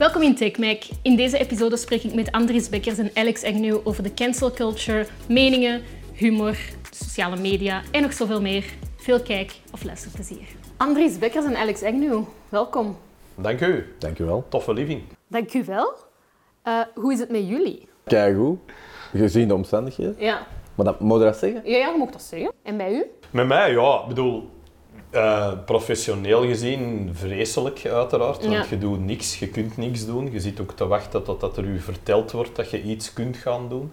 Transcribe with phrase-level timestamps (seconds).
[0.00, 0.82] Welkom in TechMac.
[1.02, 5.06] In deze episode spreek ik met Andries Bekkers en Alex Agnew over de cancel culture,
[5.28, 6.58] meningen, humor,
[6.90, 8.64] sociale media en nog zoveel meer.
[8.96, 10.46] Veel kijk- of luisterplezier.
[10.76, 12.96] Andries Bekkers en Alex Agnew, welkom.
[13.34, 13.94] Dank u.
[13.98, 14.44] Dank u wel.
[14.48, 15.02] Toffe living.
[15.28, 15.94] Dank u wel.
[16.62, 17.88] Eh, hoe is het met jullie?
[18.04, 18.58] Keigoed,
[19.12, 20.14] gezien de omstandigheden.
[20.18, 20.46] Ja.
[20.74, 21.62] Maar dat, moet je dat zeggen?
[21.64, 22.52] ja, ja, je mag dat zeggen.
[22.62, 23.04] En bij u?
[23.30, 24.50] Met mij, ja, ik bedoel,
[25.10, 28.40] eh, professioneel gezien vreselijk uiteraard.
[28.40, 28.64] Want Ja.
[28.70, 30.32] je doet niks, je kunt niks doen.
[30.32, 33.68] Je zit ook te wachten totdat er u verteld wordt dat je iets kunt gaan
[33.68, 33.92] doen.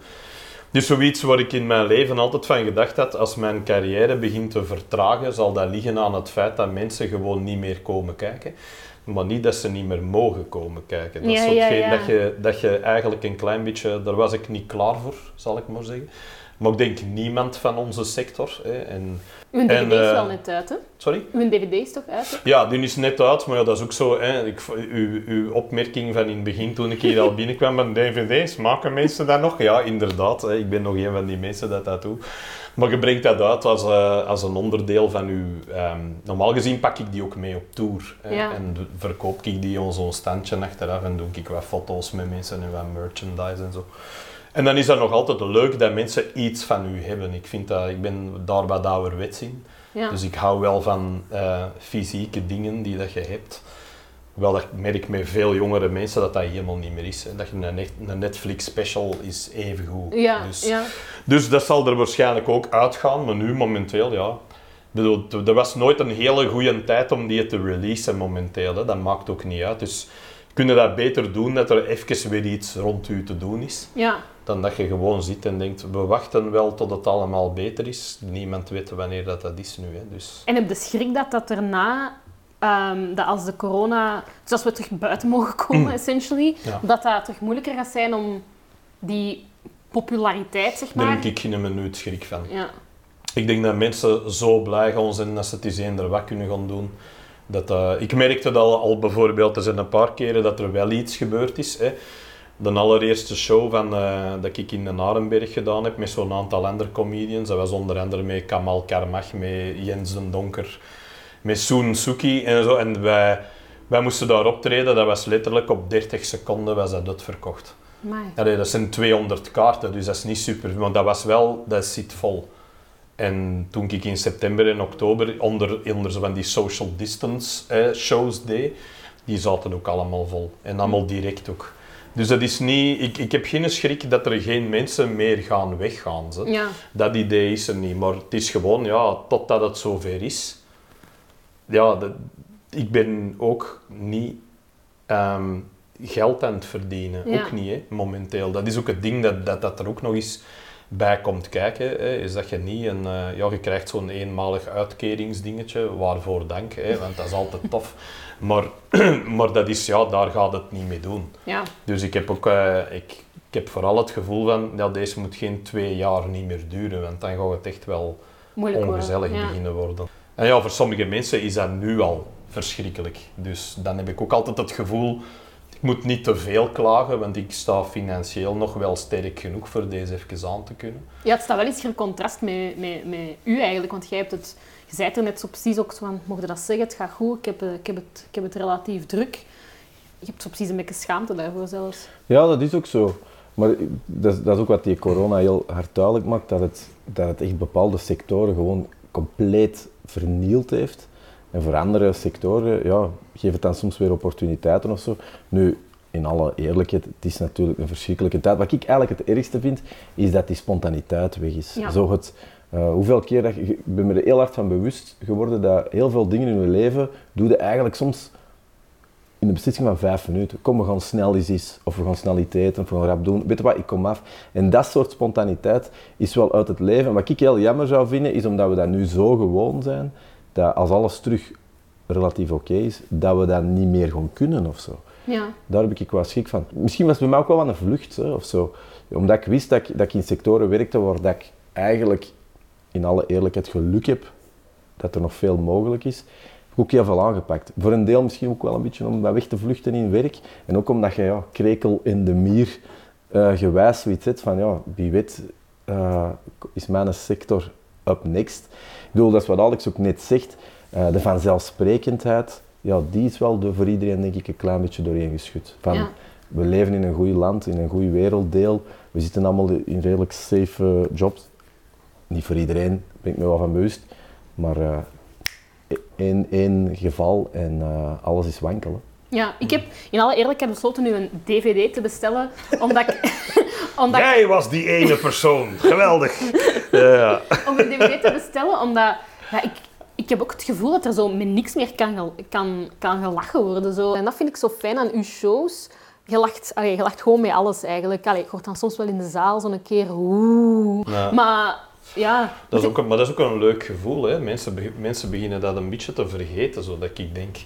[0.70, 4.50] Dus zoiets waar ik in mijn leven altijd van gedacht had, als mijn carrière begint
[4.50, 8.54] te vertragen, zal dat liggen aan het feit dat mensen gewoon niet meer komen kijken.
[9.04, 11.22] Maar niet dat ze niet meer mogen komen kijken.
[11.22, 11.90] Dat Ja, is ja, hetgeen ja.
[11.96, 14.02] Dat, je, dat je eigenlijk een klein beetje...
[14.02, 16.10] Daar was ik niet klaar voor, zal ik maar zeggen.
[16.58, 18.60] Maar ik denk niemand van onze sector.
[18.62, 18.78] Hè.
[18.78, 20.74] En, Uw DVD En, is eh, wel net uit, hè?
[20.96, 21.24] sorry?
[21.32, 22.36] Uw DVD is toch uit, hè?
[22.44, 24.20] Ja, die is net uit, maar ja, dat is ook zo.
[24.20, 24.46] Hè.
[24.46, 24.60] Ik,
[24.92, 28.92] uw, uw opmerking van in het begin, toen ik hier al binnenkwam met dvd's, maken
[28.92, 29.62] mensen dat nog?
[29.62, 30.42] Ja, inderdaad.
[30.42, 30.56] Hè.
[30.56, 32.24] Ik ben nog een van die mensen dat dat doet.
[32.74, 35.72] Maar je brengt dat uit als, eh, als een onderdeel van uw...
[35.74, 38.16] ehm, normaal gezien pak ik die ook mee op tour.
[38.20, 38.34] Hè.
[38.34, 38.52] Ja.
[38.54, 42.30] En de- verkoop ik die op zo'n standje achteraf en doe ik wat foto's met
[42.30, 43.86] mensen en wat merchandise en zo.
[44.52, 47.34] En dan is dat nog altijd leuk dat mensen iets van u hebben.
[47.34, 49.64] Ik, vind dat, ik ben daar wat ouderwets in.
[49.92, 50.10] Ja.
[50.10, 53.62] Dus ik hou wel van eh, fysieke dingen die dat je hebt.
[54.34, 57.24] Wel, dat merk met veel jongere mensen dat dat helemaal niet meer is.
[57.24, 57.36] Hè.
[57.36, 60.14] Dat je een, net- een Netflix special is even goed.
[60.14, 60.82] Ja, dus, ja.
[61.24, 64.28] dus dat zal er waarschijnlijk ook uitgaan, maar nu momenteel, ja.
[64.28, 68.74] Ik bedoel, er was nooit een hele goede tijd om die te releasen momenteel.
[68.76, 68.84] Hè.
[68.84, 69.78] Dat maakt ook niet uit.
[69.78, 70.08] Dus
[70.52, 73.88] kunnen dat beter doen dat er even weer iets rond u te doen is.
[73.92, 74.16] ja.
[74.48, 78.18] Dan dat je gewoon zit en denkt, we wachten wel tot het allemaal beter is.
[78.20, 79.84] Niemand weet wanneer dat, dat is nu.
[79.86, 80.02] Hè.
[80.10, 80.42] Dus.
[80.44, 82.16] En heb de schrik dat dat erna,
[82.58, 86.70] ehm, dat als de corona, dus als we terug buiten mogen komen, essentially, Mm.
[86.70, 86.80] Ja.
[86.82, 88.42] dat dat terug moeilijker gaat zijn om
[88.98, 89.46] die
[89.90, 91.14] populariteit, zeg Daar maar.
[91.14, 92.40] heb ik geen minuut schrik van.
[92.50, 92.70] Ja.
[93.34, 96.48] Ik denk dat mensen zo blij gaan zijn dat ze het eens eender wat kunnen
[96.48, 96.90] gaan doen.
[97.46, 100.72] Dat, eh, ik merkte dat al, al bijvoorbeeld, er zijn een paar keren dat er
[100.72, 101.78] wel iets gebeurd is.
[101.78, 101.94] Hè.
[102.60, 106.66] De allereerste show van, eh, dat ik in de Narenberg gedaan heb met zo'n aantal
[106.66, 107.48] andere comedians.
[107.48, 110.78] Dat was onder andere met Kamal Karmach, met Jens den Donker,
[111.40, 112.76] met Soen Suki en zo.
[112.76, 113.40] En wij,
[113.86, 117.76] wij moesten daar optreden, dat was letterlijk op 30 seconden was dat uitverkocht.
[118.36, 120.78] Allee, dat zijn 200 kaarten, dus dat is niet super.
[120.78, 122.48] Maar dat was wel, dat zit vol.
[123.14, 127.94] En toen ik in september en oktober onder, onder zo van die social distance eh,
[127.94, 128.76] shows deed,
[129.24, 130.50] die zaten ook allemaal vol.
[130.62, 131.72] En allemaal direct ook.
[132.18, 135.76] Dus dat is niet, ik, ik heb geen schrik dat er geen mensen meer gaan
[135.76, 136.32] weggaan.
[136.32, 136.44] Ze.
[136.44, 136.66] Ja.
[136.92, 137.96] Dat idee is er niet.
[137.96, 140.56] Maar het is gewoon, ja, totdat het zover is.
[141.64, 142.12] Ja, dat-
[142.70, 144.34] ik ben ook niet
[145.06, 145.56] ehm,
[146.02, 147.30] geld aan het verdienen.
[147.30, 147.40] Ja.
[147.44, 148.50] Ook niet, hè, momenteel.
[148.50, 150.40] Dat is ook het ding dat, dat, dat er ook nog eens
[150.88, 151.88] bij komt kijken.
[151.88, 153.04] Hè, is dat je niet een...
[153.06, 155.96] eh, ja, je krijgt zo'n eenmalig uitkeringsdingetje.
[155.96, 157.94] Waarvoor dank, hè, want dat is altijd tof.
[158.38, 158.64] Maar,
[159.36, 161.32] maar dat is, ja, daar gaat het niet mee doen.
[161.42, 161.62] ja.
[161.84, 162.46] Dus ik heb ook...
[162.46, 166.46] eh, ik, ik heb vooral het gevoel van, ja, deze moet geen twee jaar niet
[166.46, 168.18] meer duren, want dan gaat het echt wel
[168.54, 169.00] Moeilijk worden.
[169.02, 169.46] ongezellig Ja.
[169.46, 170.06] beginnen worden.
[170.34, 173.18] En ja, voor sommige mensen is dat nu al verschrikkelijk.
[173.34, 175.20] Dus dan heb ik ook altijd het gevoel,
[175.80, 179.88] ik moet niet te veel klagen, want ik sta financieel nog wel sterk genoeg voor
[179.88, 181.04] deze even aan te kunnen.
[181.24, 184.30] Ja, het staat wel iets in contrast met, met, met u eigenlijk, want jij hebt
[184.30, 184.56] het,
[184.86, 186.94] je zei het er net zo precies ook zo van, mocht je dat zeggen, het
[186.94, 189.44] gaat goed, ik heb, eh, ik heb, het, ik heb het relatief druk.
[190.18, 192.08] Je hebt zo precies een beetje schaamte daarvoor zelfs.
[192.26, 193.18] Ja, dat is ook zo.
[193.54, 193.68] Maar
[194.04, 197.28] dat is, dat is ook wat die corona heel hard duidelijk maakt, dat het, dat
[197.28, 201.08] het echt bepaalde sectoren gewoon compleet vernield heeft.
[201.50, 205.16] En voor andere sectoren, ja, geeft het dan soms weer opportuniteiten of zo.
[205.48, 205.78] Nu,
[206.10, 208.58] in alle eerlijkheid, het is natuurlijk een verschrikkelijke tijd.
[208.58, 209.82] Wat ik eigenlijk het ergste vind,
[210.14, 211.74] is dat die spontaniteit weg is.
[211.74, 211.90] Ja.
[211.90, 212.34] Zo het,
[212.70, 215.86] eh, hoeveel keer dat je, ik ben me er heel hard van bewust geworden dat
[215.90, 218.30] heel veel dingen in je leven doe je eigenlijk soms
[219.38, 220.62] in de beslissing van vijf minuten.
[220.62, 223.24] Kom, we gaan snel iets, of we gaan snel iets eten, of we gaan rap
[223.24, 223.42] doen.
[223.46, 224.22] Weet je wat, ik kom af.
[224.52, 227.14] En dat soort spontaniteit is wel uit het leven.
[227.14, 230.12] Wat ik heel jammer zou vinden, is omdat we dat nu zo gewoon zijn,
[230.58, 231.52] dat als alles terug
[232.06, 235.00] relatief oké is, dat we dat niet meer gaan kunnen of zo.
[235.24, 235.48] Ja.
[235.66, 236.64] Daar heb ik wel schrik van.
[236.72, 238.74] Misschien was het bij mij ook wel aan een vlucht hè, of zo.
[239.08, 242.32] Omdat ik wist dat ik, dat ik in sectoren werkte waar dat ik eigenlijk
[242.92, 244.32] in alle eerlijkheid geluk heb
[244.96, 246.16] dat er nog veel mogelijk is.
[246.18, 247.72] Heb ik ook heel veel aangepakt.
[247.78, 250.38] Voor een deel misschien ook wel een beetje om dat weg te vluchten in werk.
[250.66, 252.78] En ook omdat je ja, krekel in de mier
[253.28, 255.42] eh, gewijs zoiets hebt van ja, wie weet
[255.84, 256.30] eh,
[256.72, 257.70] is mijn sector
[258.04, 258.68] up next.
[259.08, 260.56] Ik bedoel, dat is wat Alex ook net zegt.
[260.90, 265.02] Eh, de vanzelfsprekendheid ja, die is wel de, voor iedereen denk ik een klein beetje
[265.02, 265.76] doorheen geschud.
[265.80, 266.08] Van, Ja.
[266.48, 268.82] We leven in een goed land, in een goed werelddeel.
[269.10, 271.48] We zitten allemaal in redelijk safe eh, jobs.
[272.26, 274.00] Niet voor iedereen, ben ik me wel van bewust.
[274.54, 274.98] Maar eh,
[276.16, 277.82] één, één geval en
[278.22, 279.00] alles is wankel.
[279.30, 283.36] Ja, ik heb in alle eerlijkheid besloten nu een dvd te bestellen, omdat ik...
[283.96, 285.68] omdat Jij was die ene persoon.
[285.78, 286.40] Geweldig.
[286.90, 287.40] Ja.
[287.68, 289.14] om een dvd te bestellen, omdat
[289.50, 289.70] ja, ik,
[290.14, 293.22] ik heb ook het gevoel dat er zo met niks meer kan, gel- kan, kan
[293.22, 293.92] gelachen worden.
[293.92, 294.12] Zo.
[294.14, 295.88] En dat vind ik zo fijn aan uw shows.
[296.24, 298.26] Je lacht, allee, je lacht gewoon met alles eigenlijk.
[298.26, 301.06] Allee, ik hoor dan soms wel in de zaal zo'n keer oeh.
[301.08, 301.30] Ja.
[301.32, 301.76] Maar
[302.14, 304.22] ja, Dat is ook een, maar dat is ook een leuk gevoel.
[304.22, 304.38] Hè?
[304.40, 306.82] Mensen, mensen beginnen dat een beetje te vergeten.
[306.82, 307.56] Zodat ik denk,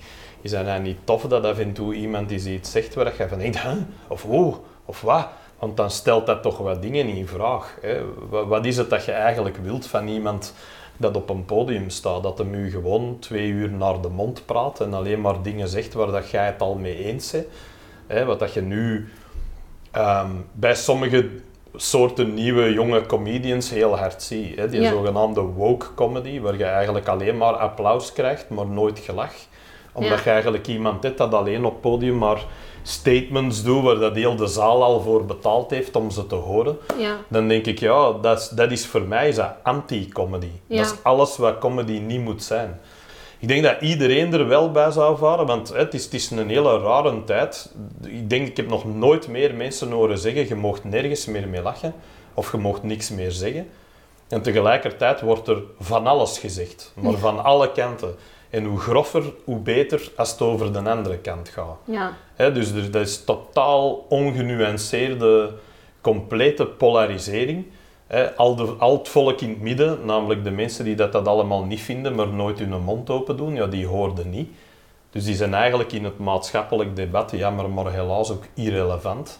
[0.42, 3.38] is dat niet tof dat af en toe iemand eens iets zegt waar je van
[3.38, 3.72] denkt, huh?
[4.08, 4.54] of oh,
[4.84, 5.28] of wat?
[5.58, 7.78] Want dan stelt dat toch wat dingen in vraag.
[7.80, 8.00] Hè?
[8.46, 10.54] Wat, is het dat je eigenlijk wilt van iemand
[10.96, 12.22] dat op een podium staat?
[12.22, 15.94] Dat hem u gewoon twee uur naar de mond praat en alleen maar dingen zegt
[15.94, 17.46] waar dat jij het al mee eens bent.
[18.06, 18.24] Hè?
[18.24, 19.08] Wat dat je nu
[19.90, 21.28] ehm, bij sommige
[21.74, 24.56] soorten nieuwe jonge comedians heel hard ziet.
[24.56, 24.68] Hè?
[24.68, 24.90] Die Ja.
[24.90, 29.34] zogenaamde woke comedy, waar je eigenlijk alleen maar applaus krijgt, maar nooit gelach.
[29.92, 32.44] Omdat je eigenlijk iemand hebt dat alleen op podium maar
[32.82, 36.78] statements doet waar dat heel de zaal al voor betaald heeft om ze te horen.
[36.98, 40.50] ja, Dan denk ik, ja, dat is, dat is voor mij is dat anti-comedy.
[40.66, 42.80] Dat is alles wat comedy niet moet zijn.
[43.38, 46.48] Ik denk dat iedereen er wel bij zou varen, want het is, het is een
[46.48, 47.72] hele rare tijd.
[48.04, 51.62] Ik denk, ik heb nog nooit meer mensen horen zeggen, je mocht nergens meer mee
[51.62, 51.94] lachen,
[52.34, 53.68] of je mocht niks meer zeggen.
[54.28, 58.14] En tegelijkertijd wordt er van alles gezegd, maar van alle kanten.
[58.52, 61.76] En hoe groffer, hoe beter als het over de andere kant gaat.
[62.38, 65.50] ja, dus er, dat is totaal ongenuanceerde,
[66.00, 67.66] complete polarisering.
[68.36, 71.64] Al, de, al het volk in het midden, namelijk de mensen die dat, dat allemaal
[71.64, 74.48] niet vinden, maar nooit hun mond open doen, ja, die hoorden niet.
[75.10, 79.38] Dus die zijn eigenlijk in het maatschappelijk debat, jammer maar helaas ook irrelevant.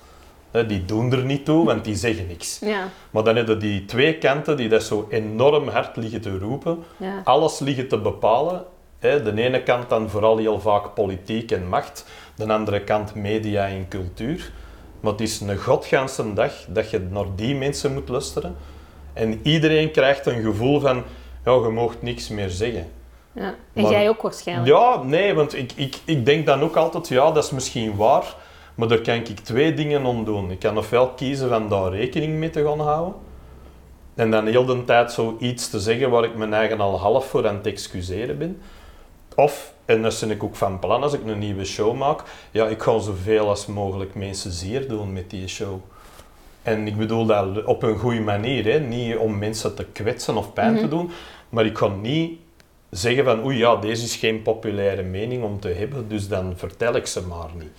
[0.67, 2.59] Die doen er niet toe, want die zeggen niks.
[2.59, 6.85] ja, Maar dan hebben die twee kanten die dat zo enorm hard liggen te roepen,
[6.97, 7.21] ja.
[7.25, 8.65] alles liggen te bepalen.
[9.03, 13.89] De ene kant dan vooral heel vaak politiek en macht, de andere kant media en
[13.89, 14.53] cultuur.
[15.01, 18.57] Maar het is een godganse dag dat je naar die mensen moet luisteren.
[19.13, 21.03] En iedereen krijgt een gevoel van,
[21.45, 22.87] ja, je mag niks meer zeggen.
[23.33, 23.55] ja.
[23.73, 24.69] En Maar- jij ook waarschijnlijk.
[24.69, 28.35] Ja, nee, want ik, ik, ik denk dan ook altijd, ja, dat is misschien waar,
[28.75, 30.51] maar daar kan ik twee dingen om doen.
[30.51, 33.15] Ik kan ofwel kiezen van daar rekening mee te gaan houden,
[34.15, 37.27] en dan heel de tijd zo iets te zeggen waar ik mijn eigen al half
[37.27, 38.61] voor aan het excuseren ben.
[39.37, 42.67] Of, en dat ben ik ook van plan als ik een nieuwe show maak, ja,
[42.67, 45.81] ik ga zoveel als mogelijk mensen zeer doen met die show.
[46.63, 48.81] En ik bedoel dat op een goede manier, hè?
[48.81, 51.11] niet om mensen te kwetsen of pijn te doen,
[51.49, 52.39] maar ik ga niet
[52.91, 56.95] zeggen van oei ja, deze is geen populaire mening om te hebben, dus dan vertel
[56.95, 57.73] ik ze maar niet.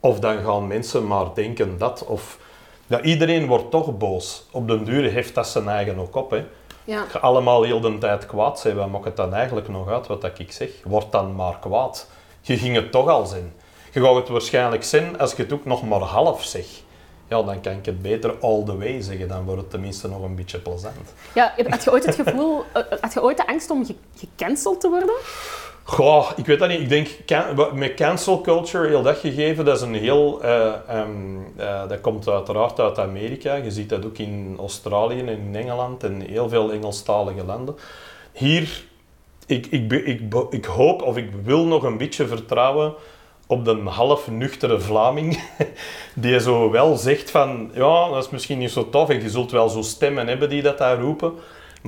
[0.00, 2.38] Of dan gaan mensen maar denken dat, of...
[2.86, 4.46] Ja, iedereen wordt toch boos.
[4.50, 6.30] Op den duur heeft dat zijn eigen ook op.
[6.30, 6.44] Hè.
[6.88, 7.02] Ja.
[7.02, 10.06] Als je allemaal heel de tijd kwaad zijn, wat maakt het dan eigenlijk nog uit
[10.06, 10.68] wat dat ik zeg?
[10.84, 12.08] Word dan maar kwaad.
[12.40, 13.52] Je ging het toch al zijn.
[13.92, 16.82] Je gaat het waarschijnlijk zijn als je het ook nog maar half zegt.
[17.28, 19.28] Ja, dan kan ik het beter all the way zeggen.
[19.28, 21.14] Dan wordt het tenminste nog een beetje plezant.
[21.34, 24.80] Ja, had je ooit het gevoel, eh, had je ooit de angst om ge- gecanceld
[24.80, 25.14] te worden?
[25.90, 26.80] Goh, ik weet dat niet.
[26.80, 27.08] Ik denk,
[27.72, 30.42] met cancel culture, heel dat gegeven, dat is een heel...
[30.42, 33.54] eh, ehm, eh, dat komt uiteraard uit Amerika.
[33.54, 37.76] Je ziet dat ook in Australië en in Engeland en heel veel Engelstalige landen.
[38.32, 38.84] Hier,
[39.46, 42.94] ik, ik, ik, ik hoop of ik wil nog een beetje vertrouwen
[43.46, 45.42] op de half nuchtere Vlaming,
[46.14, 49.50] die zo wel zegt van, ja, dat is misschien niet zo tof en je zult
[49.50, 51.32] wel zo stemmen hebben die dat daar roepen,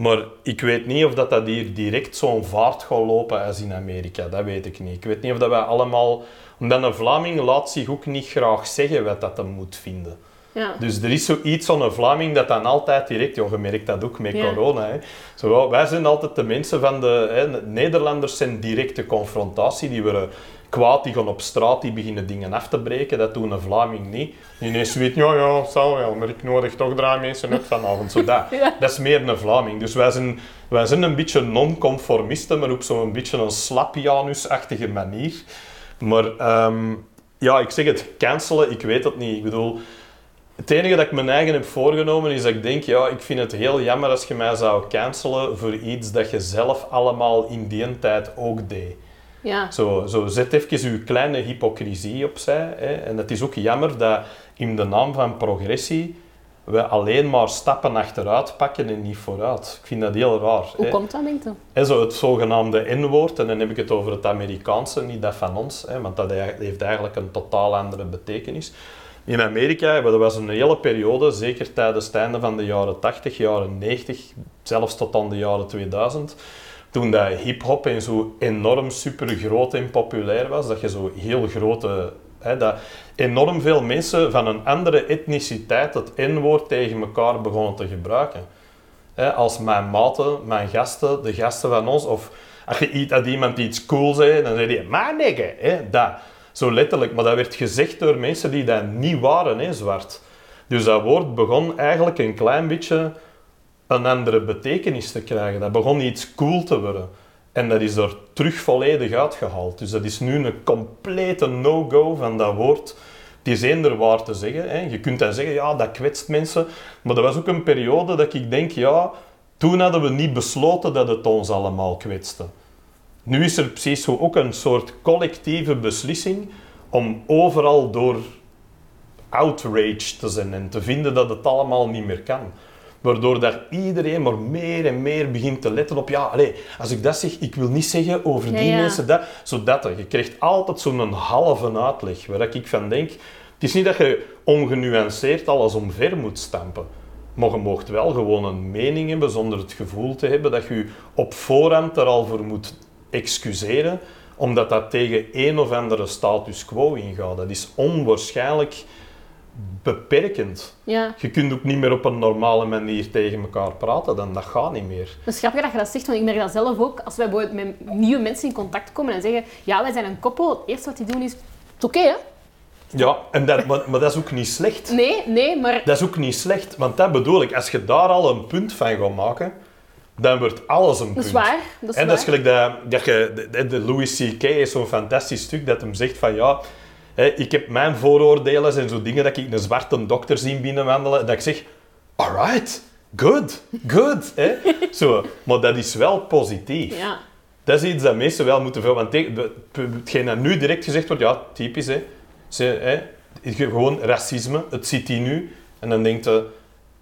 [0.01, 3.73] maar ik weet niet of dat, dat hier direct zo'n vaart gaat lopen als in
[3.73, 4.29] Amerika.
[4.29, 4.97] Dat weet ik niet.
[4.97, 6.23] Ik weet niet of dat wij allemaal...
[6.59, 10.19] Omdat een Vlaming laat zich ook niet graag zeggen wat dat hem moet vinden.
[10.53, 10.75] Ja.
[10.79, 13.37] Dus er is zoiets van een Vlaming dat dan altijd direct...
[13.37, 14.45] Je merkt dat ook met Ja.
[14.55, 14.87] corona.
[14.87, 14.99] Hè.
[15.35, 17.29] Zo, wij zijn altijd de mensen van de...
[17.31, 19.89] Hè, de Nederlanders zijn directe confrontatie.
[19.89, 20.29] Die worden
[20.69, 23.19] kwaad, die gaan op straat, die beginnen dingen af te breken.
[23.19, 24.35] Dat doen een Vlaming niet.
[24.59, 28.13] Die ineens weet, ja, ja, zal wel, maar ik nodig toch drie mensen uit vanavond.
[28.13, 28.45] Zo dat.
[28.51, 28.75] Ja.
[28.81, 29.81] dat is meer een Vlaming.
[29.81, 30.39] Dus wij zijn,
[30.69, 35.33] wij zijn een beetje non-conformisten, maar op zo'n beetje een slapjanusachtige manier.
[35.99, 36.95] Maar ehm,
[37.39, 39.37] ja, ik zeg het, cancelen, ik weet het niet.
[39.37, 39.79] Ik bedoel,
[40.61, 43.39] het enige dat ik mijn eigen heb voorgenomen is dat ik denk, ja, ik vind
[43.39, 47.67] het heel jammer als je mij zou cancelen voor iets dat je zelf allemaal in
[47.67, 48.95] die tijd ook deed.
[49.41, 49.71] Ja.
[49.71, 52.75] Zo, zo zet even uw kleine hypocrisie opzij.
[52.77, 52.95] Hè.
[52.95, 54.21] En het is ook jammer dat
[54.55, 56.15] in de naam van progressie
[56.65, 59.79] we alleen maar stappen achteruit pakken en niet vooruit.
[59.81, 60.65] Ik vind dat heel raar.
[60.77, 60.91] Hoe hè.
[60.91, 61.43] komt dat, denk
[61.75, 61.85] je?
[61.85, 65.57] Zo het zogenaamde N-woord, en dan heb ik het over het Amerikaanse, niet dat van
[65.57, 68.73] ons, hè, want dat heeft eigenlijk een totaal andere betekenis.
[69.25, 73.37] In Amerika, dat was een hele periode, zeker tijdens het einde van de jaren 80,
[73.37, 74.21] jaren 90,
[74.63, 76.37] zelfs tot aan de jaren 2000,
[76.91, 81.47] toen dat hip-hop en zo enorm super groot en populair was, dat je zo heel
[81.47, 82.13] grote.
[82.59, 82.75] Dat
[83.15, 88.47] enorm veel mensen van een andere etniciteit het N-woord tegen elkaar begonnen te gebruiken.
[89.35, 92.31] Als mijn maten, mijn gasten, de gasten van ons, of
[92.67, 96.11] als je iemand iets cool zei, dan zei hij, maar nigga, hè, dat.
[96.61, 100.21] Zo letterlijk, maar dat werd gezegd door mensen die dat niet waren, hè, zwart.
[100.67, 103.13] Dus dat woord begon eigenlijk een klein beetje
[103.87, 105.61] een andere betekenis te krijgen.
[105.61, 107.09] Dat begon iets cool te worden.
[107.53, 109.79] En dat is er terug volledig uitgehaald.
[109.79, 112.97] Dus dat is nu een complete no-go van dat woord.
[113.39, 114.71] Het is eender waar te zeggen.
[114.71, 114.81] Hè.
[114.81, 116.67] Je kunt dan zeggen, ja, dat kwetst mensen.
[117.03, 119.11] Maar dat was ook een periode dat ik denk, ja,
[119.57, 122.45] toen hadden we niet besloten dat het ons allemaal kwetste.
[123.31, 126.49] Nu is er precies zo ook een soort collectieve beslissing
[126.89, 128.17] om overal door
[129.29, 132.41] outrage te zijn en te vinden dat het allemaal niet meer kan.
[133.01, 137.03] Waardoor dat iedereen maar meer en meer begint te letten op, ja, allez, als ik
[137.03, 138.81] dat zeg, ik wil niet zeggen over die Ja, ja.
[138.81, 139.99] mensen dat, zodat er.
[139.99, 143.21] Je krijgt altijd zo'n halve uitleg, waar ik van denk, het
[143.59, 146.87] is niet dat je ongenuanceerd alles omver moet stampen.
[147.35, 150.75] Maar je moogt wel gewoon een mening hebben zonder het gevoel te hebben dat je
[150.75, 152.75] je op voorhand er al voor moet
[153.11, 154.01] excuseren,
[154.37, 157.37] omdat dat tegen een of andere status quo ingaat.
[157.37, 158.85] Dat is onwaarschijnlijk
[159.83, 160.77] beperkend.
[160.85, 161.15] Ja.
[161.19, 164.73] Je kunt ook niet meer op een normale manier tegen elkaar praten, dan dat gaat
[164.73, 165.17] niet meer.
[165.25, 167.01] Het is grappig dat je dat zegt, want ik merk dat zelf ook.
[167.01, 170.21] Als wij bijvoorbeeld met nieuwe mensen in contact komen en zeggen, ja, wij zijn een
[170.21, 171.43] koppel, het eerste wat die doen is, het
[171.79, 172.15] is oké hè?
[172.97, 174.93] Ja, en dat, maar, maar dat is ook niet slecht.
[174.93, 177.55] Nee, nee, maar Dat is ook niet slecht, want dat bedoel ik.
[177.55, 179.53] Als je daar al een punt van gaat maken,
[180.21, 181.27] dan wordt alles een dat punt.
[181.27, 181.59] is waar.
[181.81, 184.43] Dat is En dat is gelijk dat, dat je, de, de Louis C.K.
[184.43, 186.61] is zo'n fantastisch stuk dat hem zegt van ja,
[187.15, 191.27] hè, ik heb mijn vooroordelen en zo dingen dat ik een zwarte dokter zie binnenwandelen,
[191.27, 191.63] dat ik zeg,
[192.17, 192.83] alright,
[193.17, 194.33] good, good.
[194.35, 194.53] Hè?
[194.91, 196.99] Zo, maar dat is wel positief.
[196.99, 197.19] Ja.
[197.65, 198.95] Dat is iets dat mensen wel moeten veel.
[198.95, 199.13] Want
[199.73, 202.05] hetgeen dat nu direct gezegd wordt, ja, typisch hè.
[202.49, 203.01] Ze, hè
[203.43, 205.55] gewoon racisme, het zit in u.
[205.79, 206.47] En dan denkt je,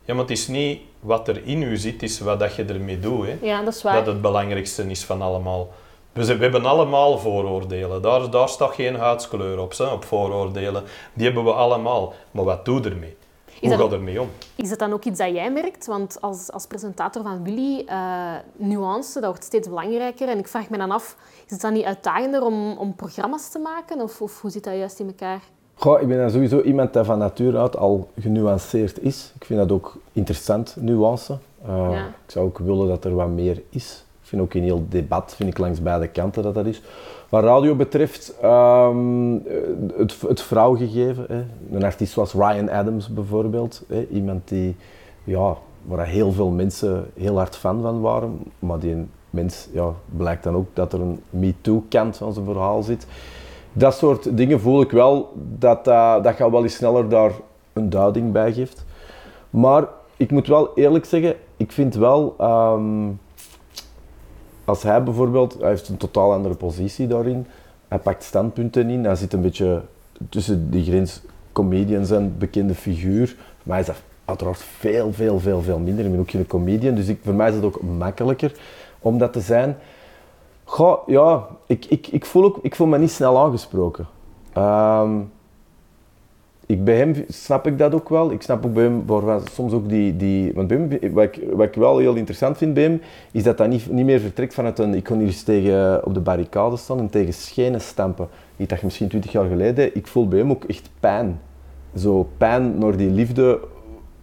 [0.08, 2.64] ja, maar het is niet wat er in u zit, het is wat dat je
[2.64, 3.26] ermee doet.
[3.26, 3.36] Hè.
[3.40, 3.94] ja, dat is waar.
[3.94, 5.68] Dat het belangrijkste is van allemaal.
[6.12, 8.02] We, zijn- we hebben allemaal vooroordelen.
[8.02, 10.84] Daar, daar staat geen huidskleur op, hè, op vooroordelen.
[11.12, 12.12] Die hebben we allemaal.
[12.30, 13.16] Maar wat doe je ermee?
[13.60, 14.30] Hoe dat- ga je ermee om?
[14.54, 15.86] Is het dan ook iets dat jij merkt?
[15.86, 20.28] Want als, als presentator van Willy, eh, nuance, dat wordt steeds belangrijker.
[20.28, 23.58] En ik vraag me dan af, is het dan niet uitdagender om, om programma's te
[23.58, 24.00] maken?
[24.00, 25.40] Of, of hoe zit dat juist in elkaar?
[25.80, 29.32] Goh, ik ben dan sowieso iemand die van nature uit al genuanceerd is.
[29.34, 31.38] Ik vind dat ook interessant, nuance.
[31.68, 32.06] Uh, Ja.
[32.06, 34.04] Ik zou ook willen dat er wat meer is.
[34.20, 36.82] Ik vind ook in heel debat, vind ik langs beide kanten dat dat is.
[37.28, 39.32] Wat radio betreft, ehm,
[39.96, 41.24] het, het vrouwgegeven.
[41.28, 41.44] Hè.
[41.76, 43.84] Een artiest zoals Ryan Adams bijvoorbeeld.
[43.88, 44.06] Hè.
[44.10, 44.76] Iemand die,
[45.24, 48.38] ja, waar heel veel mensen heel hard fan van waren.
[48.58, 53.06] Maar die mens, ja, blijkt dan ook dat er een MeToo-kant van zijn verhaal zit.
[53.78, 57.32] Dat soort dingen voel ik wel dat dat, je wel eens sneller daar
[57.72, 58.84] een duiding bij geeft.
[59.50, 63.08] Maar ik moet wel eerlijk zeggen, ik vind wel, ehm,
[64.64, 67.46] als hij bijvoorbeeld, hij heeft een totaal andere positie daarin,
[67.88, 69.82] hij pakt standpunten in, hij zit een beetje
[70.28, 75.62] tussen die grens comedians en bekende figuur, maar hij is dat uiteraard veel, veel, veel,
[75.62, 76.04] veel minder.
[76.04, 78.52] Ik ben ook geen comedian, dus ik, voor mij is het ook makkelijker
[78.98, 79.76] om dat te zijn.
[80.68, 84.06] Goh, ja, ik, ik, ik, voel ook, ik voel me niet snel aangesproken.
[84.52, 85.20] Ehm,
[86.66, 88.30] ik, bij hem snap ik dat ook wel.
[88.30, 90.16] Ik snap ook bij hem waar soms ook die...
[90.16, 93.42] die want bij hem, wat, ik, wat ik wel heel interessant vind bij hem, is
[93.42, 94.94] dat dat niet, niet meer vertrekt vanuit een...
[94.94, 98.28] Ik kon hier eens tegen, op de barricade staan en tegen schenen stampen.
[98.56, 99.96] Iets dat je misschien twintig jaar geleden...
[99.96, 101.40] Ik voel bij hem ook echt pijn.
[101.96, 103.60] Zo pijn naar die liefde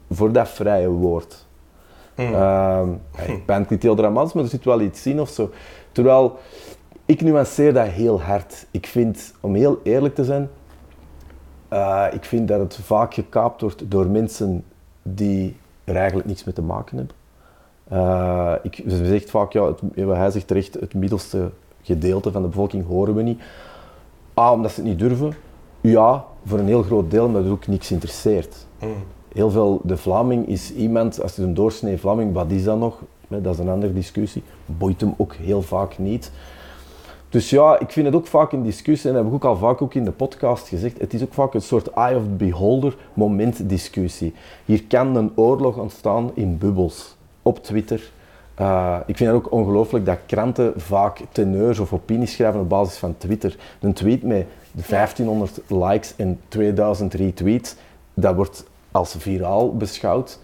[0.10, 1.46] voor dat vrije woord.
[2.16, 5.50] Ehm, hey, pijn klinkt heel dramatisch, maar er zit wel iets in of zo.
[5.96, 6.38] Terwijl,
[7.06, 8.66] ik nuanceer dat heel hard.
[8.72, 10.50] Ik vind, om heel eerlijk te zijn,
[11.74, 14.64] uh, ik vind dat het vaak gekaapt wordt door mensen
[15.02, 17.16] die er eigenlijk niks mee te maken hebben.
[17.92, 22.48] Uh, ik, ze zegt vaak, ja, het, hij zegt terecht, het middelste gedeelte van de
[22.48, 23.42] bevolking horen we niet.
[24.40, 25.34] A, omdat ze het niet durven.
[25.82, 28.66] Ja, voor een heel groot deel, omdat het ook niks interesseert.
[28.82, 28.94] Mm.
[29.34, 33.02] Heel veel, de Vlaming is iemand, als het een doorsnee Vlaming, wat is dat nog?
[33.28, 34.44] Dat is een andere discussie.
[34.66, 36.32] Boeit hem ook heel vaak niet.
[37.30, 39.58] Dus ja, ik vind het ook vaak in discussie, en dat heb ik ook al
[39.58, 42.30] vaak ook in de podcast gezegd, het is ook vaak een soort eye of the
[42.30, 44.34] beholder moment discussie.
[44.66, 48.12] Hier kan een oorlog ontstaan in bubbels, op Twitter.
[48.60, 52.98] Uh, ik vind het ook ongelooflijk dat kranten vaak teneurs of opinies schrijven op basis
[52.98, 53.58] van Twitter.
[53.80, 57.76] Een tweet met 1500 likes en 2000 retweets,
[58.14, 60.40] dat wordt als viraal beschouwd.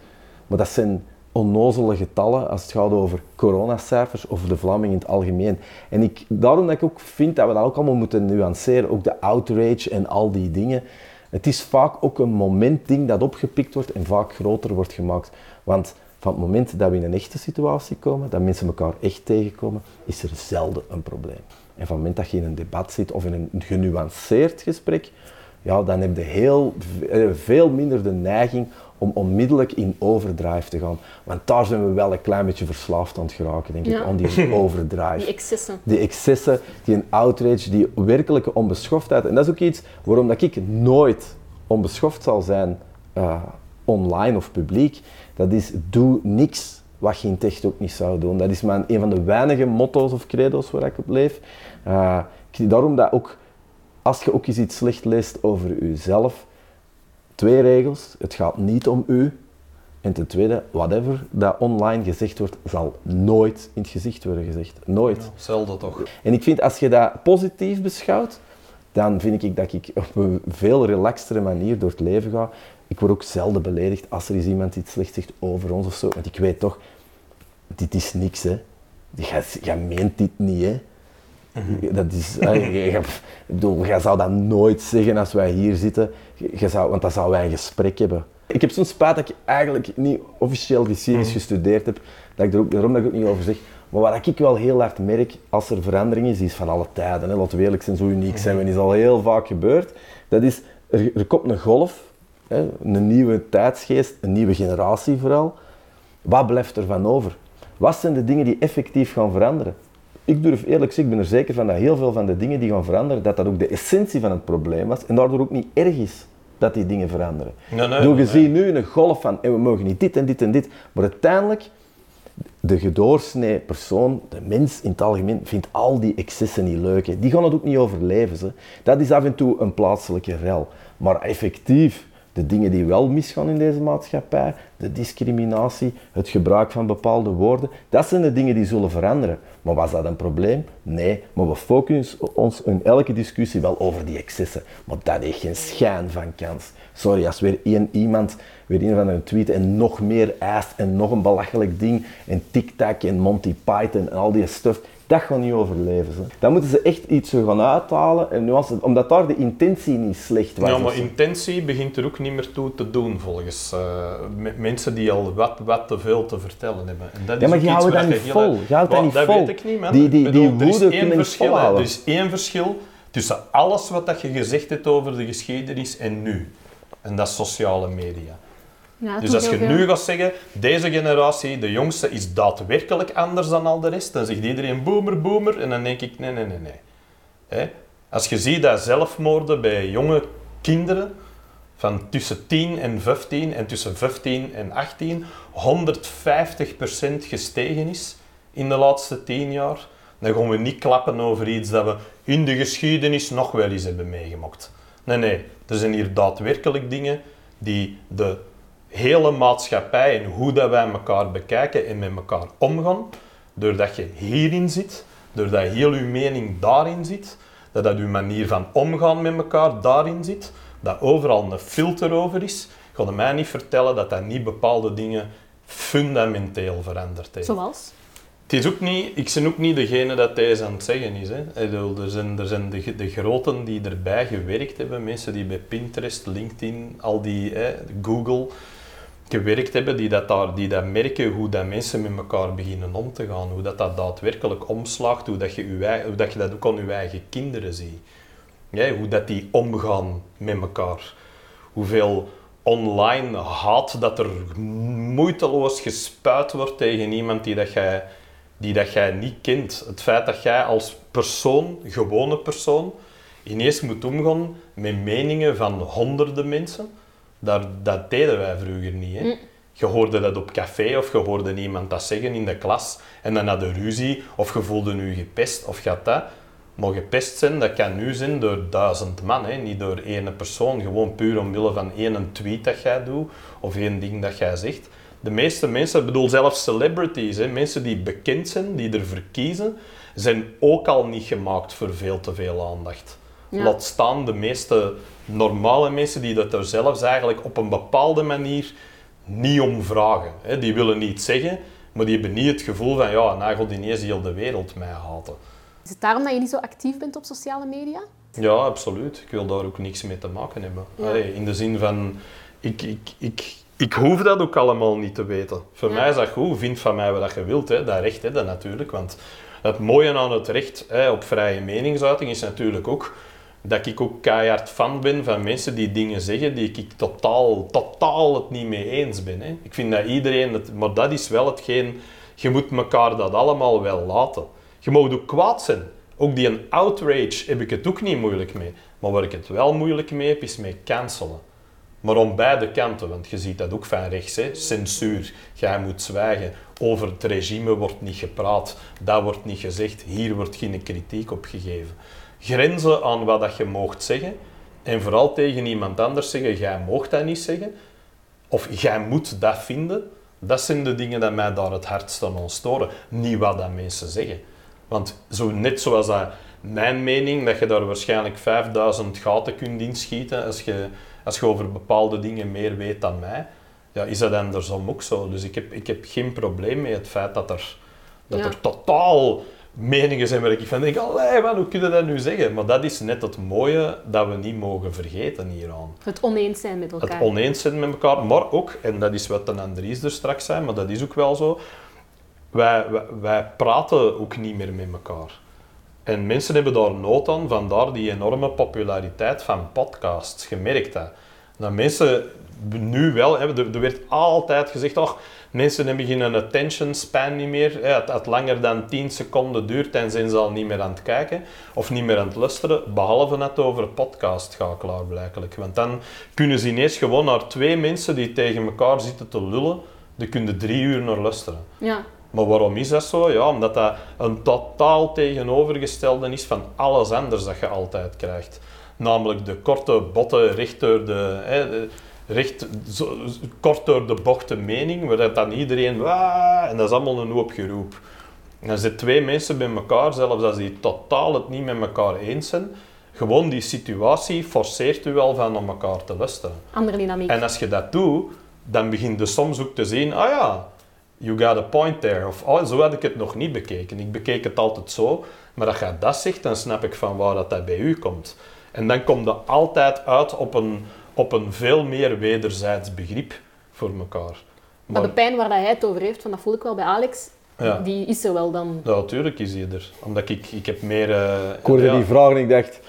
[0.48, 5.08] Maar dat zijn onnozele getallen als het gaat over coronacijfers of de Vlaming in het
[5.08, 5.58] algemeen.
[5.90, 9.04] En ik, daarom dat ik ook vind dat we dat ook allemaal moeten nuanceren, ook
[9.04, 10.84] de outrage en al die dingen.
[11.30, 15.32] Het is vaak ook een momentding dat opgepikt wordt en vaak groter wordt gemaakt.
[15.64, 19.26] Want van het moment dat we in een echte situatie komen, dat mensen elkaar echt
[19.26, 21.44] tegenkomen, is er zelden een probleem.
[21.76, 25.12] En van het moment dat je in een debat zit of in een genuanceerd gesprek,
[25.62, 26.74] ja, dan heb je heel,
[27.10, 28.68] eh, veel minder de neiging
[29.02, 30.98] om onmiddellijk in overdrive te gaan.
[31.24, 34.16] Want daar zijn we wel een klein beetje verslaafd aan het geraken, denk ik, aan
[34.16, 35.18] die overdrive.
[35.18, 35.80] Die excessen.
[35.84, 39.26] Die excessen, die een outrage, die werkelijke onbeschoftheid.
[39.26, 41.36] En dat is ook iets waarom dat ik nooit
[41.68, 42.80] onbeschoft zal zijn
[43.18, 43.42] uh,
[43.86, 45.02] online of publiek.
[45.36, 48.38] Dat is, doe niks wat geen tech ook niet zou doen.
[48.38, 51.40] Dat is mijn, een van de weinige motto's of credo's waar ik op leef.
[51.88, 52.20] Uh,
[52.58, 53.38] daarom dat ook,
[54.02, 56.46] als je ook eens iets slecht leest over jezelf,
[57.42, 58.16] Twee regels.
[58.20, 59.38] Het gaat niet om u.
[60.02, 64.80] En ten tweede, whatever dat online gezegd wordt, zal nooit in het gezicht worden gezegd.
[64.86, 65.18] Nooit.
[65.18, 66.04] Ja, zelden toch.
[66.24, 68.40] En ik vind, als je dat positief beschouwt,
[68.92, 72.50] dan vind ik dat ik op een veel relaxtere manier door het leven ga.
[72.88, 75.94] Ik word ook zelden beledigd als er is iemand iets slecht zegt over ons of
[75.94, 76.10] zo.
[76.14, 76.80] Want ik weet toch,
[77.68, 78.62] dit is niks, hè.
[79.62, 80.82] Jij, meent dit niet, hè.
[81.54, 81.94] Mhm.
[81.94, 83.00] Dat is, je,
[83.46, 87.36] bedoel, jij zou dat nooit zeggen als wij hier zitten, je zou, want dan zouden
[87.36, 88.26] wij een gesprek hebben.
[88.48, 91.38] Ik heb zo'n spijt dat ik eigenlijk niet officieel geschiedenis mhm.
[91.38, 92.00] gestudeerd heb,
[92.36, 93.58] dat ik er ook, daarom dat ik ook niet over zeg.
[93.90, 96.86] Maar wat ik wel heel hard merk als er verandering is, die is van alle
[96.94, 97.30] tijden.
[97.30, 97.36] Hè.
[97.36, 99.94] Laten we eerlijk zijn, zo uniek zijn we, is al heel vaak gebeurd.
[100.28, 102.04] Dat is, er, er komt een golf,
[102.48, 105.54] hè, een nieuwe tijdsgeest, een nieuwe generatie vooral.
[106.22, 107.38] Wat blijft er van over?
[107.78, 109.76] Wat zijn de dingen die effectief gaan veranderen?
[110.26, 112.60] Ik durf eerlijk zeggen, ik ben er zeker van dat heel veel van de dingen
[112.60, 115.52] die gaan veranderen, dat dat ook de essentie van het probleem was en daardoor ook
[115.52, 116.26] niet erg is
[116.58, 117.54] dat die dingen veranderen.
[117.72, 120.42] Nee, nee, Door je nu een golf van, en we mogen niet dit en dit
[120.42, 121.70] en dit, maar uiteindelijk,
[122.60, 127.22] de gedoorsnee persoon, de mens in het algemeen, vindt al die excessen niet leuk.
[127.22, 128.38] Die gaan het ook niet overleven.
[128.38, 128.52] Ze.
[128.84, 130.68] Dat is af en toe een plaatselijke rel.
[130.98, 136.88] Maar effectief, de dingen die wel misgaan in deze maatschappij, de discriminatie, het gebruik van
[136.88, 139.40] bepaalde woorden, dat zijn de dingen die zullen veranderen.
[139.62, 140.66] Maar was dat een probleem?
[140.84, 144.64] Nee, maar we focussen ons in elke discussie wel over die excessen.
[144.86, 146.72] Maar dat heeft geen schijn van kans.
[146.94, 150.96] Sorry, als weer één iemand weer een van een tweet en nog meer eist en
[150.96, 154.82] nog een belachelijk ding en TikTok en Monty Python en al die stuff,
[155.12, 156.14] dat gaat niet overleven.
[156.14, 156.22] Ze.
[156.40, 160.58] Dan moeten ze echt iets gaan uithalen, en nuance, omdat daar de intentie niet slecht
[160.58, 160.70] was.
[160.70, 165.12] Ja, maar intentie begint er ook niet meer toe te doen, volgens uh, mensen die
[165.12, 167.10] al wat, wat te veel te vertellen hebben.
[167.14, 168.60] En dat ja, maar je houdt dat niet vol.
[168.68, 169.26] Je houdt dat niet vol.
[169.26, 169.92] Dat weet ik niet, man.
[169.92, 172.78] Die, die, die er, is één verschil, er is één verschil
[173.10, 176.52] tussen alles wat dat je gezegd hebt over de geschiedenis en nu.
[177.02, 178.40] En dat is sociale media
[179.20, 183.80] dus als je nu gaat zeggen, deze generatie, de jongste, is daadwerkelijk anders dan al
[183.80, 186.58] de rest, dan zegt iedereen boomer, boomer, en dan denk ik, nee, nee, nee,
[187.50, 187.70] nee.
[188.10, 190.24] Als je ziet dat zelfmoorden bij jonge
[190.62, 191.16] kinderen
[191.76, 195.26] van tussen 10 en 15 en tussen 15 en 18 150%
[197.20, 198.16] gestegen is
[198.52, 199.88] in de laatste 10 jaar,
[200.20, 203.84] dan gaan we niet klappen over iets dat we in de geschiedenis nog wel eens
[203.84, 204.72] hebben meegemaakt.
[205.04, 207.22] Nee, nee, er zijn hier daadwerkelijk dingen
[207.58, 208.38] die de
[208.92, 213.10] hele maatschappij en hoe dat wij elkaar bekijken en met elkaar omgaan,
[213.54, 217.38] doordat je hierin zit, doordat heel je mening daarin zit,
[217.72, 222.44] dat dat je manier van omgaan met elkaar daarin zit, dat overal een filter over
[222.44, 225.30] is, ga je mij niet vertellen dat dat niet bepaalde dingen
[225.66, 227.46] fundamenteel veranderd heeft.
[227.46, 227.92] Zoals?
[228.44, 231.30] Het is ook niet, ik ben ook niet degene dat deze aan het zeggen is.
[231.30, 231.44] Hè.
[231.54, 236.28] Er zijn, er zijn de, de groten die erbij gewerkt hebben, mensen die bij Pinterest,
[236.28, 238.48] LinkedIn, al die, hè, Google,
[239.32, 243.14] gewerkt hebben, die dat, daar, die dat merken hoe dat mensen met elkaar beginnen om
[243.14, 246.54] te gaan, hoe dat, dat daadwerkelijk omslaagt, hoe dat je, je, hoe dat, je dat
[246.54, 248.00] ook aan je eigen kinderen ziet.
[248.70, 251.14] Ja, hoe dat die omgaan met elkaar.
[251.74, 252.30] Hoeveel
[252.64, 258.04] online haat dat er moeiteloos gespuit wordt tegen iemand die dat jij,
[258.58, 259.84] die dat jij niet kent.
[259.88, 262.94] Het feit dat jij als persoon, gewone persoon,
[263.44, 266.90] ineens moet omgaan met meningen van honderden mensen
[267.42, 269.18] dat, dat deden wij vroeger niet.
[269.18, 269.24] Hè.
[269.24, 269.38] Mm.
[269.74, 273.34] Je hoorde dat op café of je hoorde iemand dat zeggen in de klas en
[273.34, 276.24] dan had je ruzie of je voelde je gepest of gaat dat.
[276.76, 279.56] Maar gepest zijn, dat kan nu zijn door duizend man, hè?
[279.56, 280.82] niet door één persoon.
[280.82, 284.90] Gewoon puur omwille van één tweet dat jij doet of één ding dat jij zegt.
[285.20, 287.48] De meeste mensen, ik bedoel zelfs celebrities, hè?
[287.48, 289.78] mensen die bekend zijn, die ervoor kiezen,
[290.16, 293.18] zijn ook al niet gemaakt voor veel te veel aandacht.
[293.50, 293.64] Ja.
[293.64, 294.94] Laat staan de meeste
[295.34, 298.74] normale mensen die dat er zelfs eigenlijk op een bepaalde manier
[299.26, 300.32] niet om vragen.
[300.42, 300.60] Hè?
[300.60, 301.60] Die willen niet zeggen,
[301.92, 304.88] maar die hebben niet het gevoel van ja, nou gaat ineens heel de wereld mij
[304.88, 305.34] haten.
[305.84, 308.02] Is het daarom dat je niet zo actief bent op sociale media?
[308.34, 309.22] Ja, absoluut.
[309.26, 310.86] Ik wil daar ook niks mee te maken hebben.
[310.96, 311.08] Ja.
[311.10, 312.16] Allee, in de zin van,
[312.60, 315.62] ik, ik, ik, ik hoef dat ook allemaal niet te weten.
[315.74, 315.96] Voor Ja.
[315.96, 316.58] mij is dat goed.
[316.58, 317.70] Vind van mij wat je wilt.
[317.70, 317.84] Hè.
[317.84, 318.92] Dat recht, hè, dat natuurlijk.
[318.92, 319.18] Want
[319.62, 323.16] het mooie aan het recht hè, op vrije meningsuiting is natuurlijk ook
[323.62, 328.36] dat ik ook keihard fan ben van mensen die dingen zeggen die ik totaal, totaal
[328.36, 329.42] het niet mee eens ben.
[329.42, 329.58] Hè.
[329.62, 332.00] Ik vind dat iedereen, het, maar dat is wel hetgeen,
[332.36, 334.44] je moet elkaar dat allemaal wel laten.
[334.80, 335.84] Je mag ook kwaad zijn.
[336.18, 338.74] Ook die een outrage heb ik het ook niet moeilijk mee.
[339.00, 341.40] Maar waar ik het wel moeilijk mee heb, is mee cancelen.
[342.02, 344.56] Maar om beide kanten, want je ziet dat ook van rechts, hè?
[344.56, 345.34] censuur.
[345.54, 346.54] Jij moet zwijgen.
[346.80, 348.78] Over het regime wordt niet gepraat.
[349.02, 350.02] Dat wordt niet gezegd.
[350.02, 351.96] Hier wordt geen kritiek op gegeven.
[352.42, 354.38] Grenzen aan wat dat je moogt zeggen.
[354.84, 357.76] En vooral tegen iemand anders zeggen, jij moogt dat niet zeggen.
[358.48, 360.12] Of jij moet dat vinden.
[360.40, 362.90] Dat zijn de dingen die mij daar het hardst aan storen.
[363.10, 364.40] Niet wat dat mensen zeggen.
[364.88, 366.30] Want zo, net zoals dat
[366.62, 370.88] mijn mening, dat je daar waarschijnlijk 5000 gaten kunt inschieten als je,
[371.24, 373.48] als je over bepaalde dingen meer weet dan mij,
[373.92, 375.30] ja, is dat andersom ook zo.
[375.30, 377.76] Dus ik heb, ik heb geen probleem met het feit dat er,
[378.28, 378.46] dat Ja.
[378.46, 379.42] er totaal
[379.74, 382.54] meningen zijn waar ik van denk, allee, man, hoe kun je dat nu zeggen?
[382.54, 385.96] Maar dat is net het mooie dat we niet mogen vergeten hieraan.
[386.04, 387.10] Het oneens zijn met elkaar.
[387.10, 390.46] Het oneens zijn met elkaar, maar ook, en dat is wat de Andries er straks
[390.46, 391.60] zei, maar dat is ook wel zo,
[392.50, 395.40] wij, wij, wij praten ook niet meer met elkaar.
[396.04, 400.50] En mensen hebben daar nood aan, vandaar die enorme populariteit van podcasts.
[400.50, 401.12] Je merkt dat.
[401.58, 402.24] Dat mensen
[402.70, 405.18] nu wel, hè, er, er werd altijd gezegd, ach,
[405.52, 407.80] mensen hebben geen attention span niet meer.
[407.86, 411.02] Het, het langer dan 10 seconden duurt en zijn ze al niet meer aan het
[411.02, 415.56] kijken of niet meer aan het luisteren, behalve net over podcast gaat klaarblijkelijk.
[415.56, 416.00] Want dan
[416.34, 419.80] kunnen ze ineens gewoon naar twee mensen die tegen elkaar zitten te lullen,
[420.16, 421.60] die kunnen drie uur naar luisteren.
[421.78, 422.04] Ja.
[422.32, 423.32] Maar waarom is dat zo?
[423.32, 428.60] Ja, omdat dat een totaal tegenovergestelde is van alles anders dat je altijd krijgt.
[428.98, 431.90] Namelijk de korte botten, recht door de, hè, de-
[432.34, 433.18] recht, zo,
[433.60, 437.32] kort door de bochte mening, waar dat dan iedereen, "Waa", en dat is allemaal een
[437.32, 438.00] hoop geroep.
[438.60, 442.16] En dan zitten twee mensen bij elkaar, zelfs als die totaal het niet met elkaar
[442.16, 442.72] eens zijn,
[443.12, 446.56] gewoon die situatie forceert u wel van om elkaar te luisteren.
[446.74, 447.30] Andere dynamiek.
[447.30, 448.32] En als je dat doet,
[448.64, 450.68] dan begin je soms ook te zien, ah ja,
[451.18, 452.28] you got a point there.
[452.28, 454.00] Of oh, zo had ik het nog niet bekeken.
[454.00, 455.26] Ik bekeek het altijd zo.
[455.54, 458.38] Maar als je dat zegt, dan snap ik van waar dat, dat bij u komt.
[458.72, 460.86] En dan komt dat altijd uit op een,
[461.22, 463.34] op een veel meer wederzijds begrip
[463.72, 464.36] voor elkaar.
[464.86, 466.86] Maar de pijn waar dat hij het over heeft, van dat voel ik wel bij
[466.86, 467.78] Alex, Ja.
[467.78, 468.82] die is er wel dan.
[468.84, 469.90] Ja, natuurlijk is die er.
[470.00, 471.12] Omdat ik, ik heb meer...
[471.12, 471.96] eh, Ik hoorde ja.
[471.96, 472.80] die vraag en ik dacht,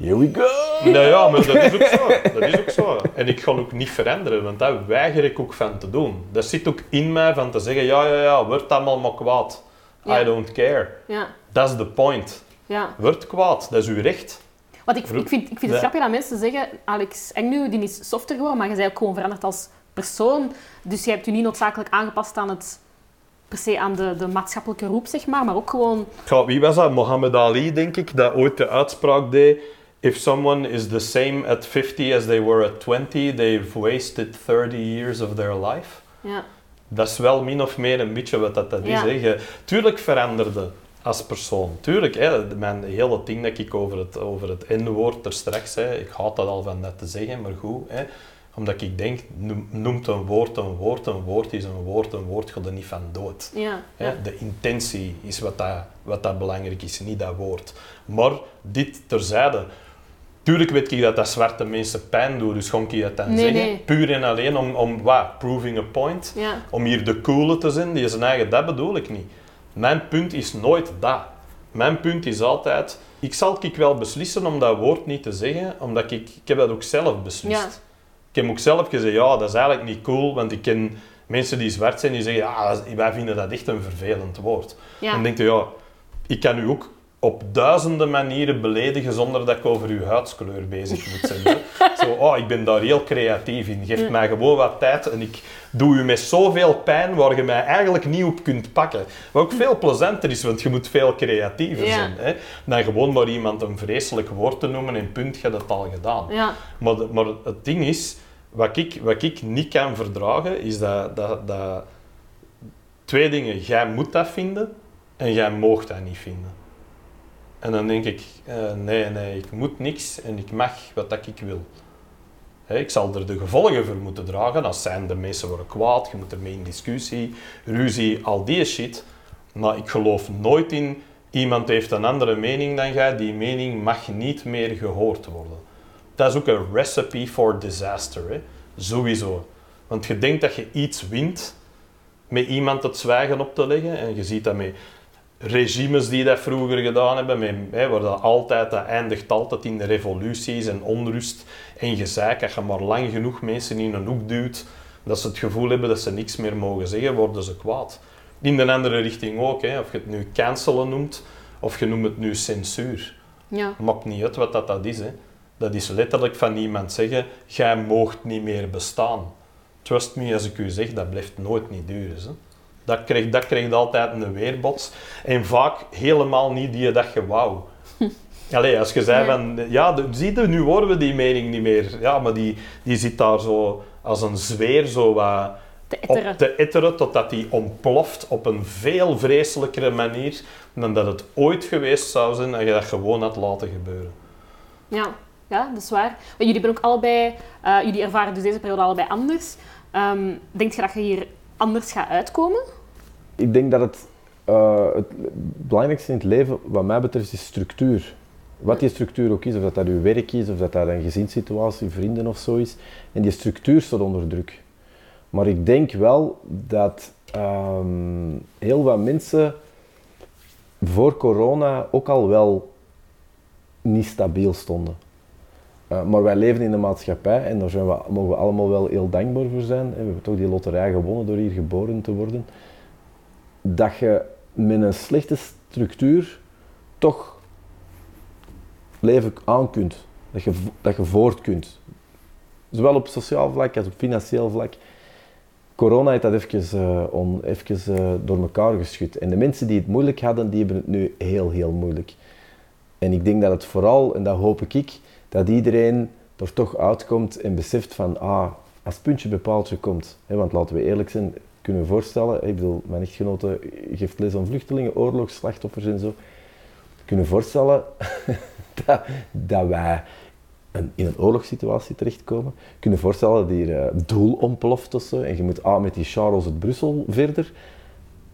[0.00, 0.90] here we go.
[0.90, 2.08] Nou ja, maar dat is ook zo.
[2.38, 2.96] Dat is ook zo.
[3.14, 6.24] En ik ga ook niet veranderen, want dat weiger ik ook van te doen.
[6.32, 9.62] Dat zit ook in mij van te zeggen, ja, ja, ja, word allemaal maar kwaad.
[10.04, 10.20] Ja.
[10.20, 10.88] I don't care.
[11.06, 11.26] Ja.
[11.52, 12.42] Dat is de point.
[12.66, 12.94] ja.
[12.98, 14.41] Word kwaad, dat is uw recht.
[14.84, 18.08] Want ik, ik, vind, ik vind het grappig dat mensen zeggen, Alex Engnu, die is
[18.08, 20.52] softer geworden, maar je bent ook gewoon veranderd als persoon.
[20.82, 22.80] Dus je hebt je niet noodzakelijk aangepast aan het,
[23.48, 26.06] per se aan de, de maatschappelijke roep, zeg maar, maar ook gewoon...
[26.28, 26.92] Ja, wie was dat?
[26.92, 29.60] Mohammed Ali, denk ik, dat ooit de uitspraak deed.
[30.00, 34.76] If someone is the same at 50 as they were at 20, they've wasted 30
[34.76, 36.00] years of their life.
[36.20, 36.44] Ja.
[36.88, 39.00] Dat is wel min of meer een beetje wat dat, dat is.
[39.00, 39.06] Hè.
[39.06, 40.70] Je, tuurlijk veranderde
[41.02, 41.76] als persoon.
[41.80, 45.94] Tuurlijk, hè, mijn hele ding dat ik over het, over het N-woord er straks, hè,
[45.98, 47.84] ik haat dat al van net te zeggen, maar goed.
[47.88, 48.02] Hè,
[48.54, 52.22] omdat ik denk, noem- noemt een woord een woord, een woord is een woord, een
[52.24, 53.50] woord gaat er niet van dood.
[53.54, 53.82] Ja.
[54.22, 57.72] De intentie is wat, dat, wat dat belangrijk is, niet dat woord.
[58.04, 59.64] Maar dit terzijde.
[60.42, 63.38] Tuurlijk weet ik dat dat zwarte mensen pijn doet, dus gewoon ik dat dan Nee,
[63.38, 63.54] zeggen.
[63.66, 63.76] nee.
[63.84, 65.38] Puur en alleen om, om wat?
[65.38, 66.62] Proving a point Ja.
[66.70, 69.26] om hier de coole te zijn, die zijn eigen, dat bedoel ik niet.
[69.72, 71.20] Mijn punt is nooit dat.
[71.70, 75.74] Mijn punt is altijd, ik zal ik wel beslissen om dat woord niet te zeggen,
[75.78, 77.60] omdat ik, ik heb dat ook zelf beslist.
[77.60, 77.68] Ja.
[78.32, 81.58] Ik heb ook zelf gezegd, ja, dat is eigenlijk niet cool, want ik ken mensen
[81.58, 84.76] die zwart zijn, die zeggen, ja, wij vinden dat echt een vervelend woord.
[84.98, 85.12] Ja.
[85.12, 85.64] Dan denk je, ja,
[86.26, 86.91] ik kan u ook
[87.24, 91.58] op duizenden manieren beledigen zonder dat ik over uw huidskleur bezig moet zijn.
[92.00, 93.86] Zo, oh, ik ben daar heel creatief in.
[93.86, 97.64] Geef mij gewoon wat tijd en ik doe u met zoveel pijn waar je mij
[97.64, 99.04] eigenlijk niet op kunt pakken.
[99.30, 101.92] Wat ook veel plezanter is, want je moet veel creatiever Ja.
[101.92, 102.12] zijn.
[102.16, 102.34] Hè?
[102.64, 105.88] Dan gewoon maar iemand een vreselijk woord te noemen en punt, je hebt het al
[105.94, 106.26] gedaan.
[106.30, 106.54] Ja.
[106.78, 108.16] Maar, maar het ding is,
[108.50, 111.84] wat ik, wat ik niet kan verdragen, is dat, dat, dat...
[113.04, 113.58] Twee dingen.
[113.58, 114.72] Jij moet dat vinden
[115.16, 116.60] en jij moogt dat niet vinden.
[117.62, 121.26] En dan denk ik, eh, nee, nee, ik moet niks en ik mag wat dat
[121.26, 121.60] ik wil.
[122.68, 124.62] Ik zal er de gevolgen voor moeten dragen.
[124.62, 129.04] Dat zijn de mensen worden kwaad, je moet ermee in discussie, ruzie, al die shit.
[129.52, 134.08] Maar ik geloof nooit in iemand heeft een andere mening dan jij, die mening mag
[134.08, 135.58] niet meer gehoord worden.
[136.14, 138.40] Dat is ook een recipe for disaster,
[138.76, 139.48] sowieso.
[139.86, 141.56] Want je denkt dat je iets wint
[142.28, 143.98] met iemand het zwijgen op te leggen.
[143.98, 144.74] En je ziet dat met
[145.42, 149.80] regimes die dat vroeger gedaan hebben, met, hè, waar dat altijd, dat eindigt altijd in
[149.80, 151.44] revoluties en onrust
[151.78, 152.42] en gezeik.
[152.42, 154.64] Als je maar lang genoeg mensen in een hoek duwt,
[155.02, 158.00] dat ze het gevoel hebben dat ze niks meer mogen zeggen, worden ze kwaad.
[158.40, 159.80] In de andere richting ook, hè.
[159.80, 161.24] of je het nu cancelen noemt,
[161.60, 163.16] of je noemt het nu censuur.
[163.48, 163.74] Ja.
[163.78, 164.98] Maakt niet uit wat dat, dat is.
[164.98, 165.10] Hè.
[165.56, 169.32] Dat is letterlijk van iemand zeggen, jij moogt niet meer bestaan.
[169.82, 172.16] Trust me, als ik u zeg, dat blijft nooit niet duren.
[172.16, 172.30] Hè.
[172.84, 174.92] Dat krijgt, dat krijgt altijd een weerbots.
[175.24, 177.58] En vaak helemaal niet die dat je wou.
[178.52, 181.62] Allee, als je zei van, ja, de- zie je, nu horen we die mening niet
[181.62, 182.00] meer.
[182.00, 185.50] Ja, maar die, die zit daar zo als een zweer zo wat
[185.86, 186.30] Te etteren.
[186.32, 190.40] op te etteren totdat die ontploft op een veel vreselijkere manier
[190.72, 194.12] dan dat het ooit geweest zou zijn als je dat gewoon had laten gebeuren.
[194.88, 195.06] Ja,
[195.48, 196.10] ja, dat is waar.
[196.10, 199.54] Maar jullie hebben ook allebei, eh, jullie ervaren dus deze periode allebei anders.
[199.90, 201.26] Ehm denk je dat je hier
[201.62, 202.62] anders gaat uitkomen?
[203.36, 204.06] Ik denk dat het,
[204.44, 205.06] eh, het
[205.68, 208.14] belangrijkste in het leven, wat mij betreft, is structuur.
[208.58, 211.02] Wat die structuur ook is, of dat dat uw werk is, of dat dat een
[211.02, 212.76] gezinssituatie, vrienden of zo is.
[213.12, 214.62] En die structuur staat onder druk.
[215.30, 219.54] Maar ik denk wel dat ehm, heel wat mensen
[220.82, 222.72] voor corona ook al wel
[223.82, 224.96] niet stabiel stonden.
[225.92, 228.86] Eh, maar wij leven in een maatschappij en daar zijn we, mogen we allemaal wel
[228.86, 229.86] heel dankbaar voor zijn.
[229.86, 229.90] hè.
[229.90, 232.44] We hebben toch die loterij gewonnen door hier geboren te worden.
[233.60, 236.40] Dat je met een slechte structuur
[236.98, 237.40] toch
[239.00, 240.06] leven aan kunt.
[240.30, 241.80] Dat je, dat je voort kunt.
[242.70, 244.74] Zowel op sociaal vlak als op financieel vlak.
[245.74, 249.18] Corona heeft dat even, eh, on, eh, door elkaar geschud.
[249.18, 252.14] En de mensen die het moeilijk hadden, die hebben het nu heel, heel moeilijk.
[252.98, 255.00] En ik denk dat het vooral, en dat hoop ik,
[255.32, 260.18] dat iedereen er toch uitkomt en beseft van, ah, als puntje bij paaltje komt.
[260.26, 263.60] Hè, want laten we eerlijk zijn, kunnen we voorstellen, ik bedoel, mijn echtgenote
[263.92, 266.14] geeft les aan vluchtelingen, oorlogsslachtoffers en zo.
[267.04, 267.84] Kunnen voorstellen
[268.84, 270.02] dat, dat wij
[270.94, 272.54] in een oorlogssituatie terechtkomen.
[272.78, 275.20] Kunnen voorstellen dat hier eh, doel ontploft of zo.
[275.20, 277.52] En je moet aan met die Charles het Brussel verder.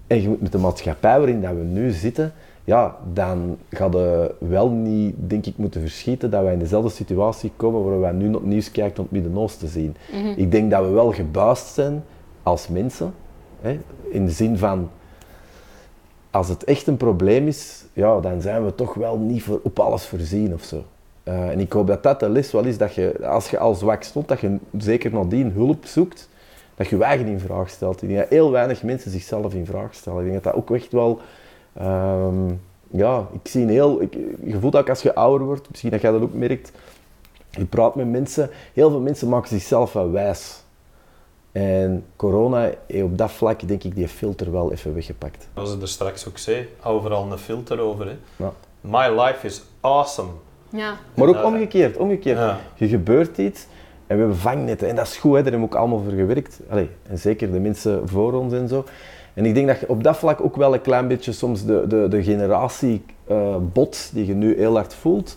[0.06, 2.32] En je moet met de maatschappij waarin dat we nu zitten,
[2.68, 7.52] ja, dan gaat je wel niet, denk ik, moeten verschieten dat wij in dezelfde situatie
[7.56, 9.96] komen waar wij nu het nieuws kijken om het Midden-Oosten zien.
[10.36, 12.04] Ik denk dat we wel gebuist zijn
[12.42, 13.14] als mensen,
[13.60, 13.78] hè,
[14.10, 14.90] in de zin van,
[16.30, 19.78] als het echt een probleem is, ja, dan zijn we toch wel niet voor, op
[19.78, 20.84] alles voorzien of zo.
[21.22, 23.74] Eh, en ik hoop dat dat de les wel is, dat je, als je al
[23.74, 26.28] zwak stond, dat je zeker nadien hulp zoekt,
[26.74, 28.02] dat je je eigen in vraag stelt.
[28.02, 30.18] Ik denk dat heel weinig mensen zichzelf in vraag stellen.
[30.18, 31.20] Ik denk dat dat ook echt wel...
[31.78, 32.48] ehm,
[32.90, 34.02] ja, ik zie een heel...
[34.02, 34.14] Ik,
[34.44, 36.72] je voelt ook als je ouder wordt, misschien dat jij dat ook merkt,
[37.50, 40.62] je praat met mensen, heel veel mensen maken zichzelf wel wijs.
[41.52, 45.48] En corona heeft op dat vlak, denk ik, die filter wel even weggepakt.
[45.54, 48.06] Zoals ik er straks ook zei, overal een filter over.
[48.06, 48.16] Hè.
[48.36, 48.52] Ja.
[48.80, 50.30] My life is awesome.
[50.68, 50.96] Ja.
[51.14, 52.38] Maar ook omgekeerd, omgekeerd.
[52.38, 52.58] Ja.
[52.74, 53.66] Je gebeurt iets
[54.06, 54.88] en we hebben vangnetten.
[54.88, 55.42] En dat is goed, hè.
[55.42, 56.60] daar hebben we ook allemaal voor gewerkt.
[56.68, 58.84] Allee, en zeker de mensen voor ons en zo.
[59.38, 61.84] En ik denk dat je op dat vlak ook wel een klein beetje soms de,
[61.88, 65.36] de, de generatie eh, bot die je nu heel hard voelt,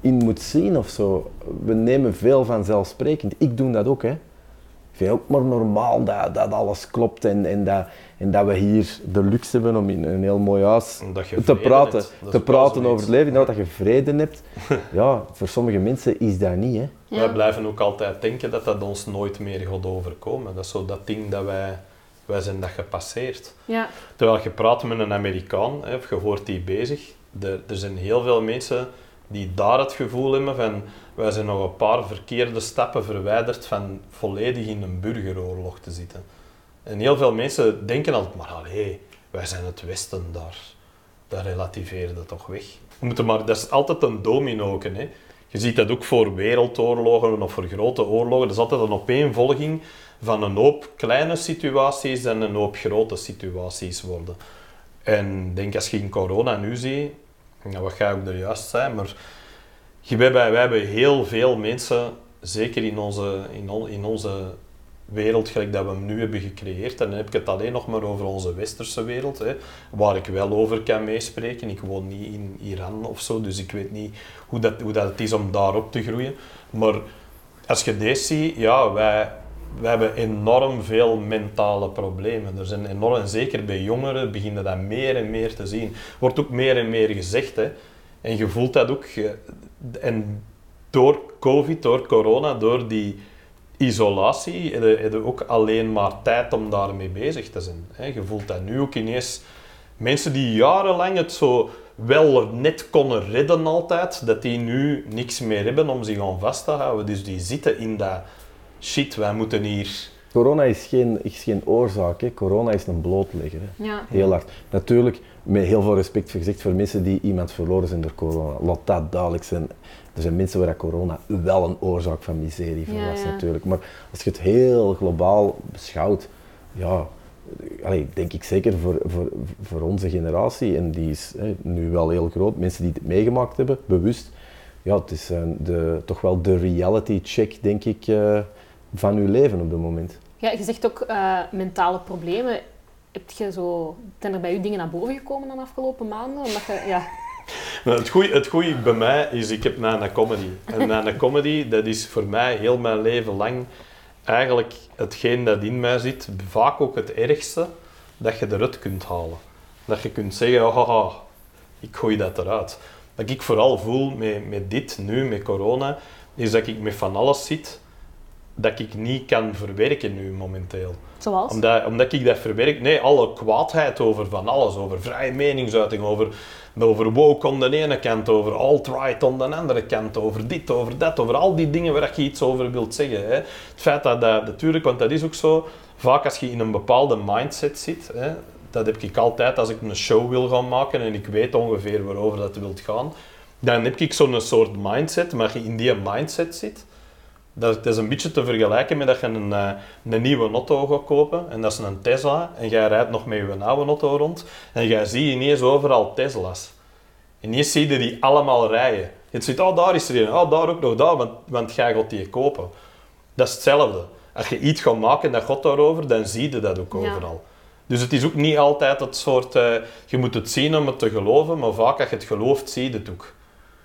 [0.00, 1.30] in moet zien of zo.
[1.64, 3.34] We nemen veel vanzelfsprekend.
[3.38, 4.10] Ik doe dat ook, hè.
[4.10, 7.86] Ik vind het ook maar normaal dat, dat alles klopt en, en, dat,
[8.16, 11.00] en dat we hier de luxe hebben om in een heel mooi huis
[11.44, 13.32] te praten, te praten over het leven.
[13.32, 14.42] Nou, dat je vrede hebt.
[14.92, 16.76] Ja, voor sommige mensen is dat niet.
[16.76, 16.88] Hè.
[17.06, 17.18] Ja.
[17.18, 20.54] Wij blijven ook altijd denken dat dat ons nooit meer gaat overkomen.
[20.54, 21.78] Dat is zo dat ding dat wij,
[22.24, 23.54] wij zijn dat gepasseerd.
[23.64, 23.88] Ja.
[24.16, 27.96] Terwijl je praat met een Amerikaan, hè, of je hoort die bezig, er, er zijn
[27.96, 28.88] heel veel mensen
[29.26, 30.82] die daar het gevoel hebben van
[31.14, 36.24] wij zijn nog een paar verkeerde stappen verwijderd van volledig in een burgeroorlog te zitten.
[36.82, 40.56] En heel veel mensen denken altijd maar, allee, wij zijn het Westen daar.
[41.28, 42.64] Dat relativeerde toch weg.
[42.98, 44.80] We moeten maar, dat is altijd een domino.
[44.82, 45.08] Hè.
[45.48, 48.48] Je ziet dat ook voor wereldoorlogen of voor grote oorlogen.
[48.48, 49.82] Dat is altijd een opeenvolging
[50.22, 54.36] van een hoop kleine situaties en een hoop grote situaties worden.
[55.02, 57.12] En denk als je in corona nu ziet,
[57.62, 59.16] nou, wat ga ook er juist zijn, maar
[60.08, 64.54] wij hebben heel veel mensen, zeker in onze, in, in onze
[65.04, 67.00] wereld gelijk dat we hem nu hebben gecreëerd.
[67.00, 69.56] En dan heb ik het alleen nog maar over onze westerse wereld, hè,
[69.90, 71.70] waar ik wel over kan meespreken.
[71.70, 74.14] Ik woon niet in Iran of zo, dus ik weet niet
[74.48, 76.34] hoe dat, hoe dat het is om daarop te groeien.
[76.70, 76.94] Maar
[77.66, 79.32] als je deze ziet, ja, wij,
[79.80, 82.58] wij hebben enorm veel mentale problemen.
[82.58, 85.94] Er zijn enorm, zeker bij jongeren beginnen dat meer en meer te zien.
[86.18, 87.56] Wordt ook meer en meer gezegd.
[87.56, 87.70] Hè.
[88.20, 89.04] En je voelt dat ook.
[90.00, 90.44] En
[90.90, 93.18] door COVID, door corona, door die
[93.76, 98.14] isolatie, heb je ook alleen maar tijd om daarmee bezig te zijn.
[98.14, 99.42] Je voelt dat nu ook ineens.
[99.96, 105.64] Mensen die jarenlang het zo wel net konden redden altijd, dat die nu niks meer
[105.64, 107.06] hebben om zich aan vast te houden.
[107.06, 108.20] Dus die zitten in dat
[108.82, 110.10] shit, wij moeten hier...
[110.32, 112.34] Corona is geen, is geen oorzaak, hè.
[112.34, 113.60] corona is een blootlegger.
[113.60, 113.84] Hè.
[113.84, 114.06] Ja.
[114.08, 114.50] Heel hard.
[114.70, 118.56] Natuurlijk, met heel veel respect gezegd voor mensen die iemand verloren zijn door corona.
[118.60, 119.68] Laat dat duidelijk zijn.
[120.14, 123.64] Er zijn mensen waar corona wel een oorzaak van miserie voor was, natuurlijk.
[123.64, 123.78] Maar
[124.10, 126.28] als je het heel globaal beschouwt,
[126.72, 127.06] ja,
[127.84, 129.28] allee, denk ik zeker voor, voor,
[129.62, 133.56] voor onze generatie, en die is hè, nu wel heel groot, mensen die het meegemaakt
[133.56, 134.30] hebben, bewust,
[134.82, 138.38] ja, het is uh, de, toch wel de reality check, denk ik, uh,
[138.94, 140.18] van uw leven op dit moment.
[140.36, 142.60] Ja, je zegt ook uh, mentale problemen.
[143.12, 146.38] Heb je zo, zijn er bij u dingen naar boven gekomen de afgelopen maanden?
[146.38, 147.02] Omdat je, ja,
[147.84, 150.48] het goede het goeie bij mij is, ik heb na een comedy.
[150.64, 153.64] En na een comedy, dat is voor mij heel mijn leven lang
[154.24, 157.66] eigenlijk hetgeen dat in mij zit, vaak ook het ergste,
[158.16, 159.38] dat je eruit kunt halen.
[159.84, 161.14] Dat je kunt zeggen, oh, oh,
[161.80, 162.78] ik gooi dat eruit.
[163.14, 165.98] Wat ik vooral voel met, met dit nu, met corona,
[166.34, 167.80] is dat ik met van alles zit
[168.54, 170.94] dat ik niet kan verwerken nu momenteel.
[171.18, 171.52] Zoals?
[171.52, 176.28] Omdat, omdat ik dat verwerk, nee, alle kwaadheid over van alles, over vrije meningsuiting, over,
[176.78, 180.98] over woke aan de ene kant, over alt-right aan de andere kant, over dit, over
[180.98, 183.26] dat, over al die dingen waar je iets over wilt zeggen.
[183.26, 183.34] Hè.
[183.34, 186.70] Het feit dat dat, natuurlijk, want dat is ook zo, vaak als je in een
[186.70, 188.32] bepaalde mindset zit, hè,
[188.70, 192.04] dat heb ik altijd als ik een show wil gaan maken en ik weet ongeveer
[192.04, 193.12] waarover dat wilt gaan,
[193.58, 196.84] dan heb ik zo'n soort mindset, maar als je in die mindset zit,
[197.52, 199.70] dat, is een beetje te vergelijken met dat je een, eh,
[200.10, 203.38] een nieuwe auto gaat kopen en dat is een Tesla en jij rijdt nog met
[203.38, 206.72] je oude auto rond en jij ziet ineens overal Tesla's.
[207.40, 209.10] En ineens zie je die allemaal rijden.
[209.30, 211.94] Je ziet, oh daar is er een, oh daar ook nog, daar, want, want jij
[211.94, 212.68] gaat die kopen.
[213.34, 214.04] Dat is hetzelfde.
[214.32, 217.42] Als je iets gaat maken en dat gaat daarover, dan zie je dat ook overal.
[217.86, 219.74] Dus het is ook niet altijd het soort, uh,
[220.06, 222.90] je moet het zien om het te geloven, maar vaak als je het gelooft, zie
[222.90, 223.32] je het ook.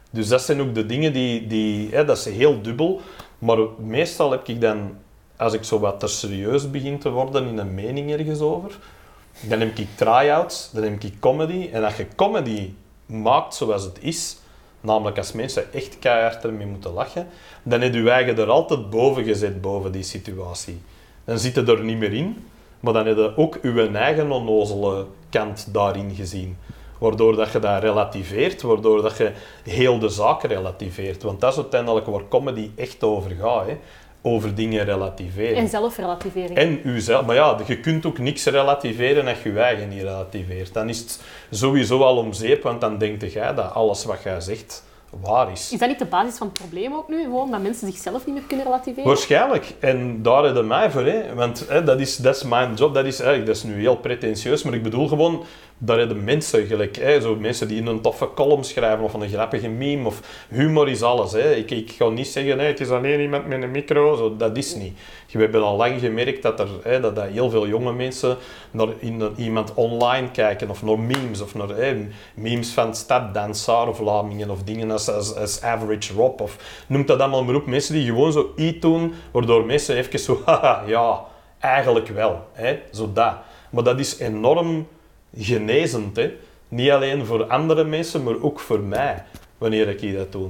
[0.09, 3.01] Dus dat zijn ook de dingen die, die hè, dat is heel dubbel.
[3.39, 4.97] Maar meestal heb ik dan,
[5.35, 8.77] als ik zo wat te serieus begin te worden in een mening ergens over,
[9.41, 11.69] dan heb ik try-outs, dan heb ik comedy.
[11.71, 12.73] En als je comedy
[13.05, 14.37] maakt zoals het is,
[14.81, 17.27] namelijk als mensen echt keihard ermee moeten lachen,
[17.63, 20.81] dan heb je eigen er altijd boven gezet, boven die situatie.
[21.25, 22.47] Dan zit je er niet meer in,
[22.79, 26.57] maar dan heb je ook je eigen onnozele kant daarin gezien.
[26.99, 29.31] Waardoor dat je dat relativeert, waardoor dat je
[29.63, 31.23] heel de zaak relativeert.
[31.23, 33.67] Want dat is uiteindelijk waar comedy echt over gaat.
[33.67, 33.77] Hè?
[34.21, 35.55] Over dingen relativeren.
[35.55, 36.57] En zelfrelativering.
[36.57, 37.25] En uzelf.
[37.25, 40.73] Maar ja, je kunt ook niks relativeren als je je eigen niet relativeert.
[40.73, 44.41] Dan is het sowieso al om zeep, want dan denkt jij dat alles wat jij
[44.41, 45.71] zegt waar is.
[45.71, 47.23] Is dat niet de basis van het probleem ook nu?
[47.23, 49.05] Gewoon dat mensen zichzelf niet meer kunnen relativeren?
[49.05, 49.73] Waarschijnlijk.
[49.79, 51.05] En daar hebben mij voor.
[51.05, 51.33] Hè.
[51.33, 52.93] Want hè, dat, is, dat is mijn job.
[52.93, 55.43] Dat is, hè, dat is nu heel pretentieus, maar ik bedoel gewoon
[55.77, 59.29] daar hebben mensen gelijk, hè, zo mensen die in een toffe column schrijven of een
[59.29, 61.31] grappige meme of humor is alles.
[61.31, 61.51] Hè.
[61.55, 64.57] Ik, ik ga niet zeggen, nee, het is alleen iemand met een micro, zo, dat
[64.57, 64.97] is niet.
[65.31, 68.37] We hebben al lang gemerkt dat er hè, dat, dat heel veel jonge mensen
[68.71, 73.99] naar in, iemand online kijken of naar memes of naar hè, memes van staddansaar of
[73.99, 77.65] Lamingen of dingen als, als, als, Average Rob of noem dat allemaal maar op.
[77.65, 81.23] Mensen die gewoon zo iets doen waardoor mensen even zo, haha, ja,
[81.59, 82.47] eigenlijk wel.
[82.51, 83.33] Hè, zo dat.
[83.69, 84.87] Maar dat is enorm
[85.37, 86.15] genezend.
[86.15, 86.33] Hè?
[86.67, 89.23] Niet alleen voor andere mensen, maar ook voor mij,
[89.57, 90.49] wanneer ik dat doe.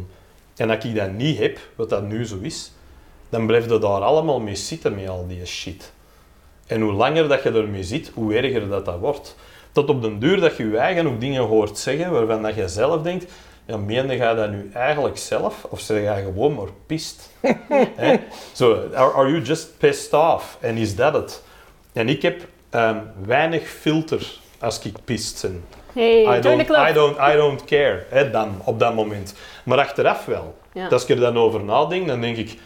[0.56, 2.72] En als ik dat niet heb, wat dat nu zo is,
[3.30, 5.92] dan blijf je daar allemaal mee zitten met al die shit.
[6.68, 9.36] En hoe langer dat je ermee zit, hoe erger dat, dat wordt.
[9.72, 12.68] Tot op den duur dat je je eigen ook dingen hoort zeggen waarvan dat je
[12.68, 13.32] zelf denkt,
[13.66, 15.66] ja, meende je dat nu eigenlijk zelf?
[15.70, 17.32] Of zeg je gewoon maar pist?
[18.54, 20.58] so, are, are, you just pissed off?
[20.60, 21.44] En is dat het?
[21.94, 25.64] En ik heb um, weinig filter als ik pist ben.
[25.94, 26.70] Hey, I, don't.
[26.70, 29.34] I, don't, I don't care, hè, dan, op dat moment.
[29.64, 30.58] Maar achteraf wel.
[30.74, 30.88] Ja.
[30.88, 32.58] Als ik er dan over nadenk, dan denk ik,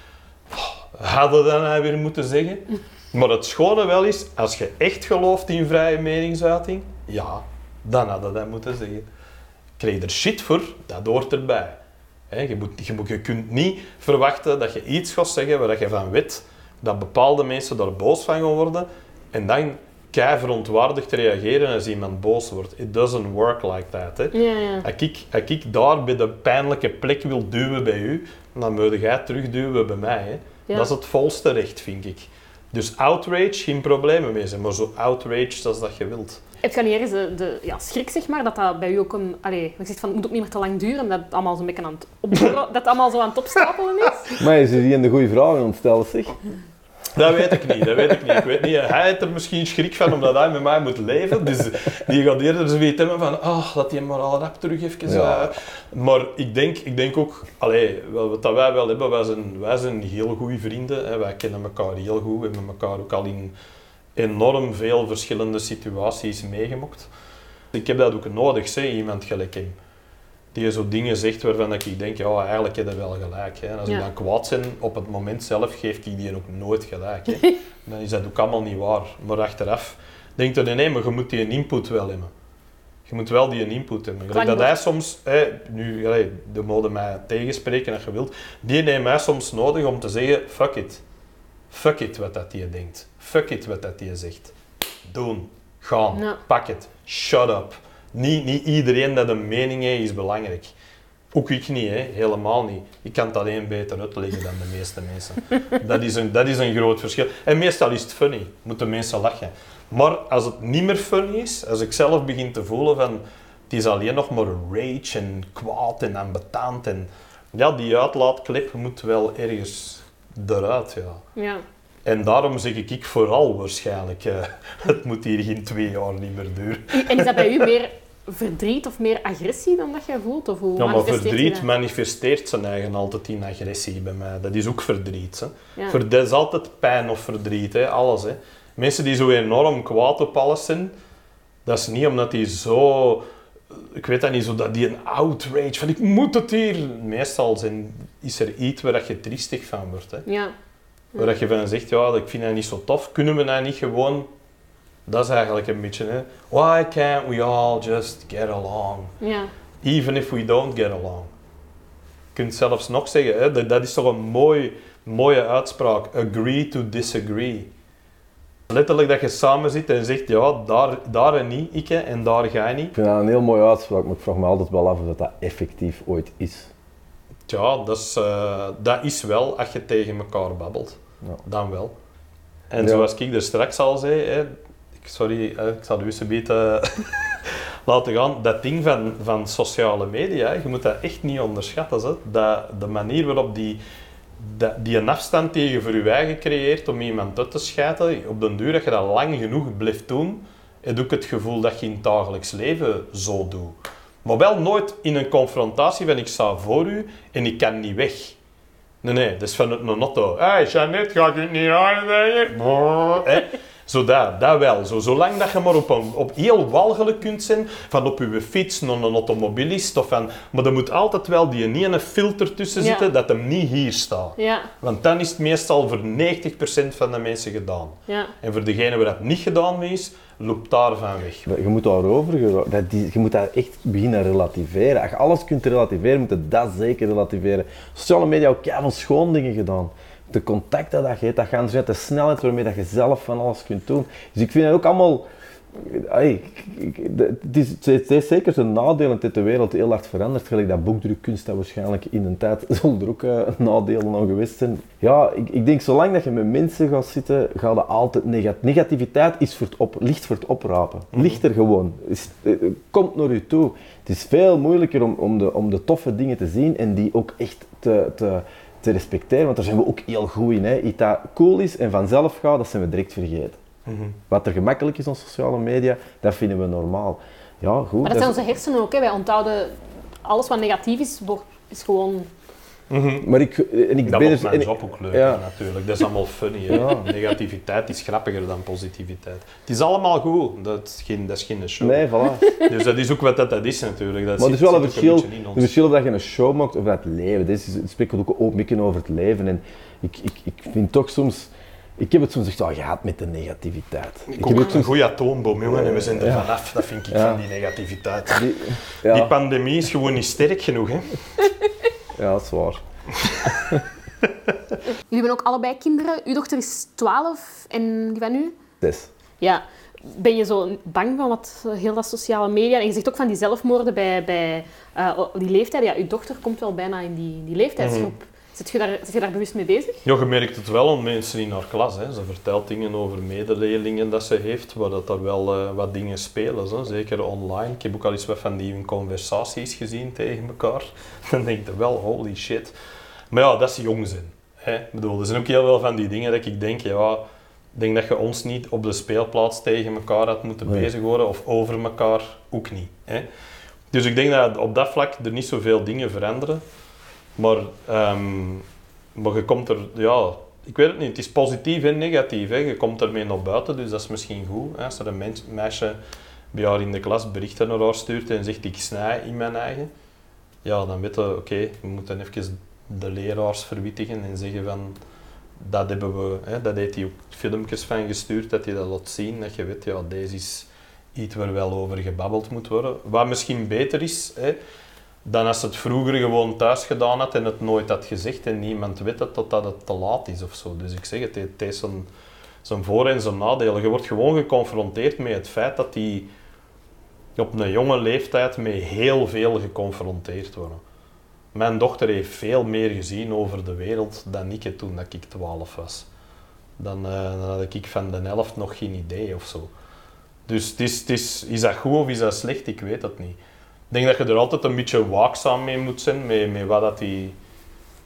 [0.52, 2.60] oh, hadden dat nou weer moeten zeggen?
[3.12, 7.44] Maar het schone wel is, als je echt gelooft in vrije meningsuiting, ja,
[7.82, 9.08] dan hadden dat moeten zeggen.
[9.78, 11.78] Krijg je er shit voor, dat hoort erbij.
[12.28, 15.80] Hè, je, moet, je, moet, je kunt niet verwachten dat je iets gaat zeggen waar
[15.80, 16.44] je van weet
[16.80, 18.88] dat bepaalde mensen daar boos van gaan worden
[19.32, 19.78] en dan
[20.12, 22.74] kei verontwaardigd reageren als iemand boos wordt.
[22.80, 24.18] It doesn't work like that.
[24.18, 24.24] Hè.
[24.32, 24.76] Ja, ja.
[24.84, 29.00] Als ik, als ik daar bij de pijnlijke plek wil duwen bij u, dan moet
[29.00, 30.24] jij terugduwen bij mij.
[30.24, 30.40] Hè.
[30.66, 30.76] Ja.
[30.76, 32.20] Dat is het volste recht, vind ik.
[32.70, 36.42] Dus outrage, geen problemen mee zijn, maar zo outraged als dat je wilt.
[36.60, 39.14] Heb je niet ergens de, de ja, schrik, zeg maar, dat dat bij u ook
[39.14, 39.36] een...
[39.42, 41.56] Allee, je zegt van, het moet ook niet meer te lang duren, dat het allemaal
[41.56, 44.40] zo'n beetje aan het, opborrelen- dat het allemaal zo aan het opstapelen is?
[44.40, 46.26] Maar is er hier een goede vraag aan het stellen, zeg?
[47.16, 48.38] Dat weet ik niet, dat weet ik niet.
[48.38, 51.46] Ik weet niet, hij heeft er misschien schrik van omdat hij met mij moet leven.
[51.46, 51.70] Dus
[52.08, 55.10] die gaat eerder zoiets hebben van, ah, dat hij maar al rap terug even...
[55.10, 55.42] Ja.
[55.42, 55.58] eh.
[55.90, 59.78] Maar ik denk, ik denk ook, allee, wat dat wij wel hebben, wij zijn, wij
[59.78, 61.06] zijn heel goede vrienden.
[61.08, 61.18] Hè.
[61.18, 63.56] Wij kennen elkaar heel goed, we hebben elkaar ook al in
[64.14, 67.10] enorm veel verschillende situaties meegemokt.
[67.72, 69.74] Ik heb dat ook nodig, zeg, iemand gelijk hem.
[70.52, 73.60] Die zo dingen zegt waarvan ik denk, ja, eigenlijk heb je wel gelijk.
[73.60, 73.68] Hè.
[73.68, 73.96] En als Ja.
[73.98, 77.28] ik dan kwaad ben, op het moment zelf geef ik die ook nooit gelijk.
[77.28, 77.38] Hè.
[77.84, 79.06] dan is dat ook allemaal niet waar.
[79.26, 79.98] Maar achteraf
[80.36, 82.30] denk je, nee, maar je moet die een input wel hebben.
[83.04, 84.28] Je moet wel die een input hebben.
[84.28, 86.08] Gelijk dat hij soms, hè, nu,
[86.54, 90.42] de mode mij tegenspreken als je wilt, die neemt mij soms nodig om te zeggen,
[90.50, 91.02] fuck it.
[91.70, 93.10] Fuck it wat dat die denkt.
[93.18, 94.54] Fuck it wat dat die zegt.
[95.12, 95.50] Doen.
[95.80, 96.36] Gaan.
[96.48, 96.90] Pak het.
[97.06, 97.76] Shut up.
[98.12, 100.66] Niet, niet iedereen dat een mening heeft is belangrijk.
[101.34, 102.08] Ook ik niet, hè.
[102.14, 102.82] helemaal niet.
[103.02, 105.36] Ik kan het alleen beter uitleggen dan de meeste mensen.
[105.88, 107.26] Dat is, een, dat is een groot verschil.
[107.44, 109.52] En meestal is het funny, moeten mensen lachen.
[109.88, 113.22] Maar als het niet meer funny is, als ik zelf begin te voelen van
[113.64, 117.10] het is alleen nog maar rage en kwaad en ambetant en
[117.52, 120.02] ja, die uitlaatklep moet wel ergens
[120.48, 121.42] eruit, ja.
[121.42, 121.58] Ja.
[122.04, 124.42] En daarom zeg ik, ik vooral waarschijnlijk, eh,
[124.88, 126.84] het moet hier geen twee jaar niet meer duren.
[127.08, 127.90] En is dat bij u meer
[128.28, 130.48] verdriet of meer agressie dan dat jij voelt?
[130.48, 134.40] Of hoe Ja, maar je verdriet manifesteert zijn eigen altijd in agressie bij mij.
[134.42, 135.40] Dat is ook verdriet.
[135.40, 135.48] Hè.
[135.84, 135.98] Ja.
[135.98, 137.90] Dat is altijd pijn of verdriet, hè.
[137.90, 138.24] alles.
[138.24, 138.36] Hè.
[138.74, 140.92] Mensen die zo enorm kwaad op alles zijn,
[141.64, 143.24] dat is niet omdat die zo...
[143.94, 146.88] Ik weet dat niet, zo dat die een outrage van ik moet het hier...
[147.04, 150.12] Meestal zijn, is er iets waar je triestig van wordt.
[150.12, 150.18] Hè.
[150.26, 150.52] Ja.
[151.12, 153.12] Waar dat je van zegt, ja, ik vind dat niet zo tof.
[153.12, 154.28] Kunnen we dat niet gewoon...
[155.04, 156.24] Dat is eigenlijk een beetje, hè.
[156.50, 159.00] Why can't we all just get along?
[159.18, 159.44] Ja.
[159.84, 161.24] Even if we don't get along.
[162.28, 166.16] Je kunt zelfs nog zeggen, hè, dat, dat is toch een mooi, mooie uitspraak.
[166.16, 167.72] Agree to disagree.
[168.68, 172.46] Letterlijk dat je samen zit en zegt, ja, daar, daar en niet, ik en daar
[172.46, 172.88] ga je niet.
[172.88, 175.06] Ik vind dat een heel mooie uitspraak, maar ik vraag me altijd wel af of
[175.06, 176.68] dat, dat effectief ooit is.
[177.52, 180.98] Ja, dat is, eh, dat is wel als je tegen elkaar babbelt.
[181.20, 181.36] Ja.
[181.44, 181.98] Dan wel.
[182.68, 182.90] En Ja.
[182.90, 184.42] zoals ik er straks al zei, hè,
[184.92, 186.76] ik, sorry, hè, ik zal de USB eh,
[187.86, 188.36] laten gaan.
[188.42, 192.00] Dat ding van, van sociale media, je moet dat echt niet onderschatten.
[192.02, 192.14] Hè.
[192.32, 193.78] Dat, de manier waarop die,
[194.58, 198.24] dat, die een afstand die je voor je eigen creëert om iemand uit te schijten,
[198.28, 200.46] op den duur, dat je dat lang genoeg blijft doen,
[200.82, 203.81] heb ook het gevoel dat je in het dagelijks leven zo doet.
[204.22, 207.96] Maar wel nooit in een confrontatie van ik sta voor u en ik kan niet
[207.96, 208.14] weg.
[209.02, 210.38] Nee, nee, dat is van het nonotto.
[210.38, 212.58] Hé, hey, Jeannette, ga ik het niet aanzeggen?
[213.92, 214.24] Brrr, hè.
[214.26, 214.86] Zo dat, dat wel.
[214.86, 218.42] Zo, zolang dat je maar op, een, op heel walgelijk kunt zijn, van op je
[218.42, 222.82] fiets naar een automobilist, of van, maar er moet altijd wel die ene filter tussen
[222.84, 222.88] Ja.
[222.88, 224.34] zitten dat hem niet hier staat.
[224.38, 224.62] Ja.
[224.80, 227.88] Want dan is het meestal voor 90% van de mensen gedaan.
[228.06, 228.26] Ja.
[228.40, 231.44] En voor degene waar dat niet gedaan is, loopt daarvan weg.
[231.64, 235.02] Je moet daarover, gera- dat die- je moet dat echt beginnen relativeren.
[235.02, 237.66] Als je alles kunt relativeren, moet je dat zeker relativeren.
[237.94, 239.92] Sociale media hebben ook van schoon dingen gedaan.
[240.32, 243.24] De contacten dat je hebt, dat gaan ze uit de snelheid waarmee dat je zelf
[243.24, 244.06] van alles kunt doen.
[244.32, 245.26] Dus ik vind het ook allemaal...
[246.08, 250.48] Het, is, het zeker zijn nadelen dat de wereld heel hard verandert.
[250.48, 254.58] Gelijk dat boekdrukkunst, dat waarschijnlijk in een tijd zullen er ook eh, nadelen aan geweest
[254.58, 254.82] zijn.
[255.00, 258.62] Ja, ik, ik denk zolang dat je met mensen gaat zitten, ga je altijd negat
[258.62, 261.00] Negativiteit is voor het op, ligt voor het oprapen.
[261.12, 261.94] Ligt er gewoon.
[262.08, 262.54] Is, eh,
[262.90, 263.72] komt naar je toe.
[264.00, 267.10] Het is veel moeilijker om, om, de, om de toffe dingen te zien en die
[267.14, 268.40] ook echt te, te,
[268.82, 269.44] te respecteren.
[269.46, 270.66] Want daar zijn we ook heel goed in.
[270.66, 270.80] Hè.
[270.80, 273.60] Iets dat cool is en vanzelf gaat, dat zijn we direct vergeten.
[274.28, 277.20] Wat er gemakkelijk is op sociale media, dat vinden we normaal.
[277.60, 278.02] Ja, goed.
[278.02, 278.94] Maar dat dat zijn is- onze hersenen ook.
[278.94, 279.00] Hè.
[279.00, 279.70] Wij onthouden
[280.22, 282.26] alles wat negatief is, wordt, is gewoon
[283.26, 285.40] Maar ik, en ik Dat ben er- mijn job ook leuk ja.
[285.42, 285.88] natuurlijk.
[285.88, 286.66] Dat is allemaal funny.
[286.66, 286.76] Hè?
[286.80, 286.98] Ja.
[287.06, 289.42] Negativiteit is grappiger dan positiviteit.
[289.62, 290.64] Het is allemaal goed.
[290.64, 291.90] Dat is geen, dat is geen show.
[291.90, 292.40] Nee, voilà.
[292.72, 294.26] Dus dat is ook wat dat, dat is natuurlijk.
[294.26, 295.24] Dat Maar er zit- is wel een verschil,
[295.56, 297.46] verschil of dat je een show maakt of dat leven.
[297.46, 299.48] Dit is, het spreekt ook een beetje over het leven.
[299.48, 299.62] En
[300.00, 301.50] ik, ik, ik vind toch soms...
[301.98, 304.26] Ik heb het soms echt al gehad met de negativiteit.
[304.28, 306.42] Ik heb ook het een goede atoomboom, jongen, en we zijn er Ja.
[306.42, 306.72] vanaf.
[306.72, 307.30] Dat vind ik Ja.
[307.30, 308.38] van die negativiteit.
[308.40, 308.56] Die,
[309.04, 310.90] ja, Die pandemie is gewoon niet sterk genoeg.
[310.90, 311.00] Hè?
[312.22, 312.82] ja, dat is waar.
[315.10, 316.22] Jullie hebben ook allebei kinderen.
[316.24, 318.56] Uw dochter is 12 en die van u?
[318.80, 319.08] Des.
[319.38, 319.64] Ja.
[320.04, 322.80] Ben je zo bang van wat heel dat sociale media...
[322.80, 325.84] En je zegt ook van die zelfmoorden bij, bij eh, die leeftijd.
[325.84, 328.24] Ja, uw dochter komt wel bijna in die, die leeftijdsgroep.
[328.54, 329.96] Zit, je daar, zit je daar bewust mee bezig?
[330.04, 331.98] Ja, je merkt het wel aan mensen in haar klas.
[331.98, 332.14] Hè.
[332.14, 336.18] Ze vertelt dingen over medeleerlingen dat ze heeft, waar dat er wel eh, wat dingen
[336.18, 336.70] spelen.
[336.70, 336.86] Hè.
[336.86, 337.74] Zeker online.
[337.74, 340.84] Ik heb ook al eens wat van die conversaties gezien tegen elkaar.
[341.32, 342.74] Dan denk je wel, holy shit.
[343.30, 344.32] Maar ja, dat is jong zijn.
[344.56, 344.76] Hè.
[344.76, 347.12] Ik bedoel, er zijn ook heel veel van die dingen dat ik denk, ja,
[347.74, 350.82] ik denk dat je ons niet op de speelplaats tegen elkaar had moeten Nee.
[350.82, 352.88] bezig worden, of over elkaar ook niet.
[353.04, 353.22] Hè.
[353.90, 356.62] Dus ik denk dat op dat vlak er niet zoveel dingen veranderen.
[357.36, 358.54] Maar, ehm,
[359.12, 362.50] maar je komt er, ja, ik weet het niet, het is positief en negatief.
[362.50, 362.56] Hè.
[362.56, 364.78] Je komt ermee naar buiten, dus dat is misschien goed.
[364.78, 364.86] Hè.
[364.86, 365.96] Als er een meisje
[366.52, 369.56] bij haar in de klas berichten naar haar stuurt en zegt ik snij in mijn
[369.56, 369.92] eigen,
[370.62, 374.96] ja, dan weet je, oké, we moeten even de leraars verwittigen en zeggen van,
[375.70, 379.10] dat hebben we, hè, dat heeft hij ook filmpjes van gestuurd, dat hij dat laat
[379.10, 380.66] zien, dat je weet, ja, deze is
[381.14, 382.96] iets waar wel over gebabbeld moet worden.
[383.04, 384.56] Wat misschien beter is, hè,
[385.24, 389.00] dan als het vroeger gewoon thuis gedaan had en het nooit had gezegd en niemand
[389.00, 390.76] weet het totdat het te laat is of zo.
[390.78, 392.08] Dus ik zeg het, het heeft zijn,
[392.62, 393.82] zijn voor- en zijn nadelen.
[393.82, 396.30] Je wordt gewoon geconfronteerd met het feit dat die
[397.38, 400.80] op een jonge leeftijd met heel veel geconfronteerd worden.
[401.52, 405.24] Mijn dochter heeft veel meer gezien over de wereld dan ik het toen dat ik
[405.24, 406.06] 12 was.
[406.76, 409.70] Dan, dan had ik van de helft nog geen idee of zo.
[410.46, 412.68] Dus is, is, is dat goed of is dat slecht?
[412.68, 413.38] Ik weet het niet.
[413.92, 416.98] Denk dat je er altijd een beetje waakzaam mee moet zijn, met, met wat, dat
[416.98, 417.34] die,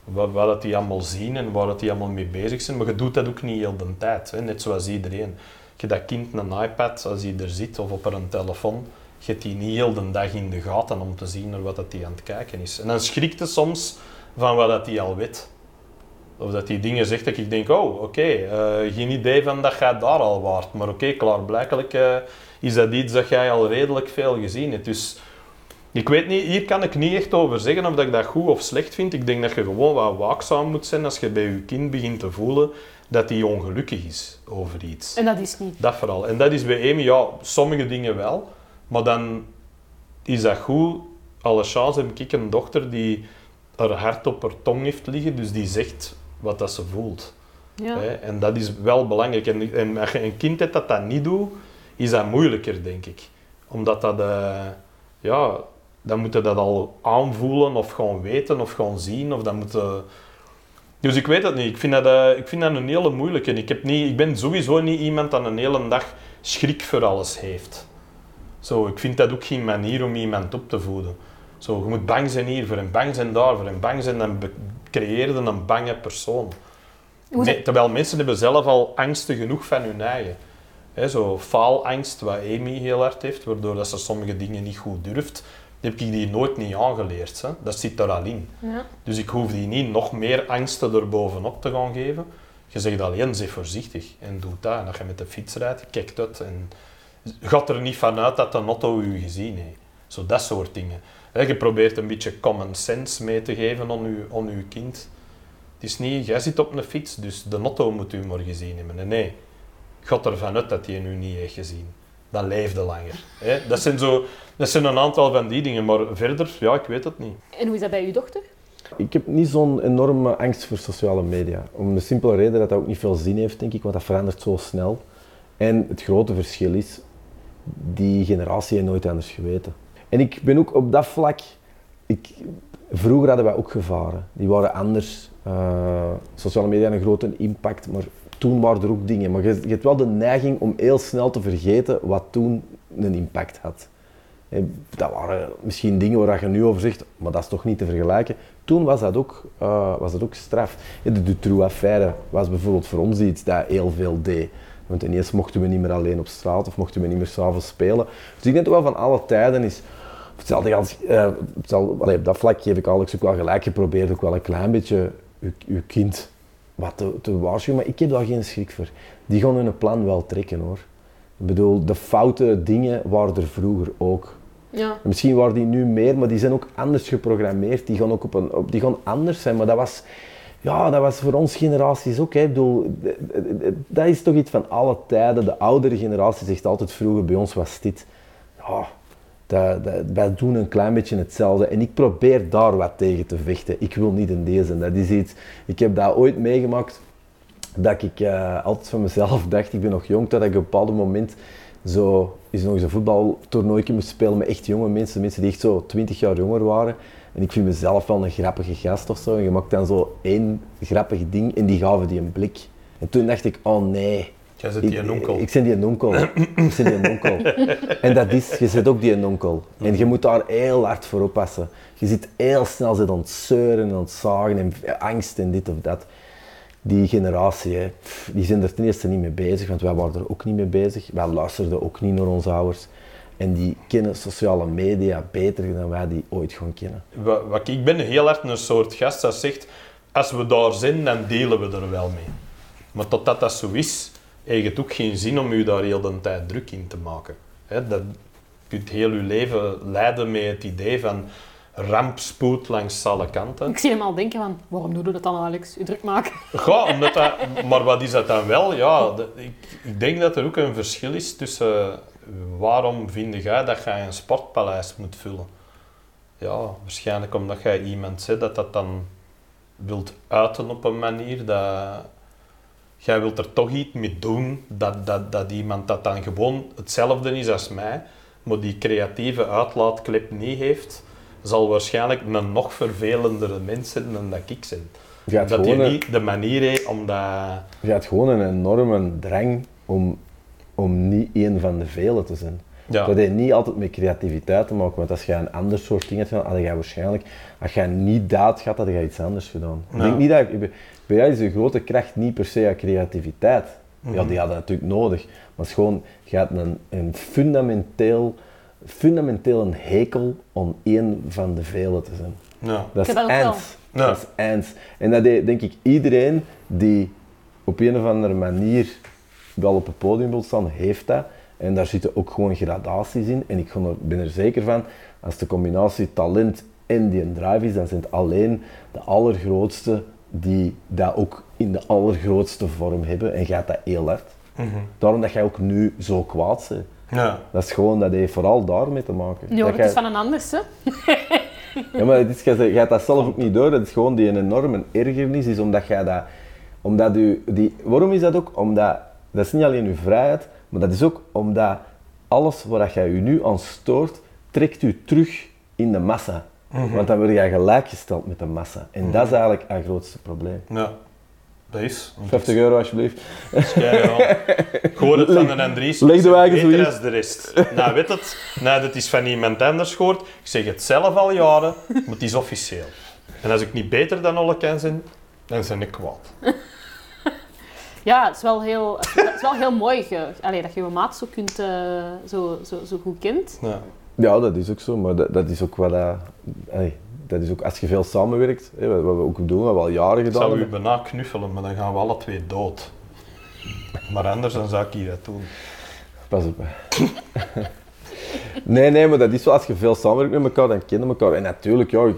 [0.04, 2.78] wat, wat dat die allemaal zien en waar dat die allemaal mee bezig zijn.
[2.78, 4.42] Maar je doet dat ook niet heel de tijd, hè?
[4.42, 5.36] net zoals iedereen.
[5.78, 9.42] Je dat kind een iPad, als hij er zit, of op een telefoon, je hebt
[9.42, 12.06] die niet heel de dag in de gaten om te zien naar wat dat die
[12.06, 12.80] aan het kijken is.
[12.80, 13.98] En dan schrikt je soms
[14.38, 15.50] van wat dat die al weet.
[16.38, 19.76] Of dat die dingen zegt dat ik denk, oh, oké, eh, geen idee van dat
[19.80, 20.74] jij daar al waart.
[20.74, 22.16] Maar oké, klaarblijkelijk eh,
[22.60, 24.86] is dat iets dat jij al redelijk veel gezien hebt.
[24.86, 25.18] Dus
[25.96, 28.48] ik weet niet, hier kan ik niet echt over zeggen of dat ik dat goed
[28.48, 29.14] of slecht vind.
[29.14, 32.20] Ik denk dat je gewoon wat waakzaam moet zijn als je bij je kind begint
[32.20, 32.70] te voelen
[33.08, 35.16] dat hij ongelukkig is over iets.
[35.16, 35.82] En dat is niet.
[35.82, 36.28] Dat vooral.
[36.28, 38.52] En dat is bij Amy, ja, sommige dingen wel.
[38.88, 39.46] Maar dan
[40.24, 41.02] is dat goed.
[41.42, 43.26] Alle chance heb ik een dochter die
[43.76, 47.34] haar hart op haar tong heeft liggen, dus die zegt wat dat ze voelt.
[47.76, 47.98] Ja.
[47.98, 48.08] Hè?
[48.08, 49.48] En dat is wel belangrijk.
[49.48, 51.52] En, en als je een kind hebt dat dat niet doet,
[51.96, 53.22] is dat moeilijker, denk ik.
[53.68, 54.68] Omdat dat, eh,
[55.20, 55.60] ja,
[56.06, 59.72] dan moet je dat al aanvoelen, of gewoon weten, of gewoon zien, of dan moet
[59.72, 60.02] je...
[61.00, 61.66] Dus ik weet het niet.
[61.66, 63.54] Ik vind dat, eh, ik vind dat een hele moeilijke.
[63.54, 67.40] Ik, heb niet, ik ben sowieso niet iemand dat een hele dag schrik voor alles
[67.40, 67.88] heeft.
[68.60, 71.16] Zo, ik vind dat ook geen manier om iemand op te voeden.
[71.58, 74.18] Zo, je moet bang zijn hier voor en bang zijn daar voor en bang zijn,
[74.18, 74.40] dan
[74.92, 76.52] creëer je een bange persoon.
[77.30, 80.38] Nee, terwijl mensen hebben zelf al angsten genoeg van hun eigen.
[80.94, 85.04] Hè, zo faalangst, wat Amy heel hard heeft, waardoor dat ze sommige dingen niet goed
[85.04, 85.44] durft,
[85.80, 87.42] die heb ik die nooit niet aangeleerd.
[87.42, 87.50] Hè.
[87.64, 88.50] Dat zit er al in.
[88.60, 88.86] Ja.
[89.04, 92.26] Dus ik hoef die niet nog meer angsten erbovenop te gaan geven.
[92.68, 94.80] Je zegt alleen, zeg voorzichtig en doe dat.
[94.80, 96.70] En als je met de fiets rijdt, kijk dat en
[97.42, 99.80] gaat er niet vanuit dat de auto u gezien heeft.
[100.08, 101.02] Zo dat soort dingen.
[101.34, 105.10] Je probeert een beetje common sense mee te geven aan je, aan uw kind.
[105.74, 108.78] Het is niet, jij zit op een fiets, dus de auto moet u maar gezien
[108.78, 108.96] hebben.
[108.96, 109.36] Nee, nee.
[110.02, 111.88] Gaat ervan uit dat hij u niet heeft gezien.
[112.36, 113.24] Dan leefde langer.
[113.40, 113.68] Hè?
[113.68, 114.24] Dat, zijn zo,
[114.56, 117.34] dat zijn een aantal van die dingen, maar verder, ja, ik weet het niet.
[117.60, 118.42] En hoe is dat bij uw dochter?
[118.98, 121.64] Ik heb niet zo'n enorme angst voor sociale media.
[121.72, 124.04] Om de simpele reden dat dat ook niet veel zin heeft, denk ik, want dat
[124.04, 125.02] verandert zo snel.
[125.58, 127.02] En het grote verschil is,
[127.94, 129.74] die generatie heeft nooit anders geweten.
[130.10, 131.40] En ik ben ook op dat vlak...
[132.06, 132.30] Ik,
[132.92, 134.28] vroeger hadden wij ook gevaren.
[134.34, 135.30] Die waren anders.
[135.44, 138.04] Eh, sociale media hadden een grote impact, maar
[138.46, 139.32] toen waren er ook dingen.
[139.32, 142.64] Maar je, je hebt wel de neiging om heel snel te vergeten wat toen
[142.98, 143.88] een impact had.
[144.50, 147.78] Eh, Dat waren misschien dingen waar je nu over zegt, maar dat is toch niet
[147.78, 148.36] te vergelijken.
[148.64, 150.78] Toen was dat ook, eh, was dat ook straf.
[151.04, 154.50] Eh, De Dutroux-affaire was bijvoorbeeld voor ons iets dat heel veel deed.
[154.88, 157.68] Want ineens mochten we niet meer alleen op straat of mochten we niet meer s'avonds
[157.68, 158.06] spelen.
[158.36, 159.82] Dus ik denk wel van alle tijden is
[160.36, 163.64] Hetzelfde als, uh, hetzelfde, allee, op dat vlak geef ik Alex ook wel gelijk.
[163.64, 166.30] geprobeerd ook wel een klein beetje je, kind
[166.76, 168.90] wat te, te waarschuwen, maar ik heb daar geen schrik voor.
[169.26, 170.80] Die gaan hun plan wel trekken hoor.
[171.38, 174.36] Ik bedoel, de foute dingen waren er vroeger ook.
[174.70, 174.98] Ja.
[175.04, 177.88] Misschien waren die nu meer, maar die zijn ook anders geprogrammeerd.
[177.88, 179.56] Die gaan ook op een, op, die gaan anders zijn.
[179.56, 180.04] Maar dat was,
[180.62, 182.34] ja, dat was voor ons generaties ook.
[182.34, 182.42] Hè.
[182.42, 182.96] Ik bedoel,
[183.88, 185.46] dat is toch iets van alle tijden.
[185.46, 188.06] De oudere generatie zegt altijd vroeger, bij ons was dit.
[188.58, 188.88] Ja,
[189.48, 191.68] dat, dat, wij doen een klein beetje hetzelfde.
[191.68, 193.76] En ik probeer daar wat tegen te vechten.
[193.80, 194.78] Ik wil niet in deze.
[194.78, 195.34] Dat is iets,
[195.66, 197.02] ik heb dat ooit meegemaakt
[197.76, 200.62] dat ik uh, altijd van mezelf dacht, ik ben nog jong, dat ik op een
[200.62, 201.36] bepaald moment
[201.86, 205.60] zo is nog eens een voetbaltoernooitje moest spelen met echt jonge mensen, mensen die echt
[205.60, 206.96] zo 20 jaar jonger waren.
[207.34, 209.36] En ik vind mezelf wel een grappige gast of zo.
[209.36, 212.68] En je maakt dan zo één grappig ding en die gaven die een blik.
[213.00, 214.32] En toen dacht ik, oh nee.
[214.56, 215.36] Jij zit die een onkel.
[215.36, 216.16] Ik, ik ben die een onkel.
[216.16, 217.38] ik ben die een onkel.
[218.02, 219.64] En dat is, je zit ook die een onkel.
[219.78, 221.70] En je moet daar heel hard voor oppassen.
[221.94, 225.76] Je zit heel snel zit aan het zeuren en ontzagen en angst en dit of
[225.82, 226.06] dat
[226.88, 227.92] die generatie, hè,
[228.34, 230.66] die zijn er ten eerste niet mee bezig, want wij waren er ook niet mee
[230.66, 231.10] bezig.
[231.14, 232.88] Wij luisterden ook niet naar onze ouders.
[233.38, 237.04] En die kennen sociale media beter dan wij die ooit gaan kennen.
[237.48, 239.68] Wat, ik ben heel erg een soort gast dat zegt,
[240.12, 242.34] als we daar zijn, dan delen we er wel mee.
[242.92, 244.12] Maar totdat dat zo is,
[244.46, 247.36] heeft ook geen zin om je daar heel de tijd druk in te maken.
[247.66, 248.02] He, dat,
[248.68, 251.26] je kunt heel je leven leiden met het idee van
[251.76, 253.70] rampspoed langs alle kanten.
[253.70, 255.76] Ik zie hem al denken van, waarom doe je dat dan Alex?
[255.76, 256.32] Je druk maken?
[256.66, 257.34] Ja, omdat dat,
[257.70, 258.76] maar wat is dat dan wel?
[258.76, 259.52] Ja, ik,
[259.84, 262.00] ik, denk dat er ook een verschil is tussen
[262.58, 265.48] waarom vind jij dat jij een sportpaleis moet vullen?
[266.38, 269.06] Ja, waarschijnlijk omdat jij iemand zegt dat dat dan
[269.76, 272.06] wilt uiten op een manier dat
[272.98, 277.38] jij wilt er toch iets mee doen dat, dat, dat iemand dat dan gewoon hetzelfde
[277.38, 278.02] is als mij,
[278.44, 281.04] maar die creatieve uitlaatklep niet heeft
[281.42, 284.90] zal waarschijnlijk een nog vervelendere mens zijn dan dat ik ben.
[285.48, 287.62] Dat hij niet de manier heeft om dat...
[287.80, 290.18] Je hebt gewoon een enorme drang om,
[290.76, 292.62] om niet één van de velen te zijn.
[292.90, 293.06] Ja.
[293.06, 296.28] Dat heeft niet altijd met creativiteit te maken, want als je een ander soort dingen
[296.30, 297.24] hebt had je waarschijnlijk,
[297.60, 299.84] als je niet dat gaat, had je iets anders gedaan.
[299.92, 300.48] Ik denk niet dat,
[301.06, 303.66] bij jou is de grote kracht niet per se creativiteit.
[304.00, 304.28] Ja, mhm.
[304.28, 305.26] die hadden natuurlijk nodig.
[305.26, 308.36] Maar het is gewoon, je hebt een, een fundamenteel
[308.86, 312.34] fundamenteel een hekel om één van de velen te zijn.
[312.60, 312.86] Ja.
[312.94, 313.78] Dat is ernst.
[313.92, 314.76] Dat is ernst.
[314.98, 317.12] En dat denk ik iedereen die
[317.64, 318.88] op een of andere manier
[319.54, 321.26] wel op het podium wil staan, heeft dat.
[321.58, 323.44] En daar zitten ook gewoon gradaties in.
[323.48, 324.84] En ik ben er zeker van,
[325.20, 330.04] als de combinatie talent en die drive is, dan zijn het alleen de allergrootste
[330.40, 333.34] die dat ook in de allergrootste vorm hebben.
[333.34, 334.34] En gaat dat heel hard.
[334.56, 336.86] Mm Daarom dat jij ook nu zo kwaad bent.
[337.10, 337.40] Ja.
[337.52, 339.56] Dat is gewoon, dat heeft vooral daarmee te maken.
[339.56, 340.60] Ja, het is van een anders, hè?
[341.98, 343.72] ja, maar het is, jij, hebt dat zelf ook niet door.
[343.72, 346.24] Dat is gewoon die enorme ergernis, is omdat jij dat...
[346.82, 348.52] Omdat u, die, waarom is dat ook?
[348.54, 348.98] Omdat,
[349.32, 351.78] dat is niet alleen uw vrijheid, maar dat is ook omdat
[352.28, 354.22] alles waar jij je nu aan stoort,
[354.52, 356.46] trekt u terug in de massa.
[356.76, 356.96] Mhm.
[356.96, 358.88] Want dan word je gelijkgesteld met de massa.
[358.92, 359.40] En dat is mhm.
[359.40, 360.64] eigenlijk het grootste probleem.
[360.70, 360.92] Ja.
[361.70, 362.16] Dat is.
[362.26, 363.22] 50 euro alsjeblieft.
[364.82, 366.00] Ik hoor het van een Andries.
[366.00, 366.86] Leg de wagen zoiets.
[366.86, 367.54] als de rest.
[367.76, 370.22] Nou, weet het, nou, dat is van iemand anders gehoord.
[370.22, 372.86] Ik zeg het zelf al jaren, maar het is officieel.
[373.42, 375.04] En als ik niet beter dan alle kan zijn,
[375.46, 376.34] dan ben ik kwaad.
[378.04, 380.88] Ja, het is wel heel, het is wel heel mooi ge, allee, dat je je
[380.88, 381.68] maat zo, kunt, uh,
[382.28, 383.60] zo, zo, zo goed kent.
[383.62, 383.82] Ja.
[384.16, 385.92] Ja, dat is ook zo, maar dat, dat is ook wat...
[385.92, 386.12] Uh,
[387.28, 390.24] dat is ook als je veel samenwerkt, wat we ook doen, wat we al jaren
[390.24, 390.60] gedaan hebben.
[390.60, 392.92] Ik zou u bijna knuffelen, maar dan gaan we alle twee dood.
[394.14, 395.42] Maar anders dan zou ik hier dat doen.
[396.28, 396.56] Pas op.
[398.64, 401.34] nee, nee, maar dat is wel als je veel samenwerkt met elkaar, dan kennen elkaar.
[401.34, 402.12] En natuurlijk, ja,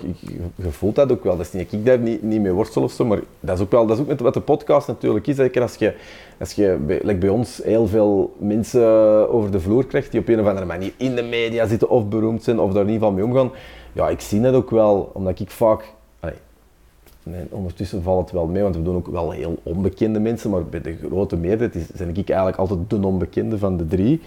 [0.56, 1.38] je voelt dat ook wel.
[1.38, 3.72] Dat is niet ik daar niet, niet mee worstel of zo, maar dat is ook
[3.72, 5.36] wel dat is ook met wat de podcast natuurlijk is.
[5.36, 5.94] Zeker als je,
[6.40, 8.86] als je bij, bij ons heel veel mensen
[9.30, 12.08] over de vloer krijgt die op een of andere manier in de media zitten of
[12.08, 13.52] beroemd zijn of daar ieder geval mee omgaan
[13.98, 15.94] ja, ik zie dat ook wel, omdat ik vaak...
[17.24, 20.66] nee, ondertussen valt het wel mee, want we doen ook wel heel onbekende mensen, maar
[20.66, 24.22] bij de grote meerderheid ben ik eigenlijk altijd de onbekende van de drie.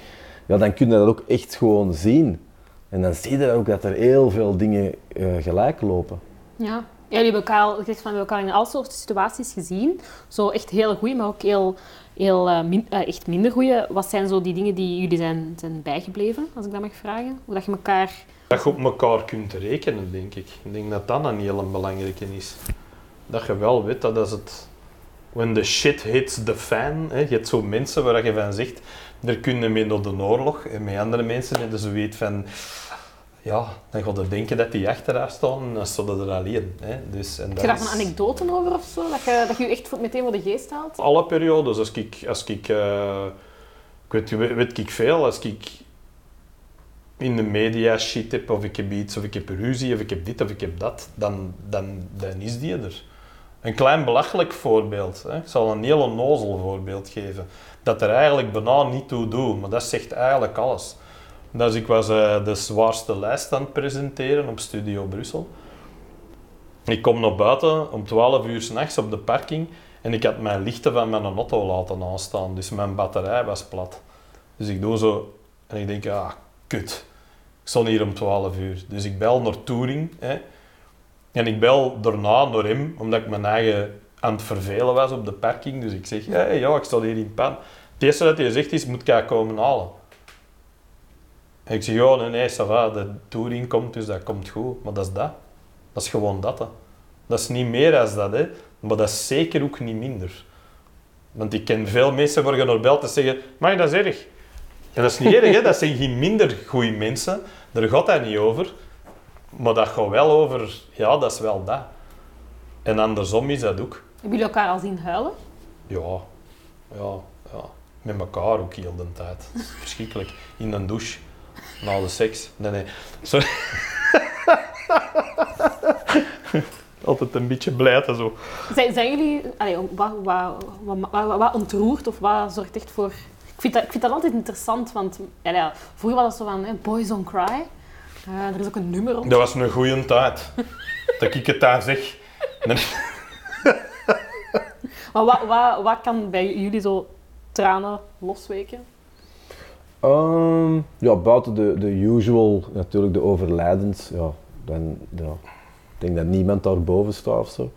[0.51, 2.41] Ja, dan kun je dat ook echt gewoon zien.
[2.89, 6.21] En dan zie je ook dat er heel veel dingen uh, gelijk lopen.
[6.57, 6.67] Ja.
[6.67, 10.01] ja, jullie hebben elkaar, van, we elkaar in al soorten situaties gezien.
[10.29, 11.75] Zo echt heel goed, maar ook heel,
[12.17, 13.87] heel uh, echt minder goede.
[13.91, 17.39] Wat zijn zo die dingen die jullie zijn, zijn bijgebleven, als ik dat mag vragen?
[17.45, 20.47] Hoe dat je elkaar dat je op elkaar kunt rekenen, denk ik.
[20.63, 22.55] Ik denk dat dat een heel belangrijke is.
[23.27, 24.69] Dat je wel weet dat als het...
[25.33, 28.81] When the shit hits the fan, hè, je hebt zo mensen waar je van zegt,
[29.25, 30.65] er kunnen mee door de oorlog.
[30.65, 32.45] En met andere mensen hebben ze weet van...
[33.43, 36.75] ja, dan ga je denken dat die achter staan en dan stonden er alleen.
[36.83, 36.97] Hè.
[37.11, 39.11] Dus, en Heb je daar is- een anekdote over of zo?
[39.11, 40.99] Dat je, dat je je echt meteen voor de geest haalt?
[40.99, 41.79] alle periodes.
[41.79, 43.25] Als ik, als ik, eh,
[44.11, 45.69] ik weet, weet ik veel, als ik
[47.17, 50.11] in de media shit heb, of ik heb iets, of ik heb ruzie, of ik
[50.11, 53.03] heb dit, of ik heb dat, dan, dan, dan is die er.
[53.61, 55.23] Een klein belachelijk voorbeeld.
[55.29, 55.37] Hè.
[55.37, 57.47] Ik zal een heel onnozel voorbeeld geven.
[57.83, 60.97] Dat er eigenlijk bijna niet toe doet, maar dat zegt eigenlijk alles.
[61.51, 65.49] Dus ik was eh, de zwaarste lijst aan het presenteren op Studio Brussel.
[66.85, 69.69] Ik kom naar buiten om 12 uur s'nachts op de parking
[70.01, 74.01] en ik had mijn lichten van mijn auto laten aanstaan, dus mijn batterij was plat.
[74.57, 75.35] Dus ik doe zo
[75.67, 76.31] en ik denk, ah,
[76.67, 77.05] kut.
[77.63, 78.85] Ik stond hier om 12 uur.
[78.89, 80.11] Dus ik bel naar Touring.
[80.19, 80.41] Hè.
[81.33, 85.25] En ik bel daarna naar hem, omdat ik mijn eigen aan het vervelen was op
[85.25, 85.83] de parking.
[85.83, 87.57] Dus ik zeg, hey, ja, ik sta hier in pan.
[87.95, 89.89] Het eerste dat hij zegt is, moet ik komen halen?
[91.65, 94.85] En ik zeg, ja, nee, nee, va, de Touring komt, dus dat komt goed.
[94.85, 95.33] Maar dat is dat.
[95.93, 96.69] Dat is gewoon dat.
[97.27, 98.49] Dat is niet meer dan dat, hè.
[98.81, 100.45] maar dat is zeker ook niet minder.
[101.33, 104.27] Want ik ken veel mensen waar je naar belt en zeggen, maar dat is erg.
[104.93, 105.63] En dat is niet erg, hè.
[105.63, 107.43] dat zijn geen minder goede mensen.
[107.71, 108.73] Daar gaat dat niet over.
[109.51, 111.83] Maar dat gaat wel over, ja, dat is wel dat.
[112.83, 114.03] En andersom is dat ook.
[114.21, 115.33] Hebben jullie elkaar al zien huilen?
[115.87, 116.21] Ja,
[116.95, 117.15] ja,
[117.53, 117.65] ja.
[118.03, 119.49] Met elkaar ook heel de tijd.
[119.53, 120.33] Dat is verschrikkelijk.
[120.57, 121.19] In een douche.
[121.85, 122.51] Na de seks.
[122.57, 122.85] Nee, nee.
[123.23, 123.47] Sorry.
[127.05, 128.37] Altijd een beetje blijten zo.
[128.75, 129.43] Zijn, zijn jullie...
[129.59, 133.13] Allee, wat, wat, wat, wat, wat ontroert of wat zorgt echt voor...
[133.47, 136.51] Ik vind dat, ik vind dat altijd interessant, want ja, ja, vroeger was het zo
[136.51, 137.67] van hè, Boys Don't Cry.
[138.27, 139.31] Eh, er is ook een nummer op.
[139.31, 140.53] Dat was een goede tijd.
[141.19, 142.17] dat ik het daar zeg.
[142.65, 142.77] Nee,
[145.13, 147.07] Maar wat, wat, wat kan bij jullie zo
[147.53, 148.79] tranen losweken?
[150.01, 154.31] Ehm, ja, buiten de, de usual, natuurlijk de overlijdens, ja,
[154.65, 155.27] dan, ik
[155.99, 157.71] denk dat niemand daarboven staat of zo.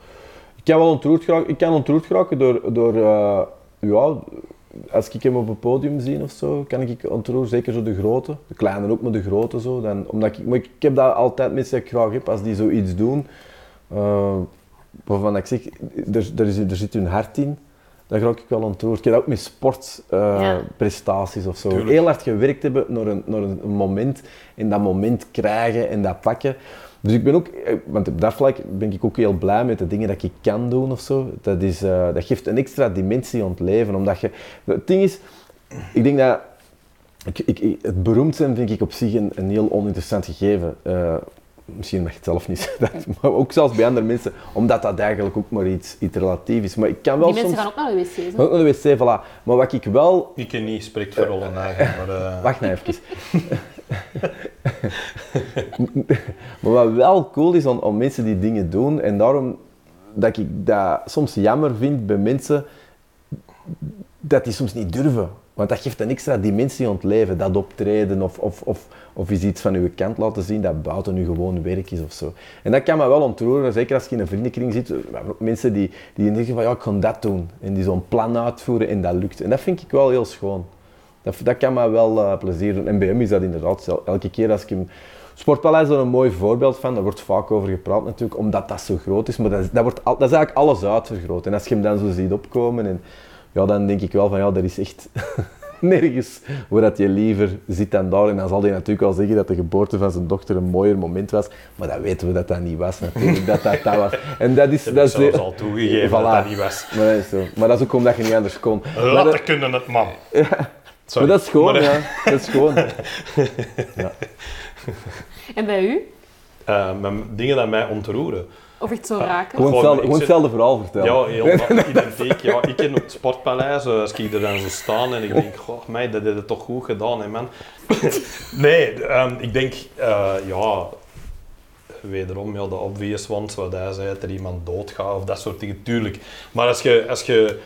[0.56, 3.42] Ik kan wel ontroerd geraken, ik kan ontroerd geraken door, door eh,
[3.80, 4.18] ja,
[4.92, 7.96] als ik hem op een podium zie of zo, kan ik ontroerd, zeker zo de
[7.96, 9.82] grote, de kleine ook, maar de grote zo.
[9.82, 12.56] Dan, omdat ik, maar ik, heb dat altijd met dat ik graag heb, als die
[12.56, 13.28] zoiets doen,
[13.88, 14.36] eh,
[15.04, 15.62] waarvan ik zeg,
[16.14, 17.58] er, er, is, er zit hun hart in,
[18.08, 18.98] dan raak ik wel ontroerd.
[18.98, 19.44] Ik heb dat ook met Ja.
[19.44, 21.70] sportprestaties of zo.
[21.70, 21.90] Tuurlijk.
[21.90, 24.22] Heel hard gewerkt hebben naar een, naar een moment
[24.56, 26.56] en dat moment krijgen en dat pakken.
[27.00, 29.78] Dus ik ben ook, eh, want op dat vlak ben ik ook heel blij met
[29.78, 31.32] de dingen dat ik kan doen of zo.
[31.42, 33.96] Dat, is, eh, dat geeft een extra dimensie aan het leven.
[33.96, 34.32] Omdat je,
[34.64, 35.20] het ding is,
[35.94, 36.40] ik denk dat
[37.26, 40.76] ik, ik, het beroemd zijn vind ik op zich een, een heel oninteressant gegeven.
[40.82, 41.16] Eh,
[41.66, 45.00] misschien mag je het zelf niet zeggen, maar ook zelfs bij andere mensen, omdat dat
[45.00, 46.76] eigenlijk ook maar iets, iets relatief is.
[46.76, 47.74] Maar ik kan wel Die mensen soms...
[47.74, 48.44] gaan ook naar de hè?
[48.44, 49.44] Ook naar de wc, voilà.
[49.44, 50.32] Maar wat ik wel...
[50.36, 51.94] Ik ken niet, spreekt voor alle eigen.
[51.98, 52.96] Maar, eh, Wacht nou even.
[56.62, 59.58] maar wat wel cool is aan mensen die dingen doen, en daarom
[60.14, 62.66] dat ik dat soms jammer vind bij mensen,
[64.20, 65.30] dat die soms niet durven.
[65.54, 69.30] Want dat geeft een extra dimensie aan het leven, dat optreden of, of, of, of
[69.30, 72.34] eens iets van uw kant laten zien dat buiten uw gewoon werk is of zo.
[72.64, 74.94] En dat kan me wel ontroeren, zeker als je in een vriendenkring zit.
[75.38, 77.50] Mensen die, die denken van ja, ik ga dat doen.
[77.62, 79.42] En die zo'n plan uitvoeren en dat lukt.
[79.42, 80.66] En dat vind ik wel heel schoon.
[81.22, 82.88] Dat, dat kan me wel eh, plezier doen.
[82.88, 84.88] En is dat inderdaad elke keer als ik hem...
[85.34, 88.82] Sportpaleis is er een mooi voorbeeld van, daar wordt vaak over gepraat natuurlijk, omdat dat
[88.82, 89.38] zo groot is.
[89.38, 91.46] Maar dat is, dat wordt, dat is eigenlijk alles uitvergroot.
[91.46, 93.02] En als je hem dan zo ziet opkomen, en,
[93.54, 95.10] ja, dan denk ik wel van ja, er is echt
[95.80, 98.28] nergens waar dat je liever zit dan daar.
[98.28, 100.98] En dan zal hij natuurlijk wel zeggen dat de geboorte van zijn dochter een mooier
[100.98, 101.48] moment was.
[101.76, 104.12] Maar dat weten we dat dat niet was natuurlijk, dat dat, dat was.
[104.40, 104.84] En dat is...
[104.94, 106.86] dat is zelfs al toegegeven dat dat niet was.
[106.96, 107.44] Maar dat is zo.
[107.56, 108.82] Maar dat is ook omdat je niet anders kon.
[108.96, 110.08] Maar dat- Laten kunnen het, man.
[111.06, 111.28] Sorry.
[111.28, 112.00] maar dat is gewoon, Maar, ja.
[112.26, 112.76] Dat is gewoon.
[115.56, 116.12] En bij u?
[116.66, 118.46] eh, mijn dingen die mij ontroeren.
[118.84, 119.58] Of echt zo raken?
[119.58, 121.14] Gewoon hetzelfde, ik gewoon zit- hetzelfde verhaal vertellen.
[121.14, 121.48] Ja, heel
[121.90, 122.40] identiek.
[122.42, 125.56] Ja, ik in het sportpaleis, eh, als ik er dan zo staan en ik denk,
[125.66, 127.48] goh, mij, dat heb je toch goed gedaan, hè, man.
[128.58, 130.88] nee, ehm, ik denk, eh, ja,
[132.02, 135.60] wederom, ja, de obvious ones, wat hij zei, dat er iemand doodgaat of dat soort
[135.60, 136.20] dingen, tuurlijk.
[136.52, 137.60] Maar als je, als je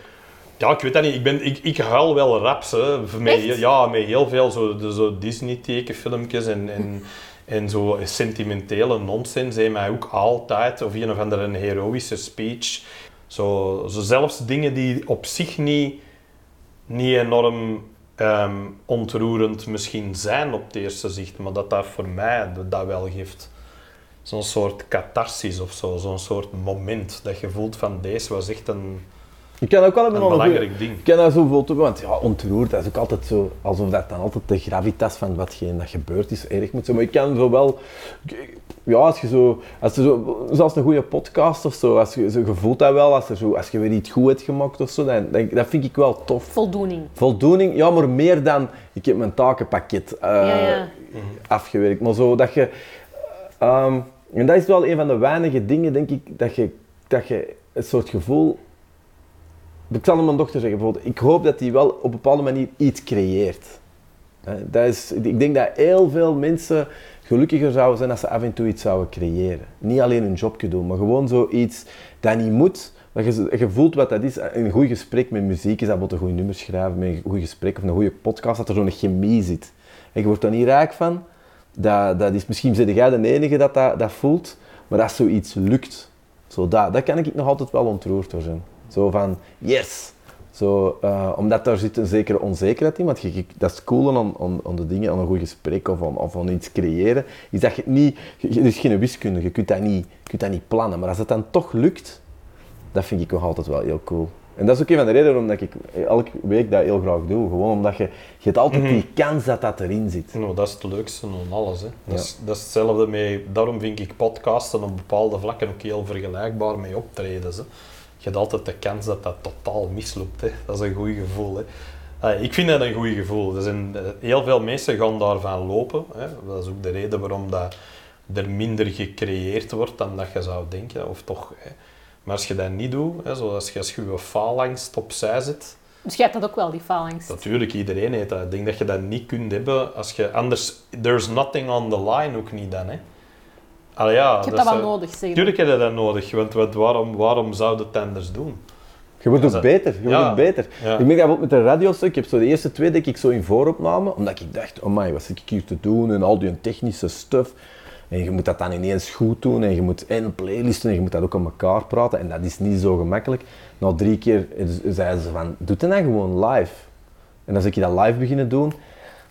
[0.57, 2.97] ja, ik weet dat niet, ik, ben, ik, ik huil wel raps, hè.
[3.20, 6.70] Met, ja, met heel veel zo, de- zo Disney-tekenfilmpjes en...
[6.76, 7.03] en
[7.48, 12.82] en zo sentimentele nonsens heeft mij ook altijd, of een of andere een heroïsche speech,
[13.28, 16.02] zo, zo zelfs dingen die op zich niet,
[16.86, 22.52] niet enorm ehm, ontroerend misschien zijn op het eerste zicht, maar dat dat voor mij
[22.70, 23.52] dat wel geeft.
[24.22, 28.68] Zo'n soort catharsis of zo, zo'n soort moment dat je voelt van deze was echt
[28.68, 29.02] een,
[29.60, 30.97] Ik kan ook wel hebben Een nog belangrijk goeie- ding.
[30.99, 34.10] Ik kan dat zo bijvoorbeeld, want ja, ontroerd, dat is ook altijd zo, alsof dat
[34.10, 36.97] dan altijd de gravitas van watgeen dat gebeurd is erg moet zijn.
[36.97, 37.80] Maar ik kan zo wel,
[38.84, 42.30] ja, als je zo, als je zo, zoals een goede podcast of zo, als je,
[42.32, 44.82] zo, je voelt dat wel, als, er zo, als je weer iets goed hebt gemaakt
[44.82, 46.43] of zo, dan, dan, dat vind ik wel tof.
[46.43, 47.01] Voldoening.
[47.14, 50.88] Voldoening, ja, maar meer dan, ik heb mijn takenpakket eh, Ja, ja.
[51.47, 52.01] afgewerkt.
[52.01, 52.70] Maar zo dat je,
[53.58, 53.99] ehm,
[54.34, 56.70] en dat is wel een van de weinige dingen, denk ik, dat je,
[57.08, 58.58] dat je een soort gevoel
[59.91, 62.43] ik zal aan mijn dochter zeggen, bijvoorbeeld, ik hoop dat hij wel op een bepaalde
[62.43, 63.65] manier iets creëert.
[64.65, 66.88] Dat is, ik denk dat heel veel mensen
[67.21, 69.65] gelukkiger zouden zijn als ze af en toe iets zouden creëren.
[69.77, 71.85] Niet alleen een jobje doen, maar gewoon zoiets
[72.19, 72.93] dat niet moet.
[73.11, 74.38] Dat je, voelt wat dat is.
[74.53, 77.39] Een goed gesprek met muziek is dat bijvoorbeeld een goed nummer schrijven, met een goed
[77.39, 79.73] gesprek of een goede podcast, dat er zo'n chemie zit.
[80.11, 81.23] En je wordt er niet rijk van.
[81.77, 84.57] Dat, dat is, misschien ben jij de enige dat, dat dat voelt,
[84.88, 86.11] maar als zoiets lukt,
[86.47, 88.63] zo dat, dat kan ik nog altijd wel ontroerd door zijn.
[88.88, 90.11] Zo van, yes!
[90.51, 94.33] Zo, eh, omdat daar zit een zekere onzekerheid in, want je, dat is cool aan,
[94.39, 97.59] aan, aan de dingen, aan een goed gesprek of aan, of aan iets creëren, is
[97.59, 100.41] dat je het niet, je, het is geen wiskunde, je kunt, dat niet, je kunt
[100.41, 102.21] dat niet plannen, maar als het dan toch lukt,
[102.91, 104.29] dat vind ik nog altijd wel heel cool.
[104.55, 105.71] En dat is ook een van de redenen waarom ik
[106.07, 109.61] elke week dat heel graag doe, gewoon omdat je, je hebt altijd die kans dat
[109.61, 110.33] dat erin zit.
[110.33, 111.81] Nou, dat is het leukste aan alles.
[111.81, 111.88] Hè.
[112.03, 113.45] Dat, is, dat is hetzelfde mee.
[113.51, 117.57] Daarom vind ik podcasten op bepaalde vlakken ook heel vergelijkbaar met optredens.
[117.57, 117.63] Hè.
[118.28, 120.41] Je hebt altijd de kans dat dat totaal misloopt.
[120.41, 120.49] Hè.
[120.65, 121.57] Dat is een goed gevoel.
[121.57, 121.63] Hè.
[122.19, 123.55] Ah, ik vind dat een goed gevoel.
[123.55, 126.05] Er zijn, eh, heel veel mensen gaan daarvan lopen.
[126.15, 126.28] Hè.
[126.47, 127.75] Dat is ook de reden waarom dat
[128.34, 131.09] er minder gecreëerd wordt dan dat je zou denken.
[131.09, 131.69] Of toch, hè.
[132.23, 135.78] Maar als je dat niet doet, hè, zoals je als je je faalangst opzij zet,
[136.01, 137.30] Dus jij hebt dat ook wel, die faalangst.
[137.30, 138.41] Natuurlijk, iedereen heeft dat.
[138.41, 140.73] Ik denk dat je dat niet kunt hebben als je anders...
[141.01, 142.99] There's nothing on the line ook niet dan, hè.
[143.98, 145.34] Allee, ja, Je hebt dat wel eh, nodig, zeg.
[145.34, 148.56] Tuurlijk heb je dat nodig, want wat, waarom, waarom zou je het anders doen?
[149.22, 150.34] Je wordt ook dat- beter, je wordt Ja.
[150.34, 150.68] beter.
[150.84, 150.98] Ja.
[150.98, 153.18] Ik merk dat bijvoorbeeld met de radiostuk, ik heb zo de eerste twee denk ik
[153.18, 156.24] zo in vooropname, omdat ik dacht, oh my, wat zit ik hier te doen en
[156.24, 157.54] al die technische stuff.
[158.08, 161.02] En je moet dat dan ineens goed doen en je moet en playlisten en je
[161.02, 163.41] moet dat ook aan elkaar praten en dat is niet zo gemakkelijk.
[163.78, 164.48] Na drie keer
[164.88, 166.72] zeiden ze van, doe het dan gewoon live.
[167.45, 168.74] En als ik dat live beginnen doen,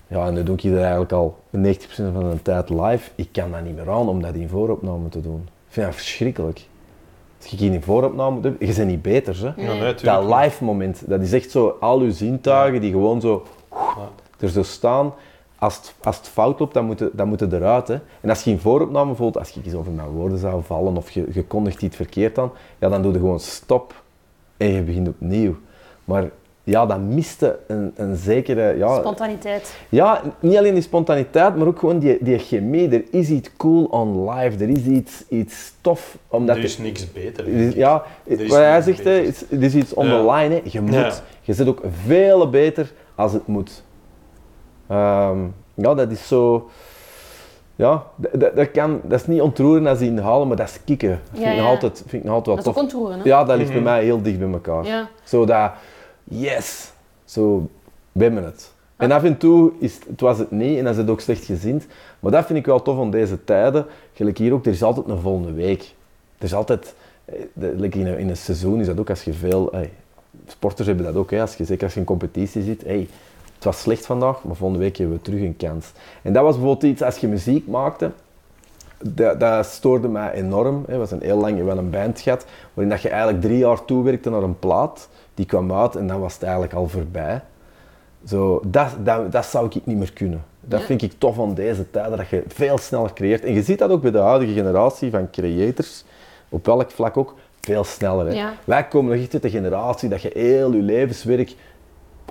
[0.06, 3.50] ja, en dan doe ik dat eigenlijk al 90% van de tijd live, ik kan
[3.50, 5.40] dat niet meer aan om dat in vooropname te doen.
[5.66, 6.66] Ik vind dat verschrikkelijk.
[7.38, 9.62] Als je hier in vooropname doet, je bent niet beter, hè.
[9.62, 13.46] Ja, nee, Dat live moment, dat is echt zo al uw zintuigen die gewoon zo
[14.38, 15.14] er zo staan.
[15.58, 17.88] Als het, als het fout loopt, dan moet het, dan moet het eruit.
[17.88, 17.98] Hè.
[18.20, 21.10] En als je in vooropname voelt, als je iets over mijn woorden zou vallen of
[21.10, 24.02] je, je kondigt iets verkeerd aan, ja, dan doe je gewoon stop
[24.56, 25.56] en je begint opnieuw.
[26.04, 26.30] Maar
[26.66, 28.76] ja, dan miste een, een zekere...
[28.76, 29.76] Ja, Spontaniteit.
[29.88, 32.88] ja, niet alleen die spontaniteit, maar ook gewoon die, die chemie.
[32.90, 36.18] Er is iets cool on live, er is iets, iets tof.
[36.28, 37.44] Omdat Er is niks beter.
[37.46, 40.06] er is- vind ja, Er is wat hij zegt, hè, is, er is iets on
[40.06, 40.16] Ja.
[40.18, 40.54] the line.
[40.54, 40.60] Hè.
[40.64, 40.94] Je moet.
[40.94, 41.12] Ja.
[41.40, 43.82] Je zit ook veel beter als het moet.
[44.88, 45.38] Ehm,
[45.74, 46.68] ja, dat is zo...
[47.76, 51.20] Ja, dat, dat, dat kan, dat is niet ontroeren als inhalen, maar dat is kicken.
[51.32, 52.98] Vind, Ja, ik nog altijd, vind ik nog altijd Dat wel is ook tof.
[53.00, 53.24] ontroeren, hè?
[53.36, 53.82] Ja, dat ligt Mhm.
[53.82, 54.84] bij mij heel dicht bij elkaar.
[54.84, 55.08] Ja.
[55.24, 55.70] Zo dat,
[56.28, 56.92] yes,
[57.24, 57.68] zo,
[58.12, 58.74] we het.
[58.96, 61.44] En af en toe is, het was het niet en dan is het ook slecht
[61.44, 61.86] gezind.
[62.20, 63.86] Maar dat vind ik wel tof aan deze tijden.
[64.12, 65.94] Gelijk hier ook, er is altijd een volgende week.
[66.38, 67.34] Er is altijd, eh,
[67.94, 69.72] in, een, in een seizoen is dat ook als je veel,
[70.46, 72.82] sporters hebben dat ook, hè, als je, zeker als je in competitie zit.
[72.82, 73.08] Hey,
[73.54, 75.92] het was slecht vandaag, maar volgende week hebben we terug een kans.
[76.22, 78.10] En dat was bijvoorbeeld iets, als je muziek maakte,
[78.98, 80.84] dat, dat stoorde mij enorm.
[80.86, 83.84] Het was een heel lang wel een band gehad, waarin dat je eigenlijk drie jaar
[83.84, 85.08] toewerkte naar een plaat.
[85.36, 87.40] Die kwam uit en dan was het eigenlijk al voorbij.
[88.24, 90.44] Zo, dat, dat, dat zou ik niet meer kunnen.
[90.60, 90.86] Dat Ja.
[90.86, 93.44] vind ik tof aan deze tijden, dat je veel sneller creëert.
[93.44, 96.04] En je ziet dat ook bij de huidige generatie van creators,
[96.48, 98.26] op welk vlak ook, veel sneller.
[98.26, 98.32] Hè.
[98.32, 98.52] Ja.
[98.64, 101.54] Wij komen nog echt uit de generatie dat je heel je levenswerk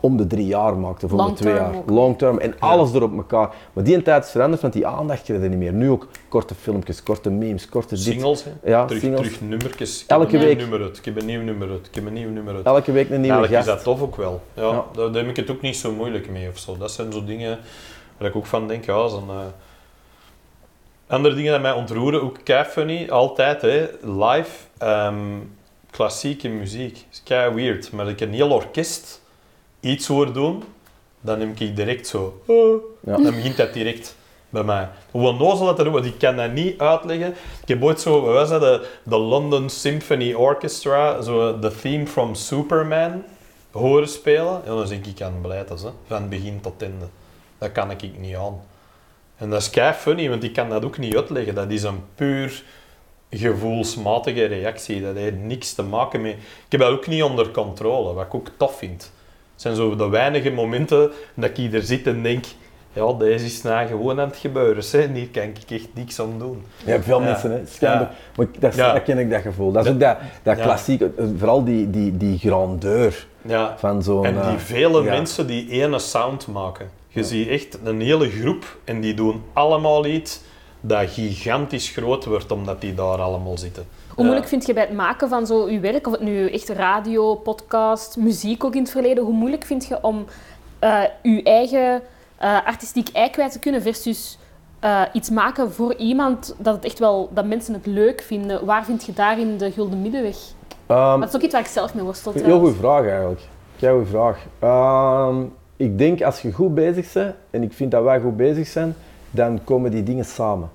[0.01, 1.75] om de drie jaar maakt, of om de twee jaar.
[1.75, 1.89] ook.
[1.89, 3.53] Long term en alles erop elkaar.
[3.73, 5.73] Maar die tijd is veranderd, want die aandacht krijg je niet meer.
[5.73, 8.03] Nu ook korte filmpjes, korte memes, korte dit.
[8.03, 8.51] Singles, hè.
[8.71, 9.21] Ja, terug, singles.
[9.21, 10.03] terug nummertjes.
[10.03, 10.57] Ik Elke heb een nieuw week.
[10.59, 10.97] nummer uit.
[10.97, 11.87] Ik heb een nieuw nummer uit.
[11.87, 12.65] Ik heb een nieuw nummer uit.
[12.65, 13.77] Elke week een nieuwe Eigenlijk gast.
[13.77, 14.41] is dat tof ook wel.
[14.53, 14.83] Ja, Ja.
[14.93, 16.77] Daar, daar heb ik het ook niet zo moeilijk mee of zo.
[16.77, 17.59] Dat zijn zo dingen
[18.17, 19.29] waar ik ook van denk, ja, zo'n...
[19.29, 19.35] eh,
[21.07, 25.15] Andere dingen die mij ontroeren, ook kei funny, altijd, hè, live, ehm,
[25.91, 27.05] klassieke muziek.
[27.11, 29.21] is kei weird, maar ik een heel orkest
[29.79, 30.63] iets hoor doen,
[31.21, 32.41] dan neem ik direct zo...
[33.03, 33.17] Ja.
[33.17, 34.15] Dan begint dat direct
[34.49, 34.89] bij mij.
[35.11, 37.35] Hoe onnozel dat er want ik kan dat niet uitleggen.
[37.61, 42.07] Ik heb ooit zo, wat was dat, de, de London Symphony Orchestra, zo de theme
[42.07, 43.23] from Superman,
[43.71, 44.61] horen spelen.
[44.65, 47.05] En dan denk ik aan blijtes, hè, van begin tot einde.
[47.57, 48.61] Dat kan ik niet aan.
[49.37, 51.55] En dat is kei funny, want ik kan dat ook niet uitleggen.
[51.55, 52.63] Dat is een puur
[53.29, 55.01] gevoelsmatige reactie.
[55.01, 56.33] Dat heeft niks te maken met...
[56.33, 59.11] Ik heb dat ook niet onder controle, wat ik ook tof vind.
[59.55, 62.45] Het zijn zo de weinige momenten dat ik hier zit en denk...
[62.93, 64.83] Ja, deze is nou gewoon aan het gebeuren.
[64.91, 65.07] Hè.
[65.13, 66.63] Hier kan ik echt niks aan doen.
[66.85, 67.25] Je hebt veel Ja.
[67.25, 67.61] mensen, hè.
[67.65, 68.01] Schijnbaar.
[68.01, 68.15] Ja.
[68.35, 68.93] Maar dat, Ja.
[68.93, 69.71] dat ken ik, dat gevoel.
[69.71, 70.63] Dat is ook dat, dat Ja.
[70.63, 73.27] klassieke, eh, vooral die, die, die grandeur
[73.77, 74.25] van zo'n...
[74.25, 76.89] En die eh, vele mensen die ene sound maken.
[77.07, 80.41] Je ziet echt een hele groep en die doen allemaal iets
[80.81, 83.85] dat gigantisch groot wordt omdat die daar allemaal zitten.
[84.15, 86.69] Hoe moeilijk vind je bij het maken van zo je werk, of het nu echt
[86.69, 90.25] radio, podcast, muziek ook in het verleden, hoe moeilijk vind je om
[90.79, 92.01] eh je eigen
[92.37, 94.37] eh, artistiek ei kwijt te kunnen versus
[94.79, 98.65] eh, iets maken voor iemand dat, het echt wel, dat mensen het leuk vinden?
[98.65, 100.37] Waar vind je daarin de gulden middenweg?
[100.85, 103.41] Ehm, Dat is ook iets waar ik zelf mee worstel Heel goede vraag eigenlijk.
[103.79, 104.45] Heel goede vraag.
[104.59, 105.43] Ehm,
[105.77, 108.95] ik denk als je goed bezig bent, en ik vind dat wij goed bezig zijn,
[109.31, 110.69] dan komen die dingen samen.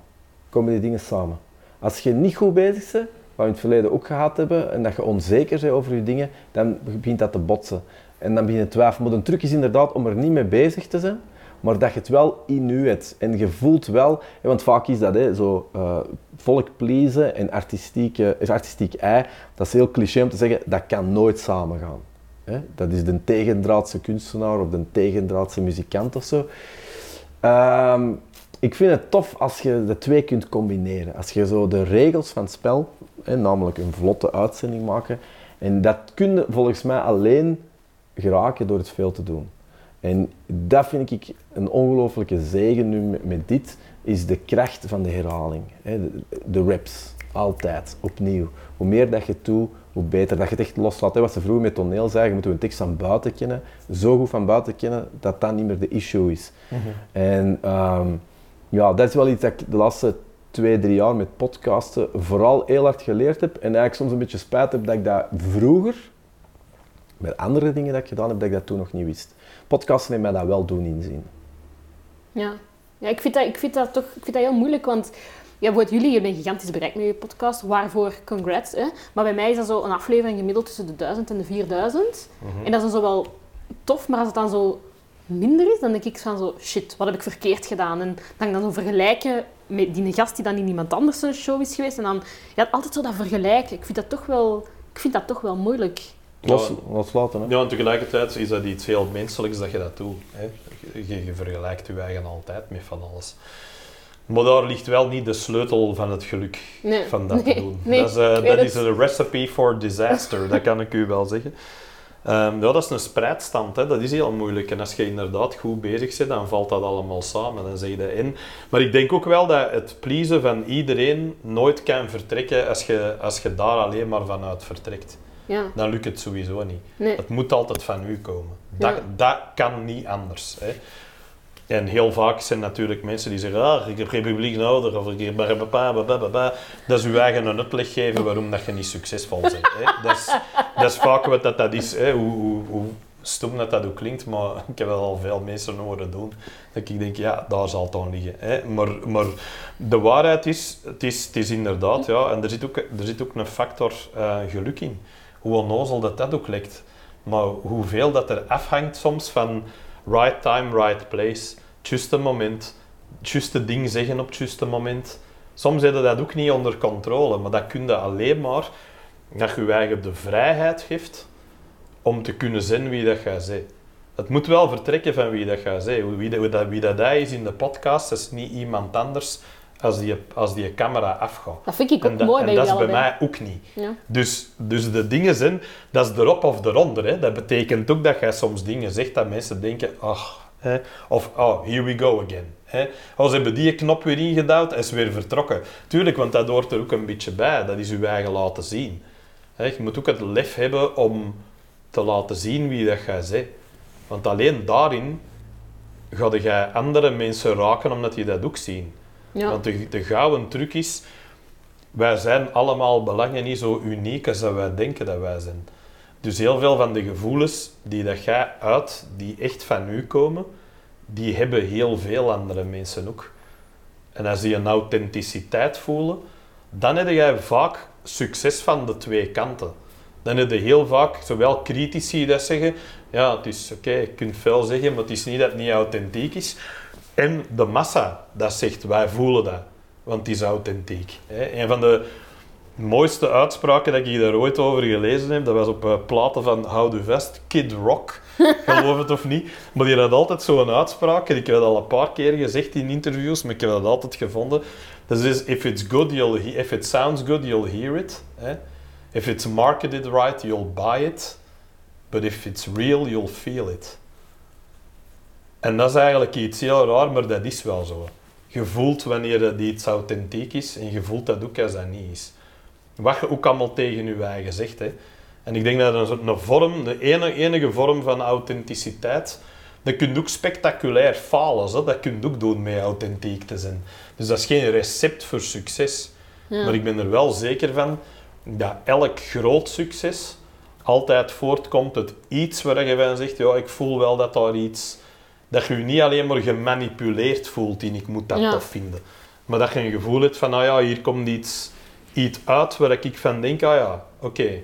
[0.49, 1.37] Komen die dingen samen.
[1.79, 3.09] Als je niet goed bezig bent,
[3.45, 6.77] in het verleden ook gehad hebben, en dat je onzeker bent over je dingen, dan
[6.83, 7.83] begint dat te botsen.
[8.17, 9.09] En dan begin je te twijfelen.
[9.09, 11.19] Maar de truc is inderdaad om er niet mee bezig te zijn,
[11.59, 13.15] maar dat je het wel in je hebt.
[13.19, 15.97] En je voelt wel, want vaak is dat hè, zo eh,
[16.35, 19.25] volk pleasen en artistieke, is artistiek ei,
[19.55, 21.99] dat is heel cliché om te zeggen, dat kan nooit samengaan.
[22.43, 22.59] Hè?
[22.75, 26.45] Dat is de tegendraadse kunstenaar of de tegendraadse muzikant of zo.
[27.39, 28.11] Ehm,
[28.59, 31.15] ik vind het tof als je de twee kunt combineren.
[31.15, 32.89] Als je zo de regels van het spel,
[33.23, 35.19] hè, namelijk een vlotte uitzending maken,
[35.57, 37.59] en dat kun je volgens mij alleen
[38.15, 39.49] geraken door het veel te doen.
[39.99, 45.09] En dat vind ik een ongelooflijke zegen nu met, dit, is de kracht van de
[45.09, 45.63] herhaling.
[45.81, 48.49] Hè, de, de reps, altijd, opnieuw.
[48.77, 50.37] Hoe meer dat je doet, hoe beter.
[50.37, 51.13] Dat je het echt loslaat.
[51.13, 51.21] Hè.
[51.21, 53.61] Wat ze vroeger met toneel zeiden, je moet een tekst van buiten kennen,
[53.91, 56.51] zo goed van buiten kennen, dat dat niet meer de issue is.
[57.11, 58.07] En ehm,
[58.69, 60.15] ja, dat is wel iets dat ik de laatste
[60.51, 63.55] twee, drie jaar met podcasten vooral heel hard geleerd heb.
[63.55, 65.95] En eigenlijk soms een beetje spijt heb dat ik dat vroeger,
[67.17, 69.35] met andere dingen dat ik gedaan heb, dat ik dat toen nog niet wist.
[69.67, 71.23] Podcasten heeft mij dat wel doen inzien.
[72.31, 72.53] Ja,
[72.97, 75.11] ja ik, vind dat, ik, vind dat toch, ik vind dat heel moeilijk, want
[75.59, 78.71] ja, jullie hebben een gigantisch bereik met je podcast, waarvoor congrats.
[78.71, 78.85] Hè?
[79.13, 82.29] Maar bij mij is dat zo een aflevering gemiddeld tussen de 1000 en de 4000.
[82.63, 83.25] En dat is dan zo wel
[83.83, 84.81] tof, maar als het dan zo
[85.25, 88.01] minder is, dan denk ik van zo, shit, wat heb ik verkeerd gedaan?
[88.01, 91.19] En dan kan ik dan zo vergelijken met die gast die dan in iemand anders
[91.19, 91.97] zijn show is geweest.
[91.97, 92.23] En dan,
[92.55, 93.75] ja, altijd zo dat vergelijken.
[93.75, 96.01] Ik vind dat toch wel, ik vind dat toch wel moeilijk.
[96.41, 96.73] Los, Ja.
[96.93, 97.45] loslaten, hè?
[97.49, 100.15] Ja, en tegelijkertijd is dat iets heel menselijks dat je dat doet.
[100.31, 100.49] Hè.
[100.93, 103.35] Je, je vergelijkt je eigen altijd met van alles.
[104.25, 107.05] Maar daar ligt wel niet de sleutel van het geluk Nee.
[107.07, 107.79] van dat Nee, te doen.
[107.83, 111.25] nee, dat is, eh, dat is een recipe for disaster, dat kan ik u wel
[111.25, 111.53] zeggen.
[112.23, 113.87] Ehm, ja, dat is een spreidstand, hè.
[113.87, 114.71] dat is heel moeilijk.
[114.71, 117.63] En als je inderdaad goed bezig bent, dan valt dat allemaal samen.
[117.63, 118.35] Dan zeg je dat in.
[118.69, 123.15] Maar ik denk ook wel dat het pleasen van iedereen nooit kan vertrekken als je,
[123.21, 125.17] als je daar alleen maar vanuit vertrekt.
[125.45, 126.81] Ja, Dan lukt het sowieso niet.
[126.95, 127.15] nee.
[127.15, 128.55] Het moet altijd van u komen.
[128.77, 129.01] Dat, Ja.
[129.15, 130.57] dat kan niet anders.
[130.59, 130.71] Hè.
[131.71, 135.11] En heel vaak zijn natuurlijk mensen die zeggen, ah, ik heb geen publiek nodig, of
[135.11, 135.35] ik heb
[135.71, 136.53] ba.
[136.87, 139.69] Dat is uw eigen een uitleg geven waarom dat je niet succesvol bent.
[139.77, 139.83] Hè.
[140.07, 140.25] Dat, is,
[140.75, 142.11] dat is vaak wat dat, dat is, hè.
[142.11, 142.85] Hoe, hoe, hoe
[143.21, 146.33] stom dat dat ook klinkt, maar ik heb wel al veel mensen horen doen.
[146.73, 148.35] Dat ik denk, ja, daar zal het aan liggen.
[148.37, 148.65] Hè.
[148.65, 149.25] Maar, maar
[149.77, 153.21] de waarheid is, het is, het is inderdaad, ja, en er zit ook, er zit
[153.21, 154.99] ook een factor eh, geluk in.
[155.39, 156.83] Hoe onnozel dat dat ook lijkt.
[157.23, 159.63] Maar hoeveel dat er afhangt soms van
[160.05, 161.55] right time, right place.
[161.81, 162.75] Het juiste moment,
[163.19, 165.19] het juiste ding zeggen op het juiste moment.
[165.53, 168.69] Soms heb je dat ook niet onder controle, maar dat kun je alleen maar
[169.33, 171.27] dat je je eigen de vrijheid geeft
[172.01, 173.71] om te kunnen zijn wie dat jij bent.
[174.15, 176.17] Het moet wel vertrekken van wie dat jij bent.
[176.17, 179.39] Wie dat, wie dat, dat hij is in de podcast, dat is niet iemand anders
[179.81, 181.65] als die, als die camera afgaat.
[181.65, 183.39] Dat vind ik ook En dat, mooi en bij dat jullie is bij mij ook
[183.39, 183.65] niet.
[183.73, 183.95] Ja.
[184.05, 185.61] Dus, dus de dingen zijn,
[185.91, 187.05] dat is erop of eronder.
[187.05, 187.19] Hè.
[187.19, 190.79] Dat betekent ook dat jij soms dingen zegt dat mensen denken, ach, hè.
[191.09, 192.53] of oh, here we go again.
[192.63, 192.87] Hè.
[193.17, 195.61] Oh, ze hebben die knop weer ingedouwd en is weer vertrokken.
[195.87, 197.65] Tuurlijk, want dat hoort er ook een beetje bij.
[197.65, 199.01] Dat is je eigen laten zien.
[199.55, 199.65] Hè.
[199.65, 201.35] Je moet ook het lef hebben om
[201.89, 203.47] te laten zien wie dat jij bent.
[204.07, 205.21] Want alleen daarin
[206.09, 208.93] ga jij andere mensen raken omdat die dat ook zien.
[209.31, 209.49] Ja.
[209.49, 211.03] Want de, de gouden truc is,
[211.91, 215.67] wij zijn allemaal belangen niet zo uniek als dat wij denken dat wij zijn.
[216.21, 220.45] Dus heel veel van de gevoelens die dat jij uit, die echt van u komen,
[221.05, 223.31] die hebben heel veel andere mensen ook.
[224.11, 226.19] En als die een authenticiteit voelen,
[226.69, 229.73] dan heb jij vaak succes van de twee kanten.
[230.21, 232.75] Dan heb je heel vaak zowel critici dat zeggen,
[233.09, 235.69] ja, het is oké, je kunt veel zeggen, maar het is niet dat het niet
[235.69, 236.55] authentiek is.
[237.13, 239.61] En de massa dat zegt, wij voelen dat,
[240.03, 241.19] want het is authentiek.
[241.27, 241.61] Hè.
[241.61, 242.05] Een van de De
[242.81, 246.65] mooiste uitspraken dat ik daar ooit over gelezen heb, dat was op uh, platen van
[246.65, 248.19] How the Vest, Kid Rock.
[248.65, 249.51] Geloof het of niet.
[249.73, 251.29] Maar die had altijd zo'n uitspraak.
[251.29, 253.85] En ik heb dat al een paar keer gezegd in interviews, maar ik heb dat
[253.85, 254.61] altijd gevonden.
[255.05, 258.23] Dat is, if it's good, you'll if it sounds good, you'll hear it.
[258.41, 258.51] Eh?
[259.11, 261.37] If it's marketed right, you'll buy it.
[262.09, 263.97] But if it's real, you'll feel it.
[265.59, 268.09] En dat is eigenlijk iets heel raar, maar dat is wel zo.
[268.47, 272.11] Je voelt wanneer dat iets authentiek is en je voelt dat ook als dat niet
[272.11, 272.31] is.
[272.95, 274.79] Wat je ook allemaal tegen je eigen zegt.
[274.79, 274.93] Hè.
[275.43, 279.41] En ik denk dat een, een vorm, de enige, enige vorm van authenticiteit,
[279.81, 281.65] dat kun je ook spectaculair falen.
[281.65, 281.83] Hè.
[281.83, 283.83] Dat kun je ook doen met authentiek te zijn.
[284.15, 286.11] Dus dat is geen recept voor succes.
[286.47, 287.99] Maar ik ben er wel zeker van
[288.43, 290.35] dat elk groot succes
[290.83, 294.97] altijd voortkomt uit iets waar je van zegt, ja, ik voel wel dat daar iets...
[295.47, 298.99] Dat je je niet alleen maar gemanipuleerd voelt in ik moet dat tof vinden.
[299.45, 301.71] Maar dat je een gevoel hebt van, ah ja, hier komt iets,
[302.13, 304.61] iets uit waar ik van denk, ah ja, oké.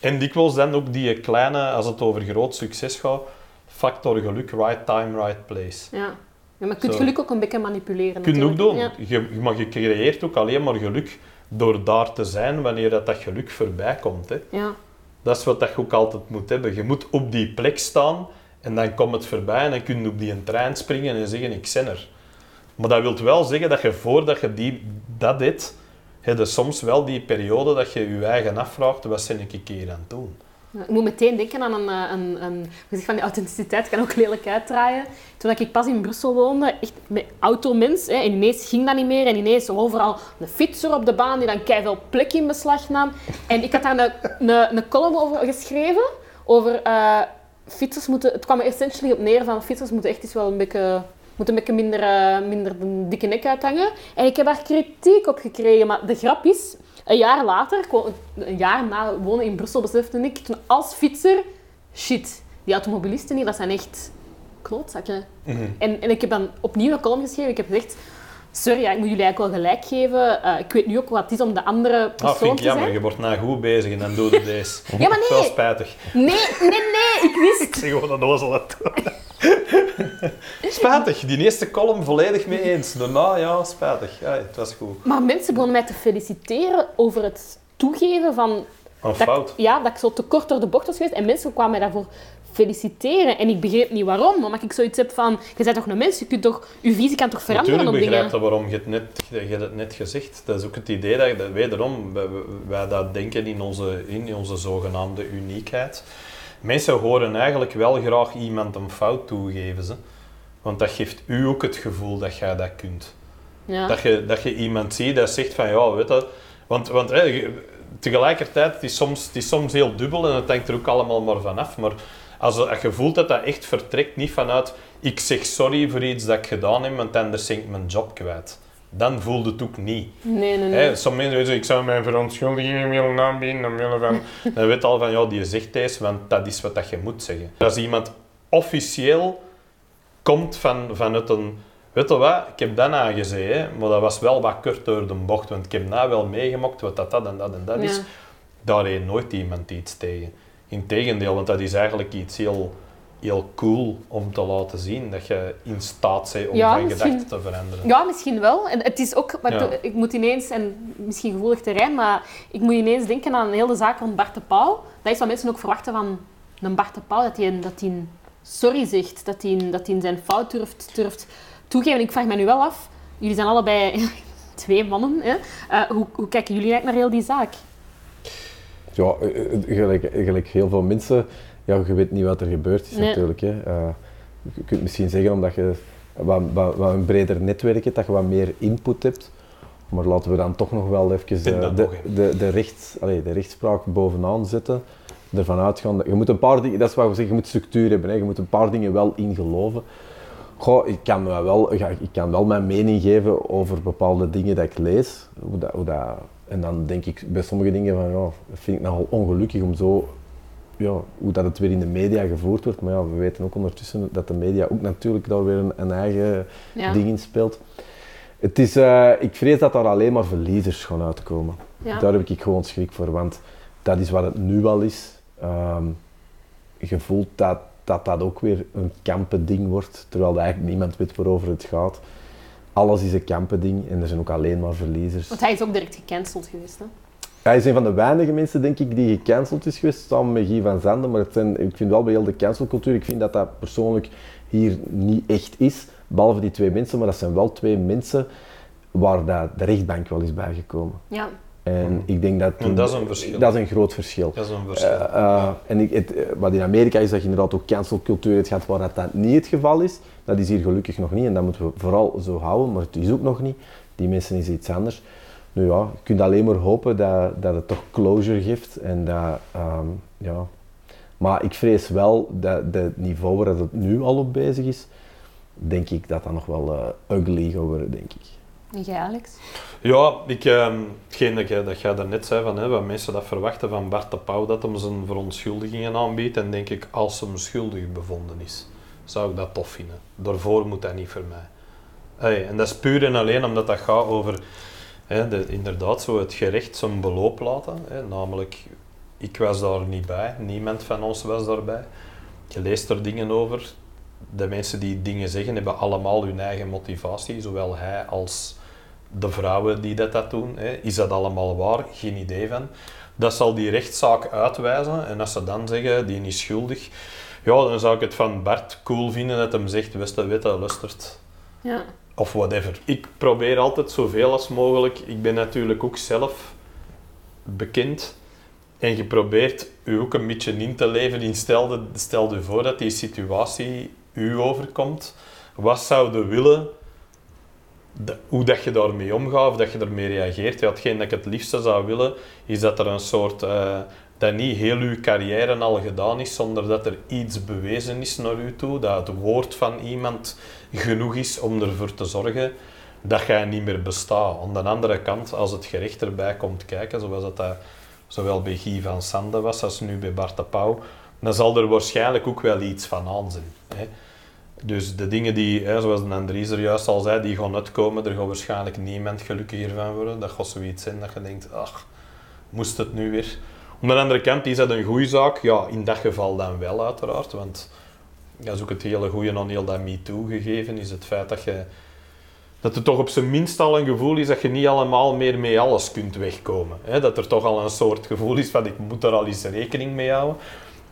[0.00, 3.20] En dikwijls dan ook die kleine, als het over groot succes gaat,
[3.66, 5.96] factor geluk, right time, right place.
[5.96, 6.16] Ja.
[6.58, 8.22] Ja, maar je kunt geluk ook een beetje manipuleren.
[8.22, 8.90] Kun je ook doen.
[9.06, 11.18] Je, maar je creëert ook alleen maar geluk
[11.48, 14.28] door daar te zijn wanneer dat, dat geluk voorbij komt.
[14.28, 14.40] Hè.
[14.50, 14.74] Ja.
[15.22, 16.74] Dat is wat je ook altijd moet hebben.
[16.74, 18.26] Je moet op die plek staan
[18.60, 21.52] en dan komt het voorbij en dan kun je op die trein springen en zeggen
[21.52, 22.08] ik ben er.
[22.74, 24.82] Maar dat wil wel zeggen dat je voordat je die,
[25.18, 25.74] dat deed,
[26.24, 29.90] heb je soms wel die periode dat je je eigen afvraagt, wat ben ik keer
[29.90, 30.36] aan het doen?
[30.80, 32.10] Ik moet meteen denken aan een, eh,
[32.42, 35.04] een, een van die authenticiteit, kan ook lelijk uitdraaien.
[35.36, 39.06] Toen ik pas in Brussel woonde, echt met automens, hè, en ineens ging dat niet
[39.06, 39.26] meer.
[39.26, 43.12] En ineens overal een fietser op de baan die dan veel plek in beslag nam.
[43.46, 46.04] En ik had daar een, een, column over geschreven,
[46.44, 47.20] over uh,
[47.66, 48.32] fietsers moeten...
[48.32, 51.02] Het kwam er essentially op neer van fietsers moeten echt eens wel een beetje
[51.36, 53.90] moet een beetje minder, uh, minder de dikke nek uithangen.
[54.14, 55.86] En ik heb daar kritiek op gekregen.
[55.86, 57.84] Maar de grap is, een jaar later,
[58.34, 61.42] een jaar na wonen in Brussel, besefte ik toen als fietser,
[61.94, 64.10] shit, die automobilisten hier, dat zijn echt
[64.62, 65.24] klootzakken.
[65.44, 67.50] Mm en, en ik heb dan opnieuw een column geschreven.
[67.50, 67.96] Ik heb gezegd,
[68.50, 70.40] sorry, ja, ik moet jullie eigenlijk wel gelijk geven.
[70.44, 72.64] Uh, ik weet nu ook wat het is om de andere persoon ah, vind ik
[72.64, 72.92] jammer.
[72.92, 74.80] Je wordt nou goed bezig en dan doe je deze.
[74.98, 75.28] ja, maar nee.
[75.28, 75.94] Wel spijtig.
[76.12, 76.24] Nee,
[76.60, 77.30] nee, nee.
[77.30, 77.62] Ik wist...
[77.68, 78.52] ik zeg gewoon een ozel
[80.78, 81.18] spijtig.
[81.20, 82.92] Die eerste column volledig mee eens.
[82.92, 84.20] Daarna, ja, spijtig.
[84.20, 85.04] Ja, het was goed.
[85.04, 88.64] Maar mensen begonnen mij te feliciteren over het toegeven van...
[89.02, 89.54] Een fout.
[89.56, 91.14] ja, dat ik zo te kort door de bocht was geweest.
[91.14, 92.06] En mensen kwamen mij daarvoor
[92.52, 93.38] feliciteren.
[93.38, 95.38] En ik begreep niet waarom, omdat ik zoiets heb van...
[95.56, 98.10] Je bent toch een mens, je, kunt toch, je visie kan toch veranderen Natuurlijk op
[98.10, 98.22] dingen?
[98.22, 98.68] begrijp waarom.
[98.68, 100.42] Je het, net, je hebt het net gezegd.
[100.44, 102.26] Dat is ook het idee dat, dat wederom, wij,
[102.68, 106.02] wij dat denken in onze, in onze zogenaamde uniekheid.
[106.64, 109.84] Mensen horen eigenlijk wel graag iemand een fout toegeven.
[109.84, 109.94] Ze.
[110.62, 113.14] Want dat geeft u ook het gevoel dat jij dat kunt.
[113.64, 113.86] Ja.
[113.86, 116.26] Dat, je, dat je iemand ziet dat zegt van ja, weet je...
[116.66, 117.52] Want, want hè,
[117.98, 121.20] tegelijkertijd, het is, soms, het is soms heel dubbel en het hangt er ook allemaal
[121.20, 121.76] maar vanaf.
[121.76, 121.92] Maar
[122.38, 126.24] als, als je voelt dat dat echt vertrekt, niet vanuit ik zeg sorry voor iets
[126.24, 128.60] dat ik gedaan heb, want anders ben ik mijn job kwijt.
[128.96, 130.08] Dan voelde het ook niet.
[130.22, 130.96] Nee, nee, nee.
[130.96, 134.20] sommige mensen zeggen, ik zou mijn verontschuldiging willen aanbieden, omwille van...
[134.54, 137.22] dan weet al van, ja, die zegt deze, want dat is wat dat je moet
[137.22, 137.50] zeggen.
[137.58, 138.12] Als iemand
[138.48, 139.42] officieel
[140.22, 141.58] komt van, vanuit een...
[141.92, 145.14] Weet je wat, ik heb dat aangezegd, maar dat was wel wat kort door de
[145.14, 148.00] bocht, want ik heb nou wel meegemaakt wat dat, dat en dat en dat is.
[148.62, 150.32] Daar heeft nooit iemand iets tegen.
[150.68, 152.74] Integendeel, want dat is eigenlijk iets heel,
[153.24, 157.26] heel cool om te laten zien, dat je in staat bent om ja, van gedachten
[157.26, 157.86] te veranderen.
[157.86, 158.68] Ja, misschien wel.
[158.68, 162.74] En het is ook, maar ik moet ineens, en misschien gevoelig terrein, maar ik moet
[162.74, 164.82] ineens denken aan een hele zaak rond Bart de Pauw.
[165.02, 166.18] Dat is wat mensen ook verwachten van
[166.60, 167.92] een Bart de Pauw, dat hij, dat hij
[168.42, 171.26] sorry zegt, dat hij, dat hij zijn fout durft, durft
[171.68, 172.00] toegeven.
[172.00, 174.08] Ik vraag me nu wel af, jullie zijn allebei
[174.54, 175.36] twee mannen, hè?
[175.70, 177.54] Uh, hoe, hoe kijken jullie eigenlijk naar heel die zaak?
[178.92, 181.26] Ja, eh, eh, gelijk, gelijk heel veel mensen,
[181.64, 183.40] ja, je weet niet wat er gebeurd is natuurlijk.
[183.40, 183.52] Hè.
[183.66, 183.88] Uh,
[184.54, 185.72] je kunt misschien zeggen omdat je
[186.16, 189.32] wat, wat, wat, een breder netwerk hebt, dat je wat meer input hebt.
[189.88, 193.84] Maar laten we dan toch nog wel even de, de, de, de, rechts, de rechtspraak
[193.84, 194.82] bovenaan zetten
[195.36, 195.96] ervan uitgaan.
[195.96, 198.10] Dat, je moet een paar dingen, dat is wat we zeggen, je moet structuur hebben.
[198.10, 198.16] Hè.
[198.16, 199.82] Je moet een paar dingen wel in geloven.
[200.56, 204.78] Goh, ik kan, wel, ik kan wel mijn mening geven over bepaalde dingen dat ik
[204.78, 205.28] lees.
[205.40, 206.18] Hoe dat, hoe dat,
[206.48, 209.74] en dan denk ik bij sommige dingen van, ja, dat vind ik nogal ongelukkig om
[209.74, 210.08] zo,
[210.76, 212.80] ja, hoe dat het weer in de media gevoerd wordt.
[212.80, 215.92] Maar ja, we weten ook ondertussen dat de media ook natuurlijk daar weer een, een
[215.92, 216.46] eigen
[216.92, 217.60] ding in speelt.
[218.38, 221.54] Het is, uh, ik vrees dat daar alleen maar verliezers gaan uitkomen.
[222.00, 223.40] Daar heb ik gewoon schrik voor, want
[223.82, 225.20] dat is wat het nu al is.
[225.42, 225.96] Um,
[226.78, 231.48] je voelt dat, dat dat ook weer een kampending wordt, terwijl eigenlijk niemand weet waarover
[231.48, 232.00] het gaat.
[232.72, 235.28] Alles is een kampending en er zijn ook alleen maar verliezers.
[235.28, 236.84] Want hij is ook direct gecanceld geweest, hè?
[237.44, 240.46] Hij is een van de weinige mensen, denk ik, die gecanceld is geweest, samen met
[240.46, 241.10] Guy van Zanden.
[241.10, 244.08] Maar het zijn, ik vind wel bij heel de cancelcultuur, ik vind dat dat persoonlijk
[244.48, 245.86] hier niet echt is.
[246.06, 248.26] Behalve die twee mensen, maar dat zijn wel twee mensen
[248.90, 250.94] waar dat de rechtbank wel is bijgekomen.
[251.08, 251.28] Ja.
[251.62, 252.52] En ik denk dat...
[252.58, 253.38] En dat is een verschil.
[253.38, 254.32] Dat is een groot verschil.
[254.34, 254.90] Dat is een verschil.
[254.90, 258.34] Eh, eh, en ik, het, eh, wat in Amerika is dat je inderdaad ook cancelcultuur
[258.34, 259.98] hebt gehad waar dat, dat niet het geval is.
[260.24, 262.96] Dat is hier gelukkig nog niet en dat moeten we vooral zo houden, maar het
[262.96, 263.56] is ook nog niet.
[263.94, 265.02] Die mensen is iets anders.
[265.54, 269.40] Nu ja, je kunt alleen maar hopen dat, dat het toch closure geeft en dat,
[269.52, 269.86] ehm,
[270.18, 270.46] ja.
[271.16, 274.86] Maar ik vrees wel dat het niveau waar het nu al op bezig is,
[275.54, 278.26] denk ik dat dat nog wel ugly gaat worden, denk ik.
[278.74, 279.36] En jij, Alex?
[279.80, 280.74] Ja, ik, eh,
[281.06, 284.10] hetgeen dat, jij, dat jij daarnet zei, van, hè, wat mensen dat verwachten van Bart
[284.10, 286.36] de Pauw, dat hem zijn verontschuldigingen aanbiedt.
[286.36, 288.66] En denk ik, als hem schuldig bevonden is,
[289.04, 289.98] zou ik dat tof vinden.
[290.16, 291.48] Daarvoor moet dat niet voor mij.
[292.16, 294.40] Hey, en dat is puur en alleen omdat dat gaat over
[295.06, 297.78] hè, de, inderdaad zo het gerecht zijn beloop laten.
[297.88, 298.64] Hè, namelijk,
[299.16, 301.84] ik was daar niet bij, niemand van ons was daarbij.
[302.48, 303.72] Je leest er dingen over.
[304.36, 308.56] De mensen die dingen zeggen hebben allemaal hun eigen motivatie, zowel hij als
[309.18, 310.56] de vrouwen die dat, dat doen.
[310.56, 310.72] Hè.
[310.72, 311.84] Is dat allemaal waar?
[311.92, 312.68] Geen idee van.
[313.16, 315.06] Dat zal die rechtszaak uitwijzen.
[315.06, 316.88] En als ze dan zeggen, die is schuldig,
[317.42, 320.58] ja, dan zou ik het van Bart cool vinden dat hem zegt, wist dat, witte
[320.58, 321.18] lustert.
[321.60, 321.84] Ja.
[322.14, 322.78] Of whatever.
[322.84, 324.98] Ik probeer altijd zoveel als mogelijk.
[324.98, 326.54] Ik ben natuurlijk ook zelf
[327.42, 328.16] bekend.
[328.78, 332.62] En je probeert u ook een beetje in te leven in stel, stel je voor
[332.62, 335.16] dat die situatie u overkomt.
[335.54, 336.68] Wat zou je willen
[338.28, 340.60] hoe dat je daarmee omgaat of dat je ermee reageert.
[340.60, 342.14] Ja, hetgeen dat ik het liefste zou willen,
[342.46, 343.42] is dat er een soort...
[343.42, 343.78] Uh,
[344.18, 348.38] dat niet heel uw carrière al gedaan is zonder dat er iets bewezen is naar
[348.38, 348.78] u toe.
[348.78, 350.38] Dat het woord van iemand
[350.74, 352.52] genoeg is om ervoor te zorgen
[353.02, 354.40] dat jij niet meer bestaat.
[354.42, 357.56] Aan de andere kant, als het gerecht erbij komt kijken, zoals dat, dat
[358.06, 360.78] zowel bij Guy van Sande was als nu bij Bart de Pauw,
[361.18, 363.52] dan zal er waarschijnlijk ook wel iets van aan zijn.
[363.74, 363.88] Hè.
[364.62, 368.14] Dus de dingen die, hè, zoals Andries er juist al zei, die gaan uitkomen, er
[368.14, 370.20] gaat waarschijnlijk niemand gelukkiger van worden.
[370.20, 371.86] Dat gaat zoiets zijn dat je denkt, ach,
[372.50, 373.38] moest het nu weer.
[373.82, 375.38] Aan de andere kant is dat een goede zaak.
[375.42, 377.70] Ja, in dat geval dan wel uiteraard, want
[378.36, 381.42] dat is ook het hele goede aan heel dat MeToo gegeven, is het feit dat
[381.42, 381.64] je
[382.60, 385.38] dat er toch op zijn minst al een gevoel is dat je niet allemaal meer
[385.38, 386.78] mee alles kunt wegkomen.
[387.00, 389.92] dat er toch al een soort gevoel is van ik moet er al eens rekening
[389.92, 390.36] mee houden.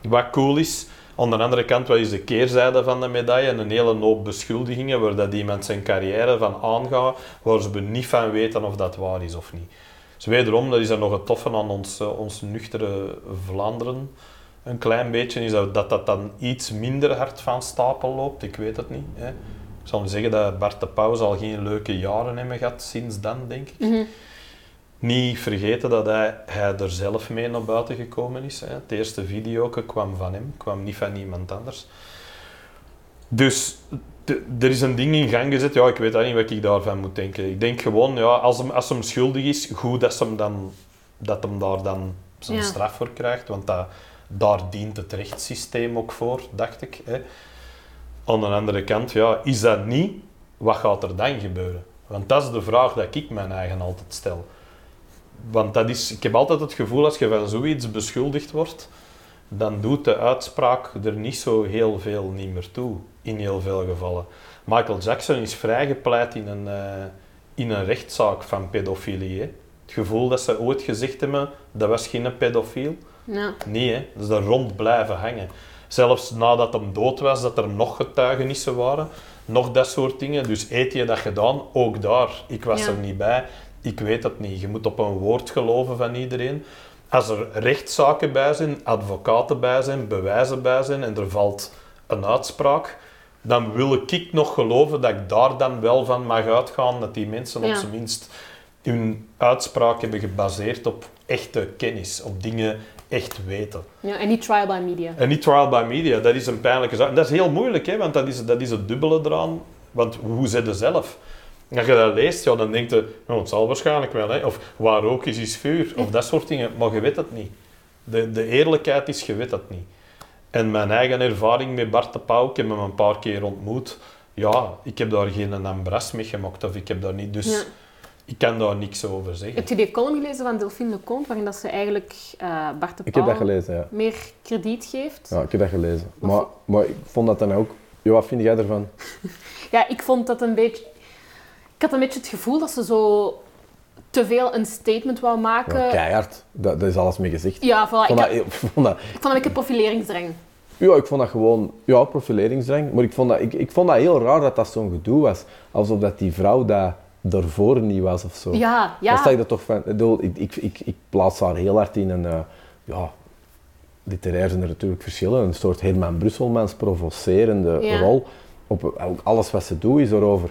[0.08, 0.86] Wat cool is,
[1.16, 3.48] aan de andere kant, wat is de keerzijde van de medaille?
[3.48, 8.30] Een hele hoop beschuldigingen waar dat iemand zijn carrière van aangaat, waar ze niet van
[8.30, 9.70] weten of dat waar is of niet.
[10.16, 14.10] Dus wederom, dat is dan nog het toffe aan ons, eh, ons nuchtere Vlaanderen.
[14.62, 18.42] Een klein beetje is dat, dat dat dan iets minder hard van stapel loopt.
[18.42, 19.06] Ik weet het niet.
[19.14, 19.28] Hè.
[19.28, 23.38] Ik zal zeggen dat Bart de Pauw al geen leuke jaren hebben gehad sinds dan,
[23.48, 23.78] denk ik.
[23.78, 24.02] Mhm
[25.02, 28.60] niet vergeten dat hij, hij er zelf mee naar buiten gekomen is.
[28.60, 28.66] Hè.
[28.66, 31.86] Het eerste video kwam van hem, kwam niet van iemand anders.
[33.28, 33.76] Dus
[34.58, 35.74] er is een ding in gang gezet.
[35.74, 37.50] Ja, ik weet niet wat ik daarvan moet denken.
[37.50, 40.72] Ik denk gewoon, ja, als, hem, als hem schuldig is, goed dat, hem dan,
[41.18, 43.48] dat hem daar dan zijn straf voor krijgt.
[43.48, 43.86] Want dat,
[44.36, 47.00] daar dient het rechtssysteem ook voor, dacht ik.
[47.04, 47.22] Hè.
[48.24, 50.12] Aan de andere kant, ja, is dat niet,
[50.56, 51.84] wat gaat er dan gebeuren?
[52.06, 54.44] Want dat is de vraag die ik mijn eigen altijd stel
[55.50, 58.88] want dat is, ik heb altijd het gevoel als je van zoiets beschuldigd wordt,
[59.48, 63.84] dan doet de uitspraak er niet zo heel veel niet meer toe, in heel veel
[63.84, 64.24] gevallen.
[64.64, 67.04] Michael Jackson is vrijgepleit in een, uh,
[67.54, 69.40] in een rechtszaak van pedofilie.
[69.40, 69.52] Het
[69.86, 72.96] gevoel dat ze ooit gezegd hebben, dat was geen pedofiel.
[73.24, 73.54] Ja.
[73.66, 74.06] Nee, hè.
[74.14, 75.48] dat is rond blijven hangen.
[75.88, 79.08] Zelfs nadat hem dood was, dat er nog getuigenissen waren,
[79.44, 80.44] nog dat soort dingen.
[80.44, 81.60] Dus eet je dat gedaan?
[81.72, 82.30] Ook daar.
[82.48, 83.44] Ik was er niet bij.
[83.80, 84.60] Ik weet het niet.
[84.60, 86.64] Je moet op een woord geloven van iedereen.
[87.08, 91.72] Als er rechtszaken bij zijn, advocaten bij zijn, bewijzen bij zijn en er valt
[92.06, 92.98] een uitspraak,
[93.42, 97.26] dan wil ik nog geloven dat ik daar dan wel van mag uitgaan dat die
[97.26, 98.30] mensen op zijn minst
[98.82, 102.80] hun uitspraak hebben gebaseerd op echte kennis, op dingen
[103.12, 103.84] echt weten.
[104.00, 105.12] Ja, en niet trial by media.
[105.16, 107.08] En niet trial by media, dat is een pijnlijke zaak.
[107.08, 109.62] En dat is heel moeilijk, hè, want dat is, dat is het dubbele eraan.
[109.90, 111.18] Want hoe zit je zelf?
[111.76, 114.28] Als je dat leest, ja, dan denk je, oh, het zal waarschijnlijk wel.
[114.28, 114.46] Hè.
[114.46, 115.92] Of waar ook is, is vuur.
[115.96, 116.70] Of dat soort dingen.
[116.78, 117.50] Maar je weet het niet.
[118.04, 119.84] De, de eerlijkheid is, je weet het niet.
[120.50, 123.98] En mijn eigen ervaring met Bart de Pauw, ik heb hem een paar keer ontmoet.
[124.34, 126.64] Ja, ik heb daar geen ambras mee gemaakt.
[126.64, 127.32] Of ik heb daar niet...
[127.32, 127.66] Dus
[128.32, 129.56] ik kan daar niks over zeggen.
[129.58, 132.48] Heb je die column gelezen van Delphine Leconte, waarin dat ze eigenlijk uh,
[132.78, 133.86] Bart de Pauw ik heb dat gelezen, ja.
[133.90, 135.28] meer krediet geeft?
[135.30, 136.10] Ja, ik heb dat gelezen.
[136.18, 137.70] Maar, maar ik vond dat dan ook...
[138.02, 138.88] Ja, wat vind jij ervan?
[139.70, 140.84] ja, ik vond dat een beetje
[141.76, 143.42] ik had een beetje het gevoel dat ze zo
[144.10, 145.78] te veel een statement wou maken.
[145.78, 146.44] Ja, Ja, keihard.
[146.52, 147.56] Dat, dat is alles mee gezegd.
[147.56, 147.60] voilà.
[147.60, 150.26] Ik Ik, vond dat, had- ik vond dat, ik vond dat een beetje profileringsdrang.
[150.76, 152.92] ja, ik vond dat gewoon ja, profileringsdrang.
[152.92, 155.44] Maar ik vond, dat, ik, ik vond dat heel raar dat dat zo'n gedoe was.
[155.70, 156.92] Alsof dat die vrouw dat
[157.22, 158.54] daarvoor niet was of zo.
[158.54, 159.10] Ja, ja.
[159.10, 159.82] Dan sta je er toch van...
[159.86, 162.26] Ik, ik, ik, ik, ik plaats haar heel hard in een...
[162.26, 162.38] eh,
[162.84, 163.10] ja,
[164.02, 165.42] literair zijn er natuurlijk verschillen.
[165.42, 167.98] Een soort Herman Brusselmans provocerende Ja.
[168.00, 168.26] rol.
[168.66, 170.50] Op, ook alles wat ze doet is erover.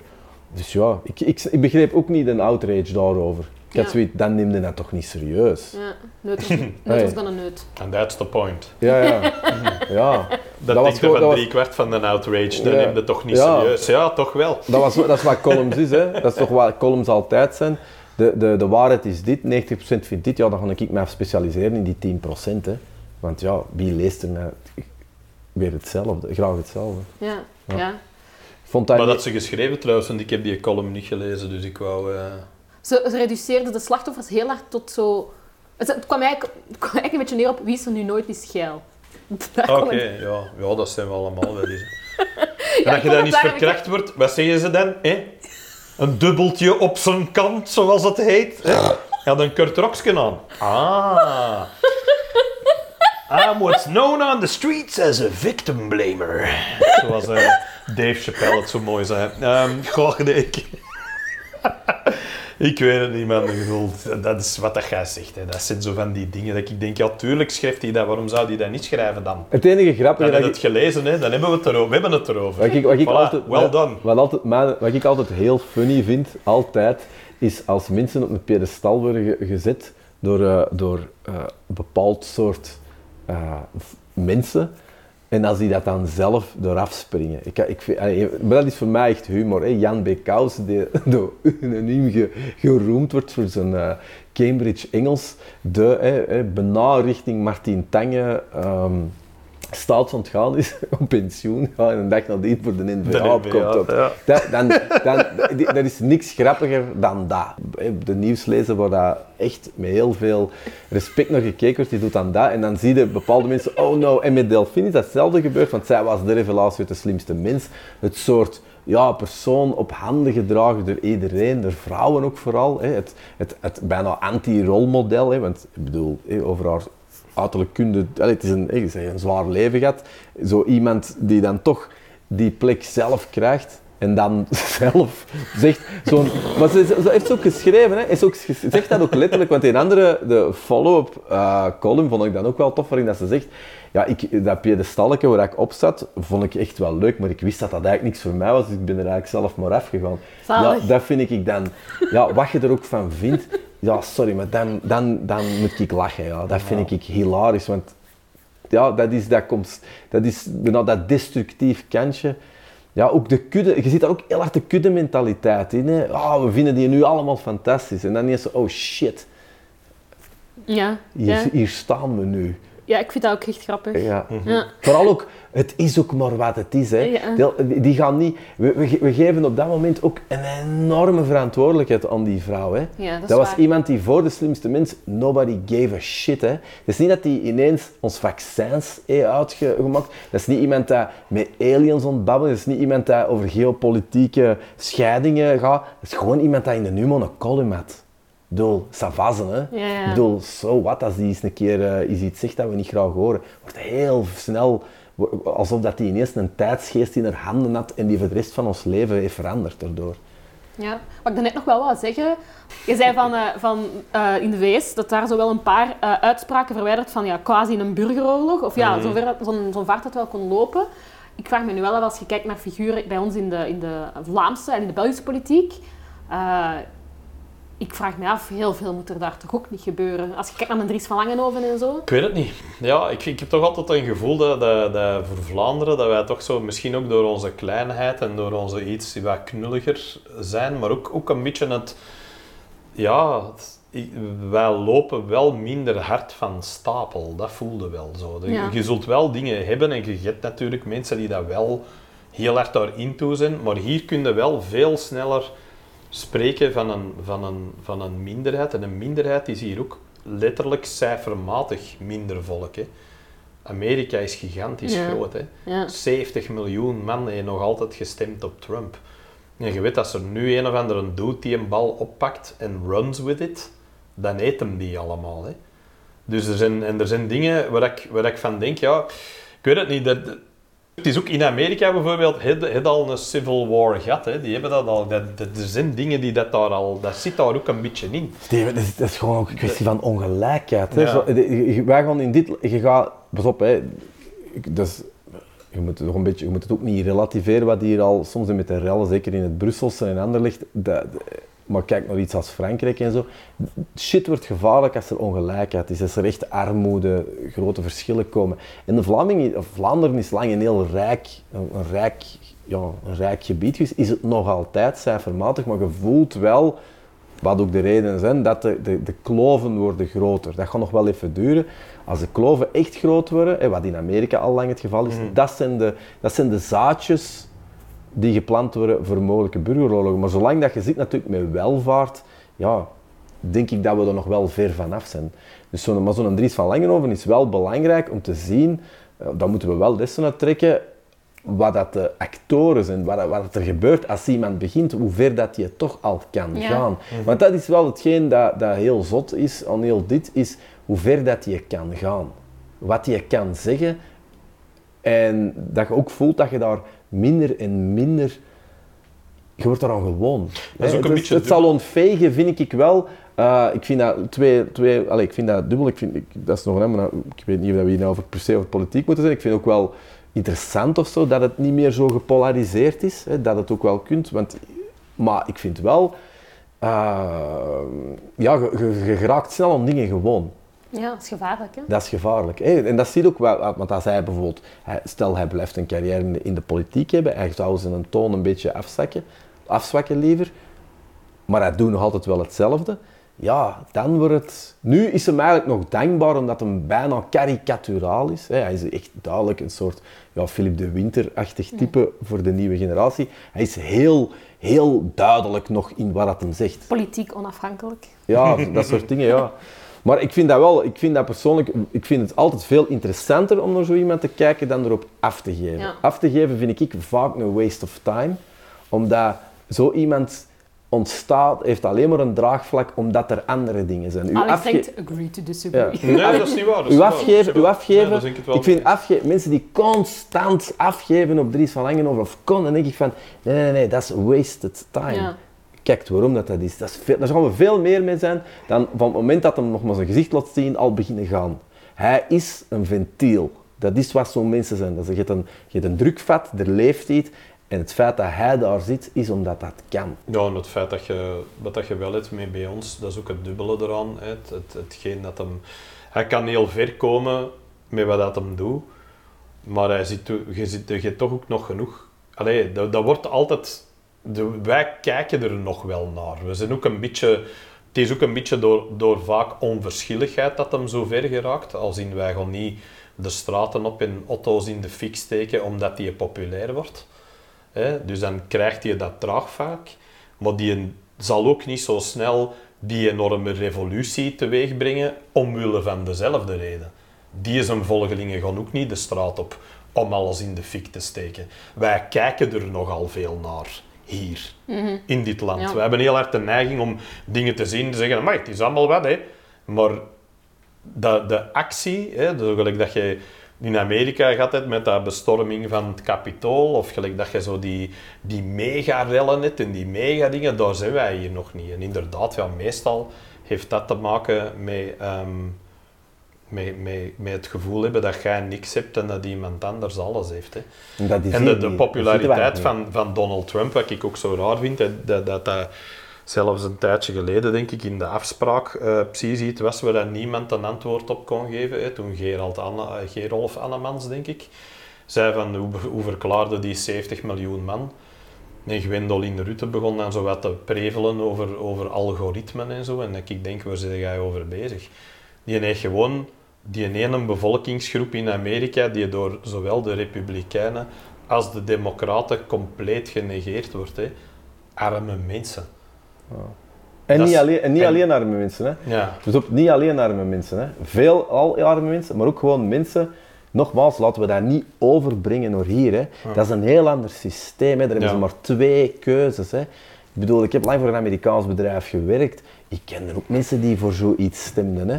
[0.54, 3.50] Dus ja, ik, ik, ik begreep ook niet een outrage daarover.
[3.72, 5.72] Ik had zoiets, dan neemde dat toch niet serieus.
[5.72, 7.66] Ja, neut was, neut was dan een neut.
[7.82, 8.74] And that's the point.
[8.78, 9.22] Ja, ja.
[9.90, 10.28] ja.
[10.58, 12.86] Dat, was denkt gewoon- van dat was- drie kwart van een outrage, dat Ja.
[12.86, 13.60] neem je toch niet Ja.
[13.60, 13.86] serieus?
[13.86, 14.60] Ja, toch wel.
[14.66, 16.12] Dat, was, dat is wat columns is, hè.
[16.12, 17.78] Dat is toch wat columns altijd zijn.
[18.16, 19.44] De, de, de waarheid is dit, 90%
[20.06, 22.62] vindt dit, ja, dan ga ik mij specialiseren in die 10%.
[22.66, 22.78] Hè.
[23.20, 24.50] Want ja, wie leest er nou
[25.54, 27.02] weer hetzelfde, graag hetzelfde.
[27.18, 27.94] Ja, Ja.
[28.64, 31.50] vond dat, Maar niet- dat ze geschreven trouwens, want ik heb die column niet gelezen,
[31.50, 32.16] dus ik wou...
[32.16, 32.22] eh,
[32.82, 35.34] Ze, ze reduceerden de slachtoffers heel hard tot zo...
[35.78, 38.04] Het, het kwam eigenlijk, het kwam eigenlijk een beetje neer op wie is er nu
[38.04, 38.84] nooit niet geil.
[39.68, 41.84] Oké, ja, ja, dat zijn we allemaal wel eens.
[42.84, 44.94] Ja, en als je dan eens eigenlijk- verkracht wordt, wat zeggen ze dan?
[45.02, 45.28] Hè?
[45.98, 48.64] Een dubbeltje op zijn kant, zoals het heet.
[48.64, 48.72] Hè?
[49.26, 50.40] Ja, dan Kurt Roksken aan.
[50.60, 51.64] Ah.
[53.32, 56.50] I'm what's known on the streets as a victim blamer.
[57.02, 57.50] Zoals eh,
[57.96, 59.32] Dave Chappelle het zo mooi zei.
[59.42, 60.50] Ehm goh, nee,
[62.68, 62.80] ik...
[62.80, 63.44] weet het niet, man.
[64.22, 65.36] Dat is wat dat jij zegt.
[65.36, 65.46] Hè.
[65.46, 68.08] Dat zijn zo van die dingen dat ik denk, ja, tuurlijk schrijft hij dat.
[68.08, 69.46] Waarom zou hij dat niet schrijven dan?
[69.50, 71.20] Het enige grappige Dan dat heb je ik, het gelezen, hè?
[71.20, 71.88] dan hebben we het erover.
[71.88, 72.62] We hebben het erover.
[72.62, 73.96] wat ik, wat ik Voilà, altijd, well done.
[74.02, 74.42] Wat, altijd,
[74.80, 77.08] wat ik altijd heel funny vind, altijd,
[77.38, 82.26] is als mensen op een piedestal worden ge- gezet door, eh, door eh, een bepaald
[82.26, 82.80] soort
[83.26, 83.54] eh,
[84.14, 84.72] mensen.
[85.32, 87.40] En als die dat dan zelf eraf springen.
[87.44, 88.00] Ik, ik vind,
[88.42, 89.62] maar dat is voor mij echt humor.
[89.62, 89.68] Hè.
[89.68, 90.10] Jan B.
[90.24, 93.92] Kous, die door unaniem ge- geroemd wordt voor zijn eh,
[94.34, 95.36] Cambridge Engels.
[95.62, 98.94] De hè, hè, richting Martin Tange ehm
[99.72, 103.76] staatsontgaan is, op pensioen gaat en een dag nadien voor de NVA opkomt.
[103.76, 103.90] Op.
[103.90, 104.12] ja.
[104.26, 104.68] Dat, dan,
[105.04, 105.26] dan,
[105.74, 107.54] dat is niks grappiger dan dat.
[108.04, 110.52] De nieuwslezer waar dat echt met heel veel
[110.90, 112.52] respect naar gekeken wordt, die doet dan dat.
[112.52, 114.20] En dan zie je bepaalde mensen, oh no.
[114.20, 117.68] En met Delphine is datzelfde gebeurd, want zij was de revelatie uit de slimste mens.
[118.00, 122.82] Het soort ja, persoon op handen gedragen door iedereen, door vrouwen ook vooral.
[122.82, 122.88] Hè.
[122.88, 126.82] Het, het, het bijna anti-rolmodel, want ik bedoel, hè, over haar
[127.34, 130.02] uiterlijk kunde, het is een, hè, ze heeft een zwaar leven gehad.
[130.46, 131.90] Zo iemand die dan toch
[132.28, 134.48] die plek zelf krijgt en dan
[134.80, 135.26] zelf
[135.58, 136.28] zegt zo'n...
[136.60, 138.04] Maar ze, ze heeft ze ook geschreven, hè.
[138.04, 138.36] Is ook,
[138.70, 142.58] zegt dat ook letterlijk, want in andere, de follow-up eh, column vond ik dan ook
[142.58, 143.48] wel tof, waarin dat ze zegt,
[143.92, 147.42] ja, ik, dat piedestalletje waar ik op zat, vond ik echt wel leuk, maar ik
[147.42, 149.74] wist dat dat eigenlijk niks voor mij was, dus ik ben er eigenlijk zelf maar
[149.74, 150.20] afgegaan.
[150.48, 151.68] Ja, dat vind ik dan...
[152.12, 153.48] Ja, wat je er ook van vindt,
[153.82, 156.46] ja, sorry, maar dan, dan, dan moet ik lachen, ja.
[156.46, 157.96] Dat vind ik hilarisch, want
[158.70, 159.80] ja, dat is dat, komt,
[160.10, 162.36] dat, is bijna dat destructief kantje.
[162.94, 165.88] Ja, ook de kudde, je ziet daar ook heel hard de kudde mentaliteit in.
[165.88, 166.08] Hè.
[166.08, 168.04] Ah, we vinden die nu allemaal fantastisch.
[168.04, 169.28] En dan is zo, oh shit,
[170.66, 171.50] Ja, hier, ja.
[171.52, 172.60] hier staan we nu.
[172.92, 174.04] Ja, ik vind dat ook echt grappig.
[174.04, 174.26] Ja.
[174.46, 174.66] Ja.
[174.80, 176.92] Vooral ook, het is ook maar wat het is.
[176.92, 177.00] Hè.
[177.00, 177.52] Ja.
[177.58, 182.10] Die, die gaan niet, we, we, we geven op dat moment ook een enorme verantwoordelijkheid
[182.10, 182.74] aan die vrouw.
[182.74, 182.88] Hè.
[182.96, 183.60] Ja, dat dat was waar.
[183.60, 186.42] iemand die voor de slimste mens, nobody gave a shit.
[186.42, 186.48] Hè.
[186.48, 190.14] Het is niet dat die ineens ons vaccins heeft uitgemaakt.
[190.32, 190.98] Dat is niet iemand die
[191.28, 192.50] met aliens ontbabbelt.
[192.50, 195.84] Dat is niet iemand die over geopolitieke scheidingen gaat.
[195.84, 198.04] Dat is gewoon iemand die in de een column had.
[198.52, 199.58] Ik bedoel, savazen, hè.
[199.80, 200.02] Ja, ja.
[200.04, 202.76] Ik bedoel, zo wat als die eens een keer eh, iets iets zegt dat we
[202.76, 203.42] niet graag horen.
[203.62, 204.84] Wordt heel snel,
[205.44, 208.54] alsof dat die ineens een tijdsgeest in haar handen had en die voor de rest
[208.54, 210.16] van ons leven heeft veranderd daardoor.
[210.76, 212.36] Ja, wat ik daarnet nog wel wou zeggen,
[212.86, 215.96] je zei van, eh, van eh, in de VS dat daar zo wel een paar
[216.22, 219.02] uitspraken verwijderd van ja, quasi een burgeroorlog, of ja, Mhm.
[219.02, 220.86] zover dat zo'n zo'n vaart dat wel kon lopen.
[221.36, 223.70] Ik vraag me nu wel af, als je kijkt naar figuren bij ons in de,
[223.70, 225.74] in de Vlaamse en in de Belgische politiek,
[227.82, 230.36] ik vraag me af, heel veel moet er daar toch ook niet gebeuren.
[230.36, 231.98] Als je kijkt naar een Dries van Langenhoven en zo.
[231.98, 232.52] Ik weet het niet.
[232.80, 236.24] Ja, ik, ik heb toch altijd een gevoel dat, dat, dat voor Vlaanderen, dat wij
[236.24, 240.90] toch zo, misschien ook door onze kleinheid en door onze iets wat knulliger zijn, maar
[240.90, 241.98] ook, ook een beetje het...
[242.92, 243.42] Ja,
[244.50, 247.36] wij lopen wel minder hard van stapel.
[247.36, 248.42] Dat voelde wel zo.
[248.46, 248.70] Ja.
[248.72, 251.86] Je zult wel dingen hebben en je hebt natuurlijk mensen die dat wel
[252.32, 255.52] heel hard daarin toe zijn, maar hier kun je wel veel sneller
[256.14, 258.74] spreken van een, van, een, van een minderheid.
[258.74, 262.76] En een minderheid is hier ook letterlijk cijfermatig minder volk.
[262.76, 262.88] Hè.
[263.64, 265.10] Amerika is gigantisch Ja.
[265.10, 265.34] groot.
[265.34, 265.42] Hè.
[265.64, 265.88] Ja.
[265.88, 269.00] 70 miljoen man heeft nog altijd gestemd op Trump.
[269.58, 272.82] En je weet, als er nu een of andere doet die een bal oppakt en
[272.88, 273.72] runs with it,
[274.14, 275.44] dan eet hem die allemaal.
[275.44, 275.52] Hè.
[276.26, 279.00] Dus er zijn, en er zijn dingen waar ik, waar ik van denk, ja,
[279.58, 280.06] ik weet het niet.
[280.06, 280.20] Dat,
[281.04, 284.26] het is ook in Amerika bijvoorbeeld, het, het al een civil war gehad.
[284.26, 284.42] Hè.
[284.42, 285.08] Die hebben dat al.
[285.08, 288.08] Dat, dat, er zijn dingen die dat daar al, dat zit daar ook een beetje
[288.12, 288.34] in.
[288.42, 290.96] Steven, dat is, dat is gewoon ook een kwestie van ongelijkheid.
[290.96, 291.02] Hè.
[291.02, 291.08] Ja.
[291.12, 293.82] Zo, de- je- wij gaan in dit, je gaat, pas op, hè,
[294.76, 295.02] is,
[295.70, 298.24] je, moet het nog een beetje, je moet het ook niet relativeren wat hier al
[298.24, 300.64] soms met de rellen, zeker in het Brusselse en ander ligt.
[300.72, 301.06] Dat,
[301.72, 303.26] maar kijk naar iets als Frankrijk en zo.
[303.98, 308.58] Shit wordt gevaarlijk als er ongelijkheid is, als er echt armoede, grote verschillen komen.
[308.86, 312.24] En de of Vlaanderen is lang een heel rijk, een, een rijk,
[312.66, 313.98] ja, een rijk gebied geweest.
[313.98, 316.80] Is het nog altijd cijfermatig, maar je voelt wel
[317.42, 320.56] wat ook de redenen zijn, dat de, de, de kloven worden groter.
[320.56, 321.66] Dat gaat nog wel even duren.
[322.06, 325.52] Als de kloven echt groot worden, wat in Amerika al lang het geval is, dat,
[325.52, 327.48] zijn de, dat zijn de zaadjes
[328.14, 330.20] die geplant worden voor mogelijke burgeroorlogen.
[330.20, 332.24] Maar zolang dat je zit natuurlijk met welvaart,
[332.56, 332.88] ja,
[333.40, 335.32] denk ik dat we er nog wel ver vanaf zijn.
[335.70, 338.80] Dus zo'n, maar zo'n Dries van Langenhoven is wel belangrijk om te zien,
[339.18, 340.82] eh, dat moeten we wel lessen uit trekken,
[341.44, 345.76] wat dat de actoren zijn, wat, er gebeurt als iemand begint, hoe ver dat je
[345.76, 346.68] toch al kan Ja.
[346.68, 346.98] gaan.
[347.26, 350.98] Want dat is wel hetgeen dat, dat heel zot is aan heel dit, is hoe
[350.98, 352.32] ver dat je kan gaan.
[352.78, 353.98] Wat je kan zeggen
[355.02, 356.80] en dat je ook voelt dat je daar
[357.12, 358.40] minder en minder...
[359.56, 360.50] Je wordt eraan gewoon.
[360.78, 363.08] Dat is ook een het, beetje het zal ontvegen, vind ik wel.
[363.36, 365.88] Eh, ik vind dat twee, twee allez, ik vind dat dubbel.
[365.88, 368.10] Ik vind, ik, dat is nog een, maar ik weet niet of we hier nou
[368.10, 369.36] over, per se over politiek moeten zijn.
[369.36, 369.94] Ik vind ook wel
[370.32, 373.26] interessant of zo dat het niet meer zo gepolariseerd is.
[373.30, 374.30] Hè, dat het ook wel kunt.
[374.30, 374.58] Want,
[375.16, 376.14] maar ik vind wel,
[376.80, 376.90] eh,
[378.36, 380.52] ja, je, je, je geraakt snel aan dingen gewoon.
[380.92, 381.76] Ja, dat is gevaarlijk.
[381.76, 381.82] Hè?
[381.88, 382.60] Dat is gevaarlijk.
[382.60, 382.82] Hè?
[382.82, 385.86] En dat zie je ook wel, want als hij bijvoorbeeld, hij- stel hij blijft een
[385.86, 389.24] carrière in de, in de politiek hebben, hij zou zijn toon een beetje afzakken,
[389.66, 390.52] afzwakken liever,
[391.46, 392.98] maar hij doet nog altijd wel hetzelfde.
[393.36, 394.76] Ja, dan wordt het...
[394.80, 398.48] Nu is hem eigenlijk nog dankbaar omdat hem bijna karikaturaal is.
[398.48, 400.02] Hij is echt duidelijk een soort
[400.34, 403.30] ja, Philip de Winter-achtig type voor de nieuwe generatie.
[403.52, 406.88] Hij is heel, heel duidelijk nog in wat dat hem zegt.
[406.88, 408.08] Politiek onafhankelijk.
[408.26, 409.52] Ja, dat soort dingen, ja.
[410.02, 413.62] Maar ik vind dat wel, ik vind dat persoonlijk, ik vind het altijd veel interessanter
[413.62, 415.78] om naar zo iemand te kijken dan erop af te geven.
[415.80, 415.94] Ja.
[416.02, 418.34] Af te geven vind ik vaak een waste of time,
[418.90, 419.36] omdat
[419.70, 420.48] zo iemand
[420.90, 424.28] ontstaat, heeft alleen maar een draagvlak omdat er andere dingen zijn.
[424.30, 425.82] Uw Alex afge- denkt, agree to disagree.
[425.92, 425.92] Ja.
[426.30, 426.84] Nee, dat is niet waar.
[426.84, 427.12] dat is waar.
[427.12, 428.28] afgeven, Ja, afgeven.
[428.54, 428.86] ik vind mee.
[428.86, 433.12] afge mensen die constant afgeven op Dries van Langenhoven of kon, dan denk ik van,
[433.42, 435.14] nee, nee, nee, dat is wasted time.
[435.14, 435.36] Ja.
[435.84, 436.78] Kijkt waarom dat, dat is.
[436.78, 439.72] Dat is daar gaan we veel meer mee zijn dan van het moment dat hem
[439.72, 441.60] nog maar zijn gezicht laat zien, al beginnen gaan.
[441.94, 443.52] Hij is een ventiel.
[443.76, 444.96] Dat is wat zo'n mensen zijn.
[444.96, 447.30] Dat je, hebt een, je hebt een drukvat, er leeft iets.
[447.68, 450.16] En het feit dat hij daar zit, is omdat dat kan.
[450.26, 453.18] Ja, en het feit dat je, dat je wel hebt mee bij ons, dat is
[453.18, 454.18] ook het dubbele eraan.
[454.20, 455.62] Het, het, hetgeen dat hem,
[456.10, 457.50] hij kan heel ver komen
[457.90, 458.84] met wat dat hem doet,
[459.64, 462.08] maar hij zit, je, zit, je hebt toch ook nog genoeg.
[462.34, 463.88] Allee, dat, dat wordt altijd...
[464.22, 466.46] De, wij kijken er nog wel naar.
[466.46, 467.44] We zijn ook een beetje...
[467.88, 471.76] Het is ook een beetje door, door vaak onverschilligheid dat hem zo ver geraakt.
[471.76, 472.80] Als in wij gaan niet
[473.16, 477.08] de straten op en auto's in de fik steken omdat die populair wordt.
[478.06, 479.90] Dus dan krijgt hij dat draagvaak.
[480.38, 486.56] Maar die zal ook niet zo snel die enorme revolutie teweeg brengen omwille van dezelfde
[486.56, 486.92] reden.
[487.32, 489.60] Die zijn volgelingen gaan ook niet de straat op
[489.92, 491.48] om alles in de fik te steken.
[491.74, 493.82] Wij kijken er nogal veel naar
[494.12, 494.52] hier,
[495.06, 495.62] in dit land.
[495.62, 495.74] Ja.
[495.74, 498.48] We hebben heel hard de neiging om dingen te zien en te zeggen, maar het
[498.48, 499.20] is allemaal wat, hè.
[499.66, 499.92] Maar
[500.82, 503.18] de, de actie, hè, gelijk dat je
[503.62, 507.60] in Amerika gaat het met dat bestorming van het kapitool, of gelijk dat je zo
[507.60, 507.90] die,
[508.22, 511.72] die mega-rellen hebt en die mega-dingen, daar zijn wij hier nog niet.
[511.72, 513.12] En inderdaad, ja, meestal
[513.44, 515.28] heeft dat te maken met, ehm,
[516.52, 520.30] met, met, met het gevoel hebben dat jij niks hebt en dat iemand anders alles
[520.30, 520.54] heeft.
[520.54, 520.62] Hè.
[520.98, 524.18] En, dat is En hier de, de populariteit van, van Donald Trump, wat ik ook
[524.18, 525.70] zo raar vind, dat dat, dat
[526.24, 530.52] zelfs een tijdje geleden, denk ik, in de afspraak eh precies iets was waar niemand
[530.52, 531.84] een antwoord op kon geven.
[531.84, 534.48] Hè, toen Gerald Anne, eh, Gerolf Annemans, denk ik,
[535.06, 537.92] zei van hoe, hoe verklaarde die 70 miljoen man.
[538.66, 543.02] En Gwendoline Rutte begon dan zo wat te prevelen over, over algoritmen en zo.
[543.02, 544.88] En ik denk, waar zit jij over bezig?
[545.44, 546.28] Die heeft gewoon
[546.62, 550.88] die ene bevolkingsgroep in Amerika die door zowel de Republikeinen
[551.28, 553.96] als de Democraten compleet genegeerd wordt.
[553.98, 554.12] Hè.
[554.74, 555.64] Arme mensen.
[557.06, 558.66] En Dat niet, is- alleen, en niet en- alleen arme mensen.
[558.66, 558.96] Hè.
[558.96, 559.18] Ja.
[559.24, 560.60] Dus op, niet alleen arme mensen.
[560.60, 560.68] Hè.
[560.82, 563.10] Veel al arme mensen, maar ook gewoon mensen
[563.54, 565.94] Nogmaals, laten we dat niet overbrengen naar hier.
[565.94, 566.08] Hè.
[566.34, 567.80] Dat is een heel ander systeem.
[567.80, 567.88] Hè.
[567.88, 569.52] Daar hebben ze maar twee keuzes.
[569.52, 569.60] Hè.
[569.62, 569.68] Ik
[570.14, 572.42] bedoel, ik heb lang voor een Amerikaans bedrijf gewerkt.
[572.68, 574.90] Ik ken er ook mensen die voor zoiets stemden.
[574.90, 574.98] Hè.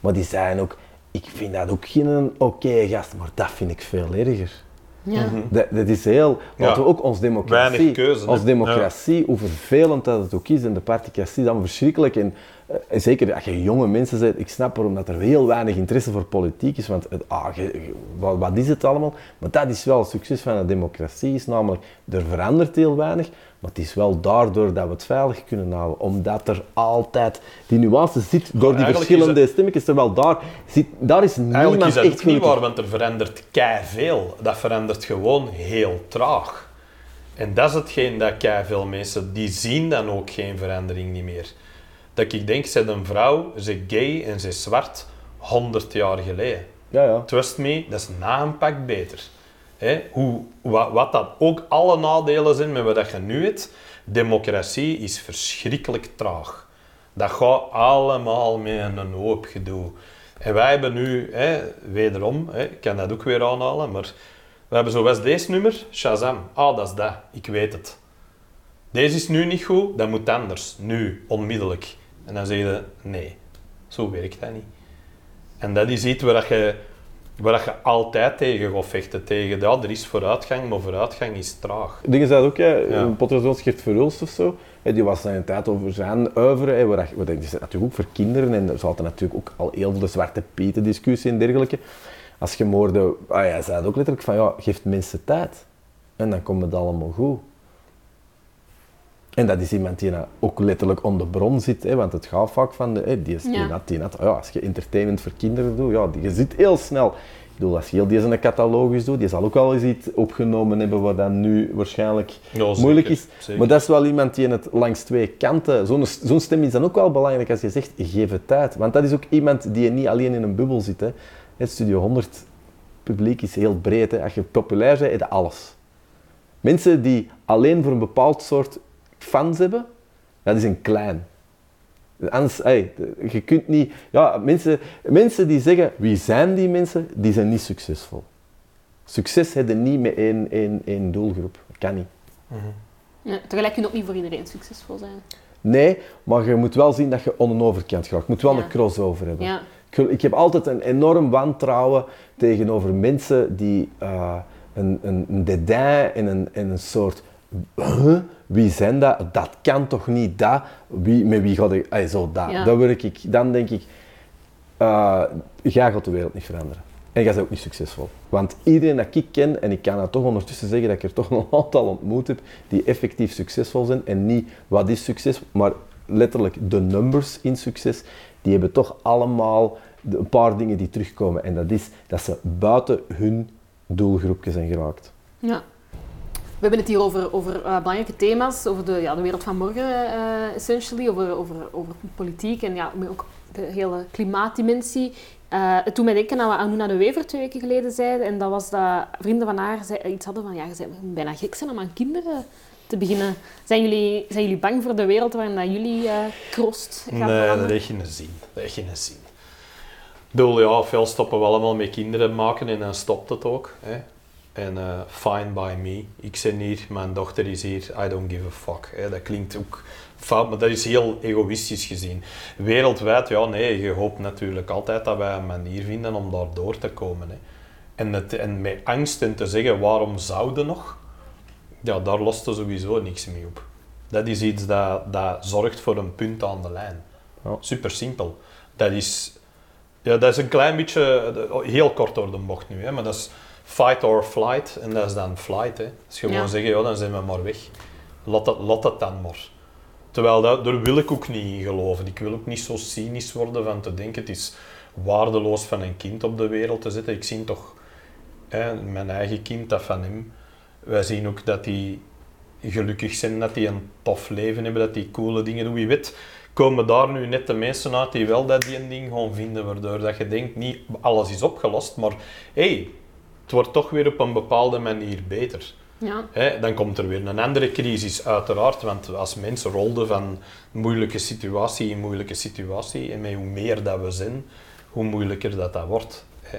[0.00, 0.76] Maar die zeiden ook,
[1.10, 4.66] ik vind dat ook geen oké gast, maar dat vind ik veel erger.
[5.02, 5.24] Ja.
[5.48, 6.38] Dat, dat is heel...
[6.56, 7.76] Laten we ook ons democratie...
[7.76, 8.28] Weinig keuze?
[8.30, 12.16] Ons democratie, hoe vervelend dat het ook is, en de particratie is allemaal verschrikkelijk.
[12.16, 12.34] En,
[12.66, 15.76] eh, en zeker als je jonge mensen bent, ik snap waarom dat er heel weinig
[15.76, 19.14] interesse voor politiek is, want het, ah, je- wat, wat is het allemaal?
[19.38, 23.28] Maar dat is wel het succes van een democratie, is namelijk, er verandert heel weinig,
[23.58, 27.78] maar het is wel daardoor dat we het veilig kunnen houden, omdat er altijd die
[27.78, 30.36] nuance zit, door die eigenlijk verschillende is stemmetjes, terwijl daar,
[30.66, 34.36] zit, daar is Eigenlijk niemand is dat echt niet waar, want er verandert kei veel.
[34.40, 36.68] Dat verandert gewoon heel traag.
[37.34, 41.24] En dat is hetgeen dat kei veel mensen, die zien dan ook geen verandering niet
[41.24, 41.52] meer.
[42.14, 45.06] Dat ik denk, ze een vrouw, ze is gay en ze is zwart,
[45.36, 46.66] 100 jaar geleden.
[46.88, 47.20] Ja, ja.
[47.20, 49.20] Trust me, dat is na een pak beter.
[49.78, 50.02] Hè?
[50.12, 53.72] Hoe, wat, wat dat ook alle nadelen zijn met wat je nu hebt,
[54.04, 56.68] democratie is verschrikkelijk traag.
[57.12, 59.90] Dat gaat allemaal met een hoop gedoe.
[60.38, 61.60] En wij hebben nu, hè,
[61.92, 64.12] wederom, hè, ik kan dat ook weer aanhalen, maar
[64.68, 66.38] we hebben zo eens deze nummer, Shazam.
[66.52, 67.98] Ah, dat is dat, ik weet het.
[68.90, 71.96] Deze is nu niet goed, dat moet anders, nu, onmiddellijk.
[72.24, 73.36] En dan zeg je, nee,
[73.88, 74.64] zo werkt dat niet.
[75.58, 76.74] En dat is iets waar je,
[77.42, 79.24] waar dat je altijd tegen gaat vechten.
[79.24, 82.00] Tegen, ja, er is vooruitgang, maar vooruitgang is traag.
[82.06, 83.14] Dingen zei ook, hè, Ja.
[83.56, 87.40] Gert Verhulst of zo, die was een tijd over zijn uiveren, waar, dat- waar dat-
[87.40, 90.06] die zit natuurlijk ook voor kinderen en er zat natuurlijk ook al heel veel de
[90.06, 91.78] zwarte pieten discussie en dergelijke.
[92.38, 95.66] Als je moorde, ah, hij zei ook letterlijk van ja, geef mensen tijd
[96.16, 97.38] en dan komt het allemaal goed.
[99.34, 102.26] En dat is iemand die nou ook letterlijk onder de bron zit, hè, want het
[102.26, 103.68] gaat vaak van de, hè, die is die Ja.
[103.68, 104.16] dat, die dat.
[104.20, 107.06] Ja, als je entertainment voor kinderen doet, ja, die, je zit heel snel.
[107.06, 110.08] Ik bedoel, als je heel deze een catalogus doet, die zal ook wel eens iets
[110.14, 113.26] opgenomen hebben wat dan nu waarschijnlijk Ja, zeker, moeilijk is.
[113.38, 113.58] zeker.
[113.58, 115.86] Maar dat is wel iemand die het langs twee kanten...
[115.86, 118.76] Zo'n zo'n stem is dan ook wel belangrijk als je zegt, geef het tijd.
[118.76, 121.00] Want dat is ook iemand die niet alleen in een bubbel zit.
[121.00, 121.12] Hè.
[121.56, 122.44] Het Studio 100
[123.02, 124.10] publiek is heel breed.
[124.10, 124.22] Hè.
[124.22, 125.74] Als je populair bent, heb je alles.
[126.60, 128.78] Mensen die alleen voor een bepaald soort
[129.28, 129.86] fans hebben,
[130.42, 131.26] dat is een klein.
[132.30, 132.92] Anders, hey,
[133.30, 133.92] je kunt niet...
[134.10, 137.08] Ja, mensen, mensen die zeggen, wie zijn die mensen?
[137.14, 138.22] Die zijn niet succesvol.
[139.04, 141.58] Succes hebben niet met één, één, één doelgroep.
[141.66, 142.06] Dat kan niet.
[143.22, 145.22] Ja, tegelijk kun je ook niet voor iedereen succesvol zijn.
[145.60, 148.18] Nee, maar je moet wel zien dat je on een overkant gaat.
[148.20, 148.62] Je moet wel Ja.
[148.62, 149.46] een crossover hebben.
[149.46, 149.60] Ja.
[149.90, 152.04] Ik, ik heb altijd een enorm wantrouwen
[152.36, 154.36] tegenover mensen die eh,
[154.74, 157.22] een, een, een dédain en een, en een soort...
[158.48, 159.34] Wie zijn dat?
[159.34, 160.62] Dat kan toch niet dat?
[160.86, 162.08] Wie, met wie gaat ik...
[162.08, 162.50] Zo, dat.
[162.50, 162.64] Ja.
[162.64, 163.32] Dat werk ik.
[163.32, 163.82] Dan denk ik...
[164.76, 165.22] eh
[165.62, 166.82] jij gaat de wereld niet veranderen.
[167.12, 168.08] En jij bent ook niet succesvol.
[168.28, 171.12] Want iedereen dat ik ken, en ik kan dat toch ondertussen zeggen dat ik er
[171.12, 174.06] toch een aantal ontmoet heb, die effectief succesvol zijn.
[174.06, 175.72] En niet wat is succes, maar
[176.06, 178.02] letterlijk de numbers in succes,
[178.42, 179.78] die hebben toch allemaal
[180.10, 181.44] een paar dingen die terugkomen.
[181.44, 183.50] En dat is dat ze buiten hun
[183.86, 185.12] doelgroepje zijn geraakt.
[185.38, 185.62] Ja.
[186.58, 189.56] We hebben het hier over, over eh, belangrijke thema's, over de, ja, de wereld van
[189.56, 195.12] morgen, eh, essentially, over, over, over politiek en ja, ook de hele klimaatdimensie.
[195.48, 198.38] Eh het doet mij denken aan wat Anuna de Wever twee weken geleden zei, en
[198.38, 201.54] dat was dat vrienden van haar zei, iets hadden van, ja, je bent bijna gek
[201.54, 202.44] zijn om aan kinderen
[202.86, 203.34] te beginnen.
[203.64, 206.08] Zijn jullie, zijn jullie bang voor de wereld waarin dat jullie
[206.50, 207.70] krost gaat Nee, dat veranderen?
[207.72, 208.30] heeft geen zin.
[208.54, 209.16] Dat heeft geen zin.
[209.16, 213.74] Ik bedoel, ja, veel stoppen we allemaal met kinderen maken en dan stopt het ook.
[213.80, 214.00] Hè.
[214.58, 216.04] En eh, fine by me.
[216.20, 218.92] Ik ben hier, mijn dochter is hier, I don't give a fuck.
[218.96, 219.10] Hè.
[219.10, 219.82] Dat klinkt ook
[220.16, 222.22] fout, maar dat is heel egoïstisch gezien.
[222.56, 226.78] Wereldwijd, ja nee, je hoopt natuurlijk altijd dat wij een manier vinden om daar door
[226.78, 227.28] te komen.
[227.30, 227.36] Hè.
[227.94, 230.98] En, het, en met angst en te zeggen, waarom zouden nog?
[231.80, 233.62] Ja, daar lost er sowieso niks mee op.
[234.08, 237.02] Dat is iets dat, dat zorgt voor een punt aan de lijn.
[237.44, 237.56] Ja.
[237.60, 238.38] Super simpel.
[238.76, 239.32] Dat is,
[240.02, 241.32] ja, dat is een klein beetje,
[241.62, 243.30] heel kort door de bocht nu, hè, maar dat is
[243.68, 245.78] fight or flight en dat is dan flight.
[245.78, 245.84] Hè.
[245.84, 245.90] Ja.
[246.08, 247.56] gewoon zeggen, ja, dan zijn we maar weg.
[248.24, 249.48] Laat dat, laat dat dan maar.
[250.10, 252.06] Terwijl dat, daar wil ik ook niet in geloven.
[252.06, 254.54] Ik wil ook niet zo cynisch worden van te denken het is
[254.94, 257.14] waardeloos van een kind op de wereld te zetten.
[257.14, 257.74] Ik zie toch
[258.48, 260.32] hè, mijn eigen kind, dat van hem.
[260.80, 262.02] Wij zien ook dat die
[262.62, 265.74] gelukkig zijn, dat die een tof leven hebben, dat die coole dingen doen.
[265.74, 266.16] Wie weet
[266.52, 269.66] komen daar nu net de mensen uit die wel dat die een ding gaan vinden,
[269.66, 272.12] waardoor dat je denkt, niet alles is opgelost, maar
[272.52, 272.88] hey,
[273.48, 275.72] het wordt toch weer op een bepaalde manier beter.
[275.98, 276.24] Ja.
[276.32, 278.82] Hè, dan komt er weer een andere crisis, uiteraard.
[278.82, 280.38] Want als mensen rolden van
[280.70, 284.44] moeilijke situatie in moeilijke situatie, en met hoe meer dat we zijn,
[284.90, 286.24] hoe moeilijker dat, dat wordt.
[286.42, 286.58] Hè.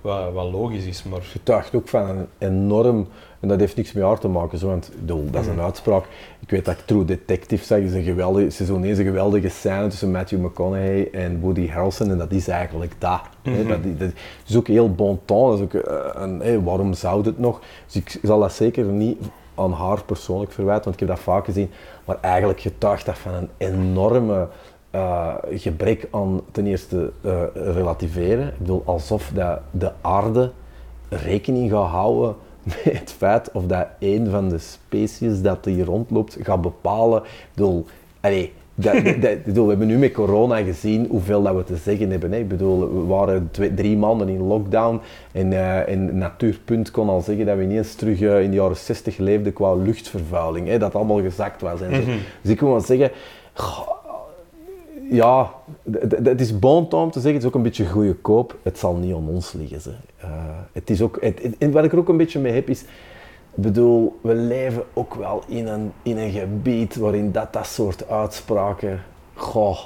[0.00, 1.02] wat, wat logisch is.
[1.02, 3.08] Maar getuigt ook van een enorm,
[3.40, 6.04] en dat heeft niks met haar te maken, zo, want ik dat is een uitspraak.
[6.40, 9.86] Ik weet dat True Detective zeg, is een geweldige, seizoen 1 is een geweldige scène
[9.88, 13.20] tussen Matthew McConaughey en Woody Harrelson en dat is eigenlijk dat.
[13.42, 13.64] hè.
[13.66, 14.10] dat, is- dat
[14.46, 17.60] is ook heel bon ton, dat is ook eh, een, hé, waarom zou het nog?
[17.86, 19.18] Dus ik zal dat zeker niet
[19.54, 21.70] aan haar persoonlijk verwijten, want ik heb dat vaak gezien,
[22.04, 24.48] maar eigenlijk getuigt dat van een enorme
[24.90, 28.46] eh, gebrek aan ten eerste eh, relativeren.
[28.48, 30.50] Ik bedoel, alsof dat de aarde
[31.08, 32.34] rekening gaat houden
[33.00, 37.22] het feit of dat een van de species dat hier rondloopt gaat bepalen.
[37.22, 37.86] Ik bedoel,
[38.20, 42.10] allee, dat, dat, bedoel, we hebben nu met corona gezien hoeveel dat we te zeggen
[42.10, 42.32] hebben.
[42.32, 42.38] Hè.
[42.38, 45.00] Ik bedoel, we waren twee, drie maanden in lockdown
[45.32, 45.52] en,
[45.86, 49.52] en Natuurpunt kon al zeggen dat we ineens terug eh, in de jaren 60 leefden
[49.52, 50.68] qua luchtvervuiling.
[50.68, 51.80] Hè, dat allemaal gezakt was.
[51.80, 52.10] En zo.
[52.42, 53.10] Dus ik wil wel zeggen,
[53.52, 53.96] goh,
[55.10, 55.50] ja,
[56.22, 58.56] het is bon om te zeggen, het is ook een beetje goede koop.
[58.62, 59.80] Het zal niet aan ons liggen.
[59.80, 59.90] Ze.
[60.20, 60.28] Eh,
[60.72, 62.80] het is ook, het, wat ik er ook een beetje mee heb is,
[63.54, 68.08] ik bedoel, we leven ook wel in een, in een gebied waarin dat, dat soort
[68.08, 69.02] uitspraken,
[69.34, 69.78] goh,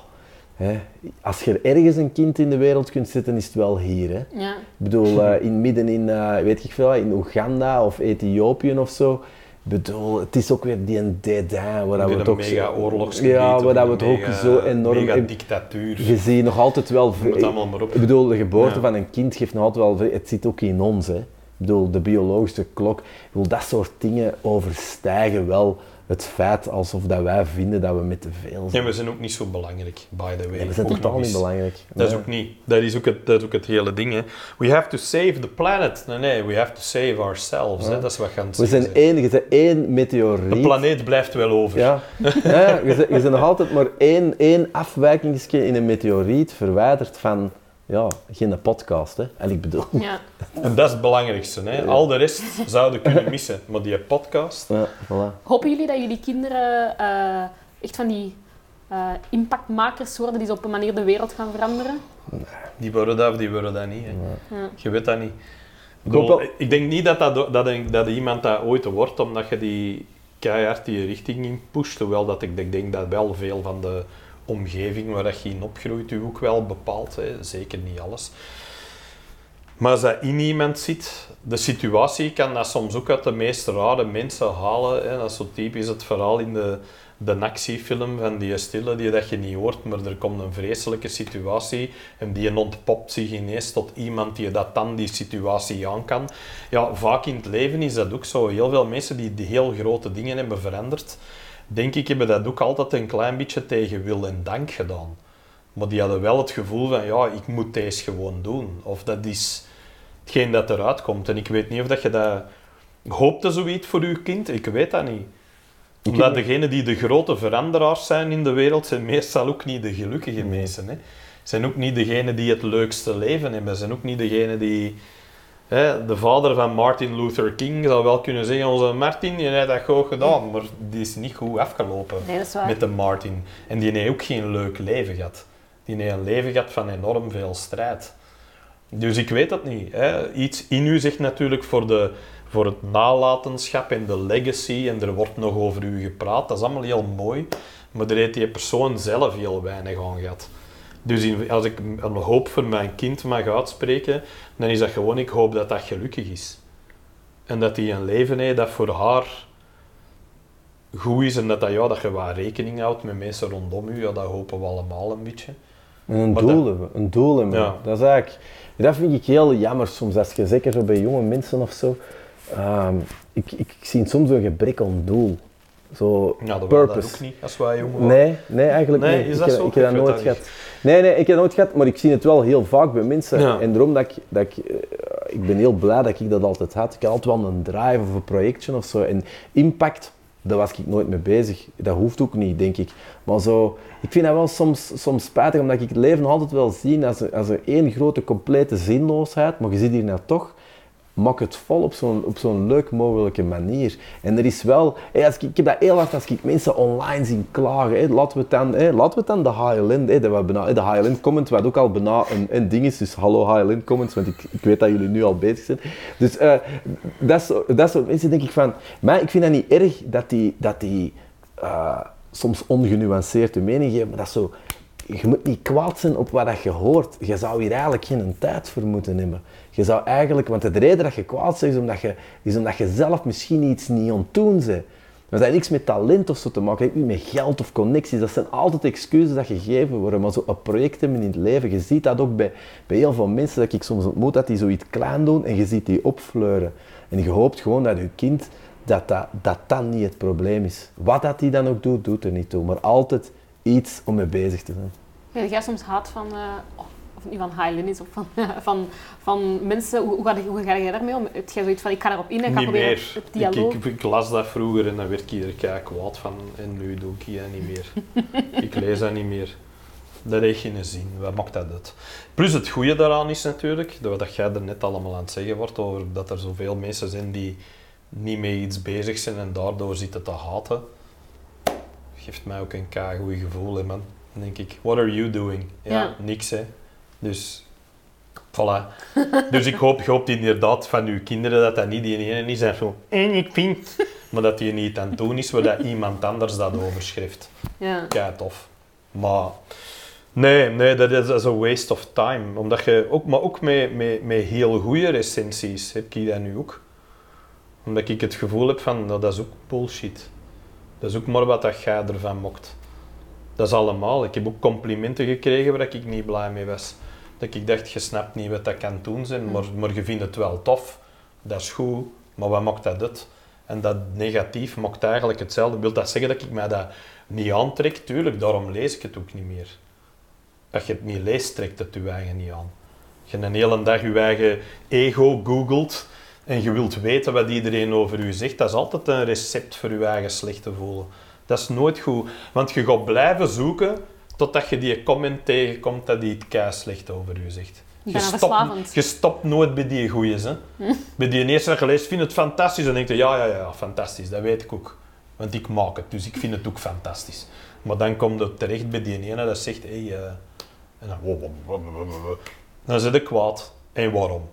[0.57, 0.81] hè,
[1.21, 4.11] als je ergens een kind in de wereld kunt zetten, is het wel hier.
[4.11, 4.41] Hè.
[4.41, 4.55] Ja.
[4.55, 8.91] Ik bedoel, eh, in midden in, eh, weet ik veel, in Oeganda of Ethiopië of
[8.91, 9.23] zo.
[9.65, 13.33] Ik bedoel, het is ook weer die een dédain waar we het ook mega oorlogsgebied.
[13.33, 15.05] Ja, waar we het ook zo enorm...
[15.05, 16.03] Mega dictatuur.
[16.03, 17.15] je ziet nog altijd wel...
[17.23, 17.95] Het allemaal maar op.
[17.95, 18.81] Ik bedoel, de geboorte Ja.
[18.81, 20.11] van een kind geeft nog altijd wel...
[20.11, 21.17] Het zit ook in ons, hè.
[21.17, 21.25] Ik
[21.57, 22.99] bedoel, de biologische klok.
[22.99, 28.03] Ik bedoel, dat soort dingen overstijgen wel het feit alsof dat wij vinden dat we
[28.03, 28.85] met te veel En zijn.
[28.85, 30.59] we zijn ook niet zo belangrijk, by the way.
[30.59, 31.75] Ja, we zijn Ook totaal niet belangrijk.
[31.95, 32.21] Dat is Nee.
[32.21, 32.51] ook niet.
[32.65, 34.13] Dat is ook het, dat is ook het hele ding.
[34.13, 34.21] Hè.
[34.59, 36.05] We have to save the planet.
[36.07, 37.87] Nee, nee, we have to save ourselves.
[37.87, 38.01] Hè.
[38.01, 40.51] Dat is wat je aan het We zijn één, je bent één meteoriet.
[40.51, 41.79] De planeet blijft wel over.
[41.79, 42.01] Ja,
[42.43, 47.51] ja je bent nog altijd maar één, één afwijkingsje in een meteoriet verwijderd van...
[47.87, 49.27] Ja, geen podcast, hè.
[49.37, 49.85] En ik bedoel...
[49.91, 50.21] Ja.
[50.63, 51.61] En dat is het belangrijkste.
[51.61, 51.85] Hè.
[51.85, 53.61] Al de rest zouden kunnen missen.
[53.67, 54.69] Maar die podcast...
[54.69, 55.43] Ja, voilà.
[55.43, 57.43] Hopen jullie dat jullie kinderen eh,
[57.81, 58.35] echt van die
[58.89, 62.01] eh, impactmakers worden die zo op een manier de wereld gaan veranderen?
[62.77, 64.05] Die worden dat of die worden dat niet.
[64.05, 64.57] Hè.
[64.57, 64.69] Ja.
[64.77, 65.33] Je weet dat niet.
[66.03, 70.07] Ik, bedoel, denk niet dat, dat, dat, dat iemand dat ooit wordt, omdat je die
[70.39, 71.99] keihard die richting in pusht.
[71.99, 74.05] Hoewel dat ik, ik denk dat wel veel van de
[74.45, 77.17] omgeving waar je in opgroeit u ook wel bepaalt.
[77.17, 77.43] Hè.
[77.43, 78.31] Zeker niet alles.
[79.77, 83.67] Maar als dat in iemand zit, de situatie kan dat soms ook uit de meest
[83.67, 85.11] rare mensen halen.
[85.11, 85.17] Hè.
[85.19, 86.79] Dat is zo typisch het verhaal in de,
[87.17, 91.09] de actiefilm van die stille die dat je niet hoort, maar er komt een vreselijke
[91.09, 96.29] situatie en die ontpopt zich ineens tot iemand die dat dan die situatie aan kan.
[96.71, 98.49] Ja, vaak in het leven is dat ook zo.
[98.49, 101.19] Heel veel mensen die, die heel grote dingen hebben veranderd,
[101.73, 105.17] denk ik, hebben dat ook altijd een klein beetje tegen wil en dank gedaan.
[105.73, 108.81] Maar die hadden wel het gevoel van, ja, ik moet deze gewoon doen.
[108.83, 109.65] Of dat is
[110.25, 111.29] hetgeen dat eruit komt.
[111.29, 112.43] En ik weet niet of dat je dat...
[113.09, 114.49] Hoopte zoiets voor uw kind?
[114.49, 115.27] Ik weet dat niet.
[116.03, 119.95] Omdat degenen die de grote veranderaars zijn in de wereld, zijn meestal ook niet de
[119.95, 120.89] gelukkige mensen.
[120.89, 120.99] Hè.
[121.43, 123.77] Zijn ook niet degenen die het leukste leven hebben.
[123.77, 124.95] Zijn ook niet degenen die...
[125.73, 129.67] Hè, de vader van Martin Luther King zou wel kunnen zeggen, onze Martin, die heeft
[129.67, 133.45] dat goed gedaan, maar die is niet goed afgelopen Nee, dat met de Martin.
[133.69, 135.47] En die heeft ook geen leuk leven gehad.
[135.85, 138.15] Die heeft een leven gehad van enorm veel strijd.
[138.89, 139.93] Dus ik weet het niet.
[139.93, 140.33] Hè.
[140.33, 142.11] Iets in u zegt natuurlijk voor, de,
[142.49, 146.65] voor het nalatenschap en de legacy, en er wordt nog over u gepraat, dat is
[146.65, 147.49] allemaal heel mooi,
[147.91, 150.49] maar er heeft die persoon zelf heel weinig aan gehad.
[151.03, 154.23] Dus in- als ik een hoop voor mijn kind mag uitspreken,
[154.57, 156.59] dan is dat gewoon, ik hoop dat dat gelukkig is.
[157.47, 159.45] En dat hij een leven heeft dat voor haar
[160.97, 164.01] goed is en dat, dat, ja, dat je wat rekening houdt met mensen rondom u.
[164.03, 165.53] Ja, dat hopen we allemaal een beetje.
[166.07, 167.59] En een Maar doel dat- hebben, een doel hebben.
[167.59, 167.75] Ja.
[167.83, 168.39] Dat is eigenlijk...
[168.77, 171.97] Dat vind ik heel jammer soms, als je zeker zo bij jonge mensen of zo...
[172.55, 172.97] ehm,
[173.33, 175.37] ik, ik, ik zie soms een gebrek aan doel.
[175.97, 177.15] Zo, Ja, dat was dat purpose.
[177.15, 178.07] ook niet als wij jong waren.
[178.07, 179.27] Nee, nee, eigenlijk Nee, niet.
[179.27, 179.67] is ik, dat zo?
[179.67, 180.51] ik heb dat Ik weet nooit dat gehad.
[180.83, 183.03] Nee, nee, ik heb dat nooit gehad, maar ik zie het wel heel vaak bij
[183.03, 183.41] mensen.
[183.41, 183.61] Ja.
[183.61, 184.77] En daarom dat ik, dat ik, eh,
[185.27, 186.95] ik ben heel blij dat ik dat altijd had.
[186.95, 189.03] Ik had altijd wel een drive of een projectje of zo.
[189.03, 191.69] En impact, daar was ik nooit mee bezig.
[191.77, 192.91] Dat hoeft ook niet, denk ik.
[193.25, 196.71] Maar zo, ik vind dat wel soms, soms spijtig, omdat ik het leven altijd wel
[196.71, 200.55] zie als, als één grote complete zinloosheid, maar je ziet hier nou toch,
[201.15, 203.97] maak het vol op zo'n, op zo'n leuk mogelijke manier.
[204.21, 207.25] En er is wel, als ik, ik heb dat heel hard als ik mensen online
[207.25, 207.99] zie klagen.
[207.99, 209.51] Hé, laten, we dan, hé, laten we dan de
[210.13, 210.21] hé,
[210.75, 214.15] de HLN comment, wat ook al bijna een, een ding is, dus hallo HLN comments,
[214.15, 215.81] want ik, ik weet dat jullie nu al bezig zijn.
[216.19, 216.55] Dus eh,
[217.19, 220.55] dat, dat soort mensen denk ik van, maar ik vind dat niet erg dat die,
[220.59, 221.13] dat die
[221.55, 224.51] eh, soms ongenuanceerd hun mening geven, maar dat zo
[225.07, 227.17] je moet niet kwaad zijn op wat je hoort.
[227.21, 229.43] Je zou hier eigenlijk geen tijd voor moeten hebben.
[229.75, 232.77] Je zou eigenlijk, want de reden dat je kwaad bent, is omdat je, is omdat
[232.77, 234.85] je zelf misschien iets niet aan het bent.
[235.29, 238.21] Dat heeft niks met talent of zo te maken, niet met geld of connecties.
[238.21, 240.21] Dat zijn altijd excuses dat gegeven worden.
[240.21, 242.53] Maar zo een project hebben in het leven, je ziet dat ook bij,
[242.87, 245.67] bij heel veel mensen dat ik soms ontmoet, dat die zoiets klein doen en je
[245.67, 246.73] ziet die opfleuren.
[247.09, 248.49] En je hoopt gewoon dat je kind,
[248.85, 250.91] dat dat, dat, dat niet het probleem is.
[250.95, 252.65] Wat dat die dan ook doet, doet er niet toe.
[252.65, 253.33] Maar altijd
[253.63, 254.93] iets om mee bezig te zijn.
[255.45, 256.39] Ja, jij soms haat van, uh,
[256.77, 256.87] of
[257.31, 258.27] niet van is, of van,
[258.63, 258.89] van,
[259.23, 260.03] van mensen.
[260.03, 261.29] Hoe, hoe, ga, hoe ga jij daarmee om?
[261.33, 263.75] Heb jij zoiets van, ik ga erop in en ga proberen het dialoog?
[263.75, 266.35] Ik, ik, ik las dat vroeger en dan werd ik er kei kwaad van.
[266.57, 267.93] En nu doe ik dat niet meer.
[268.65, 269.57] ik lees dat niet meer.
[270.23, 271.11] Dat heeft geen zin.
[271.19, 271.95] Wat maakt dat uit?
[272.35, 275.57] Plus het goede daaraan is natuurlijk, dat wat jij er net allemaal aan het zeggen
[275.57, 277.57] wordt, over dat er zoveel mensen zijn die
[278.09, 280.83] niet mee iets bezig zijn en daardoor zitten te haten.
[282.17, 284.03] Geeft mij ook een kei goed gevoel, hè, man.
[284.33, 285.65] Dan denk ik, what are you doing?
[285.83, 286.15] Ja, Ja.
[286.19, 286.67] niks hè.
[287.23, 287.65] Dus,
[288.51, 288.87] voilà.
[289.51, 292.75] Dus ik hoop, hoop inderdaad van uw kinderen dat dat niet die ene is en
[292.75, 293.97] zo, en ik vind,
[294.31, 297.51] maar dat die niet aan het doen is, waar dat iemand anders dat overschrijft.
[297.77, 298.07] Ja.
[298.09, 298.69] Kei tof.
[299.11, 299.49] Maar
[300.33, 302.59] nee, nee, dat is, een waste of time.
[302.59, 306.57] Omdat je ook, maar ook met, met, met heel goede recensies heb ik dat nu
[306.57, 306.81] ook.
[307.85, 310.31] Omdat ik het gevoel heb van, nou, dat is ook bullshit.
[310.99, 312.77] Dat is ook maar wat dat jij ervan mocht.
[313.57, 314.25] Dat is allemaal.
[314.25, 316.95] Ik heb ook complimenten gekregen waar ik niet blij mee was.
[317.43, 320.23] Dat ik dacht, je snapt niet wat dat kan doen zijn, maar, maar je vindt
[320.23, 320.99] het wel tof.
[321.43, 323.29] Dat is goed, maar wat maakt dat uit?
[323.67, 325.79] En dat negatief maakt eigenlijk hetzelfde.
[325.79, 326.87] Wil dat zeggen dat ik mij dat
[327.27, 327.97] niet aantrek?
[327.97, 329.69] Tuurlijk, daarom lees ik het ook niet meer.
[330.71, 332.71] Als je het niet leest, trekt het je eigen niet aan.
[333.23, 334.59] Als je een hele dag je eigen
[334.89, 336.07] ego googelt
[336.45, 339.91] en je wilt weten wat iedereen over u zegt, dat is altijd een recept voor
[339.91, 341.07] je eigen slecht te voelen.
[341.47, 343.97] Dat is nooit goed, want je gaat blijven zoeken
[344.43, 347.83] totdat je die comment tegenkomt dat die het kei slecht over u zegt.
[348.03, 350.43] Je stopt, je stopt nooit bij die goeie's.
[350.45, 350.57] Hè?
[351.17, 352.85] Bij die eerste dat je leest, vind het fantastisch.
[352.85, 354.99] Dan denk je, ja, ja, ja, fantastisch, dat weet ik ook.
[355.37, 357.47] Want ik maak het, dus ik vind het ook fantastisch.
[357.83, 360.33] Maar dan komt het terecht bij die ene dat zegt, hé, hey, eh,
[360.99, 361.19] en dan,
[362.85, 363.73] dan zit ik kwaad.
[363.93, 364.49] En waarom?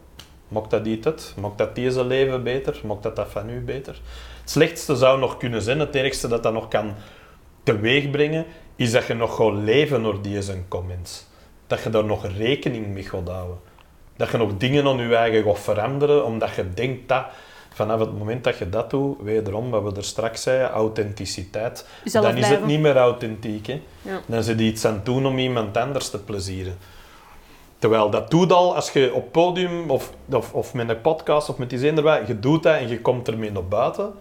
[0.48, 1.34] Maakt dat niet het?
[1.40, 2.82] Maakt dat deze leven beter?
[2.84, 4.02] Maakt dat dat van u beter?
[4.41, 6.94] Het slechtste zou nog kunnen zijn, het ergste dat dat nog kan
[7.64, 8.45] teweegbrengen,
[8.80, 11.26] is dat je nog gaat leven door deze comments.
[11.68, 13.57] Dat je daar nog rekening mee gaat houden.
[14.15, 17.26] Dat je nog dingen aan je eigen gaat veranderen, omdat je denkt dat
[17.73, 22.38] vanaf het moment dat je dat doet, wederom, wat we er straks zeiden, authenticiteit, dan
[22.38, 23.68] is het niet meer authentiek.
[23.68, 23.81] Hè?
[24.01, 24.22] Ja.
[24.26, 26.77] Dan zit je iets aan het doen om iemand anders te plezieren.
[27.80, 31.57] Terwijl dat doet al als je op podium of, of, of met een podcast of
[31.57, 34.14] met iets eender, je doet dat en je komt ermee naar buiten,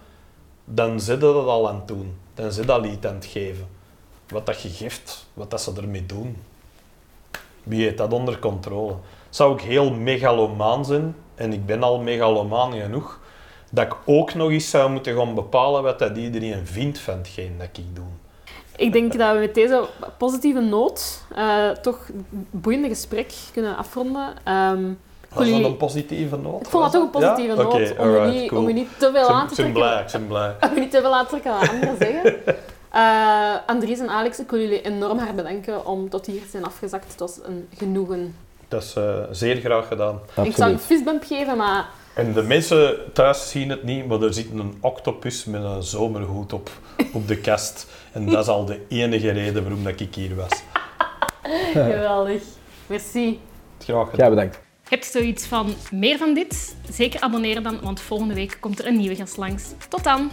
[0.65, 2.15] dan zit je dat al aan het doen.
[2.35, 3.78] Dan zit je al iets aan het geven.
[4.29, 6.37] Wat dat je geeft, wat dat ze ermee doen.
[7.63, 8.95] Wie heeft dat onder controle?
[9.31, 13.21] Zou ik heel megalomaan zijn, en ik ben al megalomaan genoeg,
[13.71, 17.55] dat ik ook nog eens zou moeten gaan bepalen wat dat iedereen vindt van hetgeen
[17.59, 18.05] dat ik doe.
[18.77, 19.85] Ik denk dat we met deze
[20.19, 24.35] positieve noot eh, toch een boeiende gesprek kunnen afronden.
[24.45, 24.85] Ehm,
[25.35, 26.61] Was dat een positieve noot?
[26.61, 27.63] ik vond dat toch een positieve Ja?
[27.63, 28.61] noot, Oké, om, niet, cool.
[28.63, 29.73] om je niet te veel aan te ik ben trekken.
[29.73, 30.55] blij, ik ben blij.
[30.71, 32.37] Om je niet te veel aan te trekken wat anderen zeggen.
[32.91, 36.65] Eh, Andries en Alex, ik wil jullie enorm hard bedanken om tot hier te zijn
[36.65, 37.11] afgezakt.
[37.11, 38.35] Het was een genoegen.
[38.69, 40.21] Dat is eh, zeer graag gedaan.
[40.45, 44.35] Ik zou een fistbump geven, maar En de mensen thuis zien het niet, maar er
[44.35, 46.71] zit een octopus met een zomerhoed op,
[47.13, 47.87] op de kast.
[48.13, 50.51] En dat is al de enige reden waarom dat ik hier was.
[51.73, 52.43] geweldig.
[52.87, 53.41] Merci.
[53.79, 54.27] Graag gedaan.
[54.27, 54.61] Jij bedankt.
[54.89, 56.77] Heb je zoiets van meer van dit?
[56.93, 59.65] Zeker abonneren dan, want volgende week komt er een nieuwe gast langs.
[59.89, 60.31] Tot dan!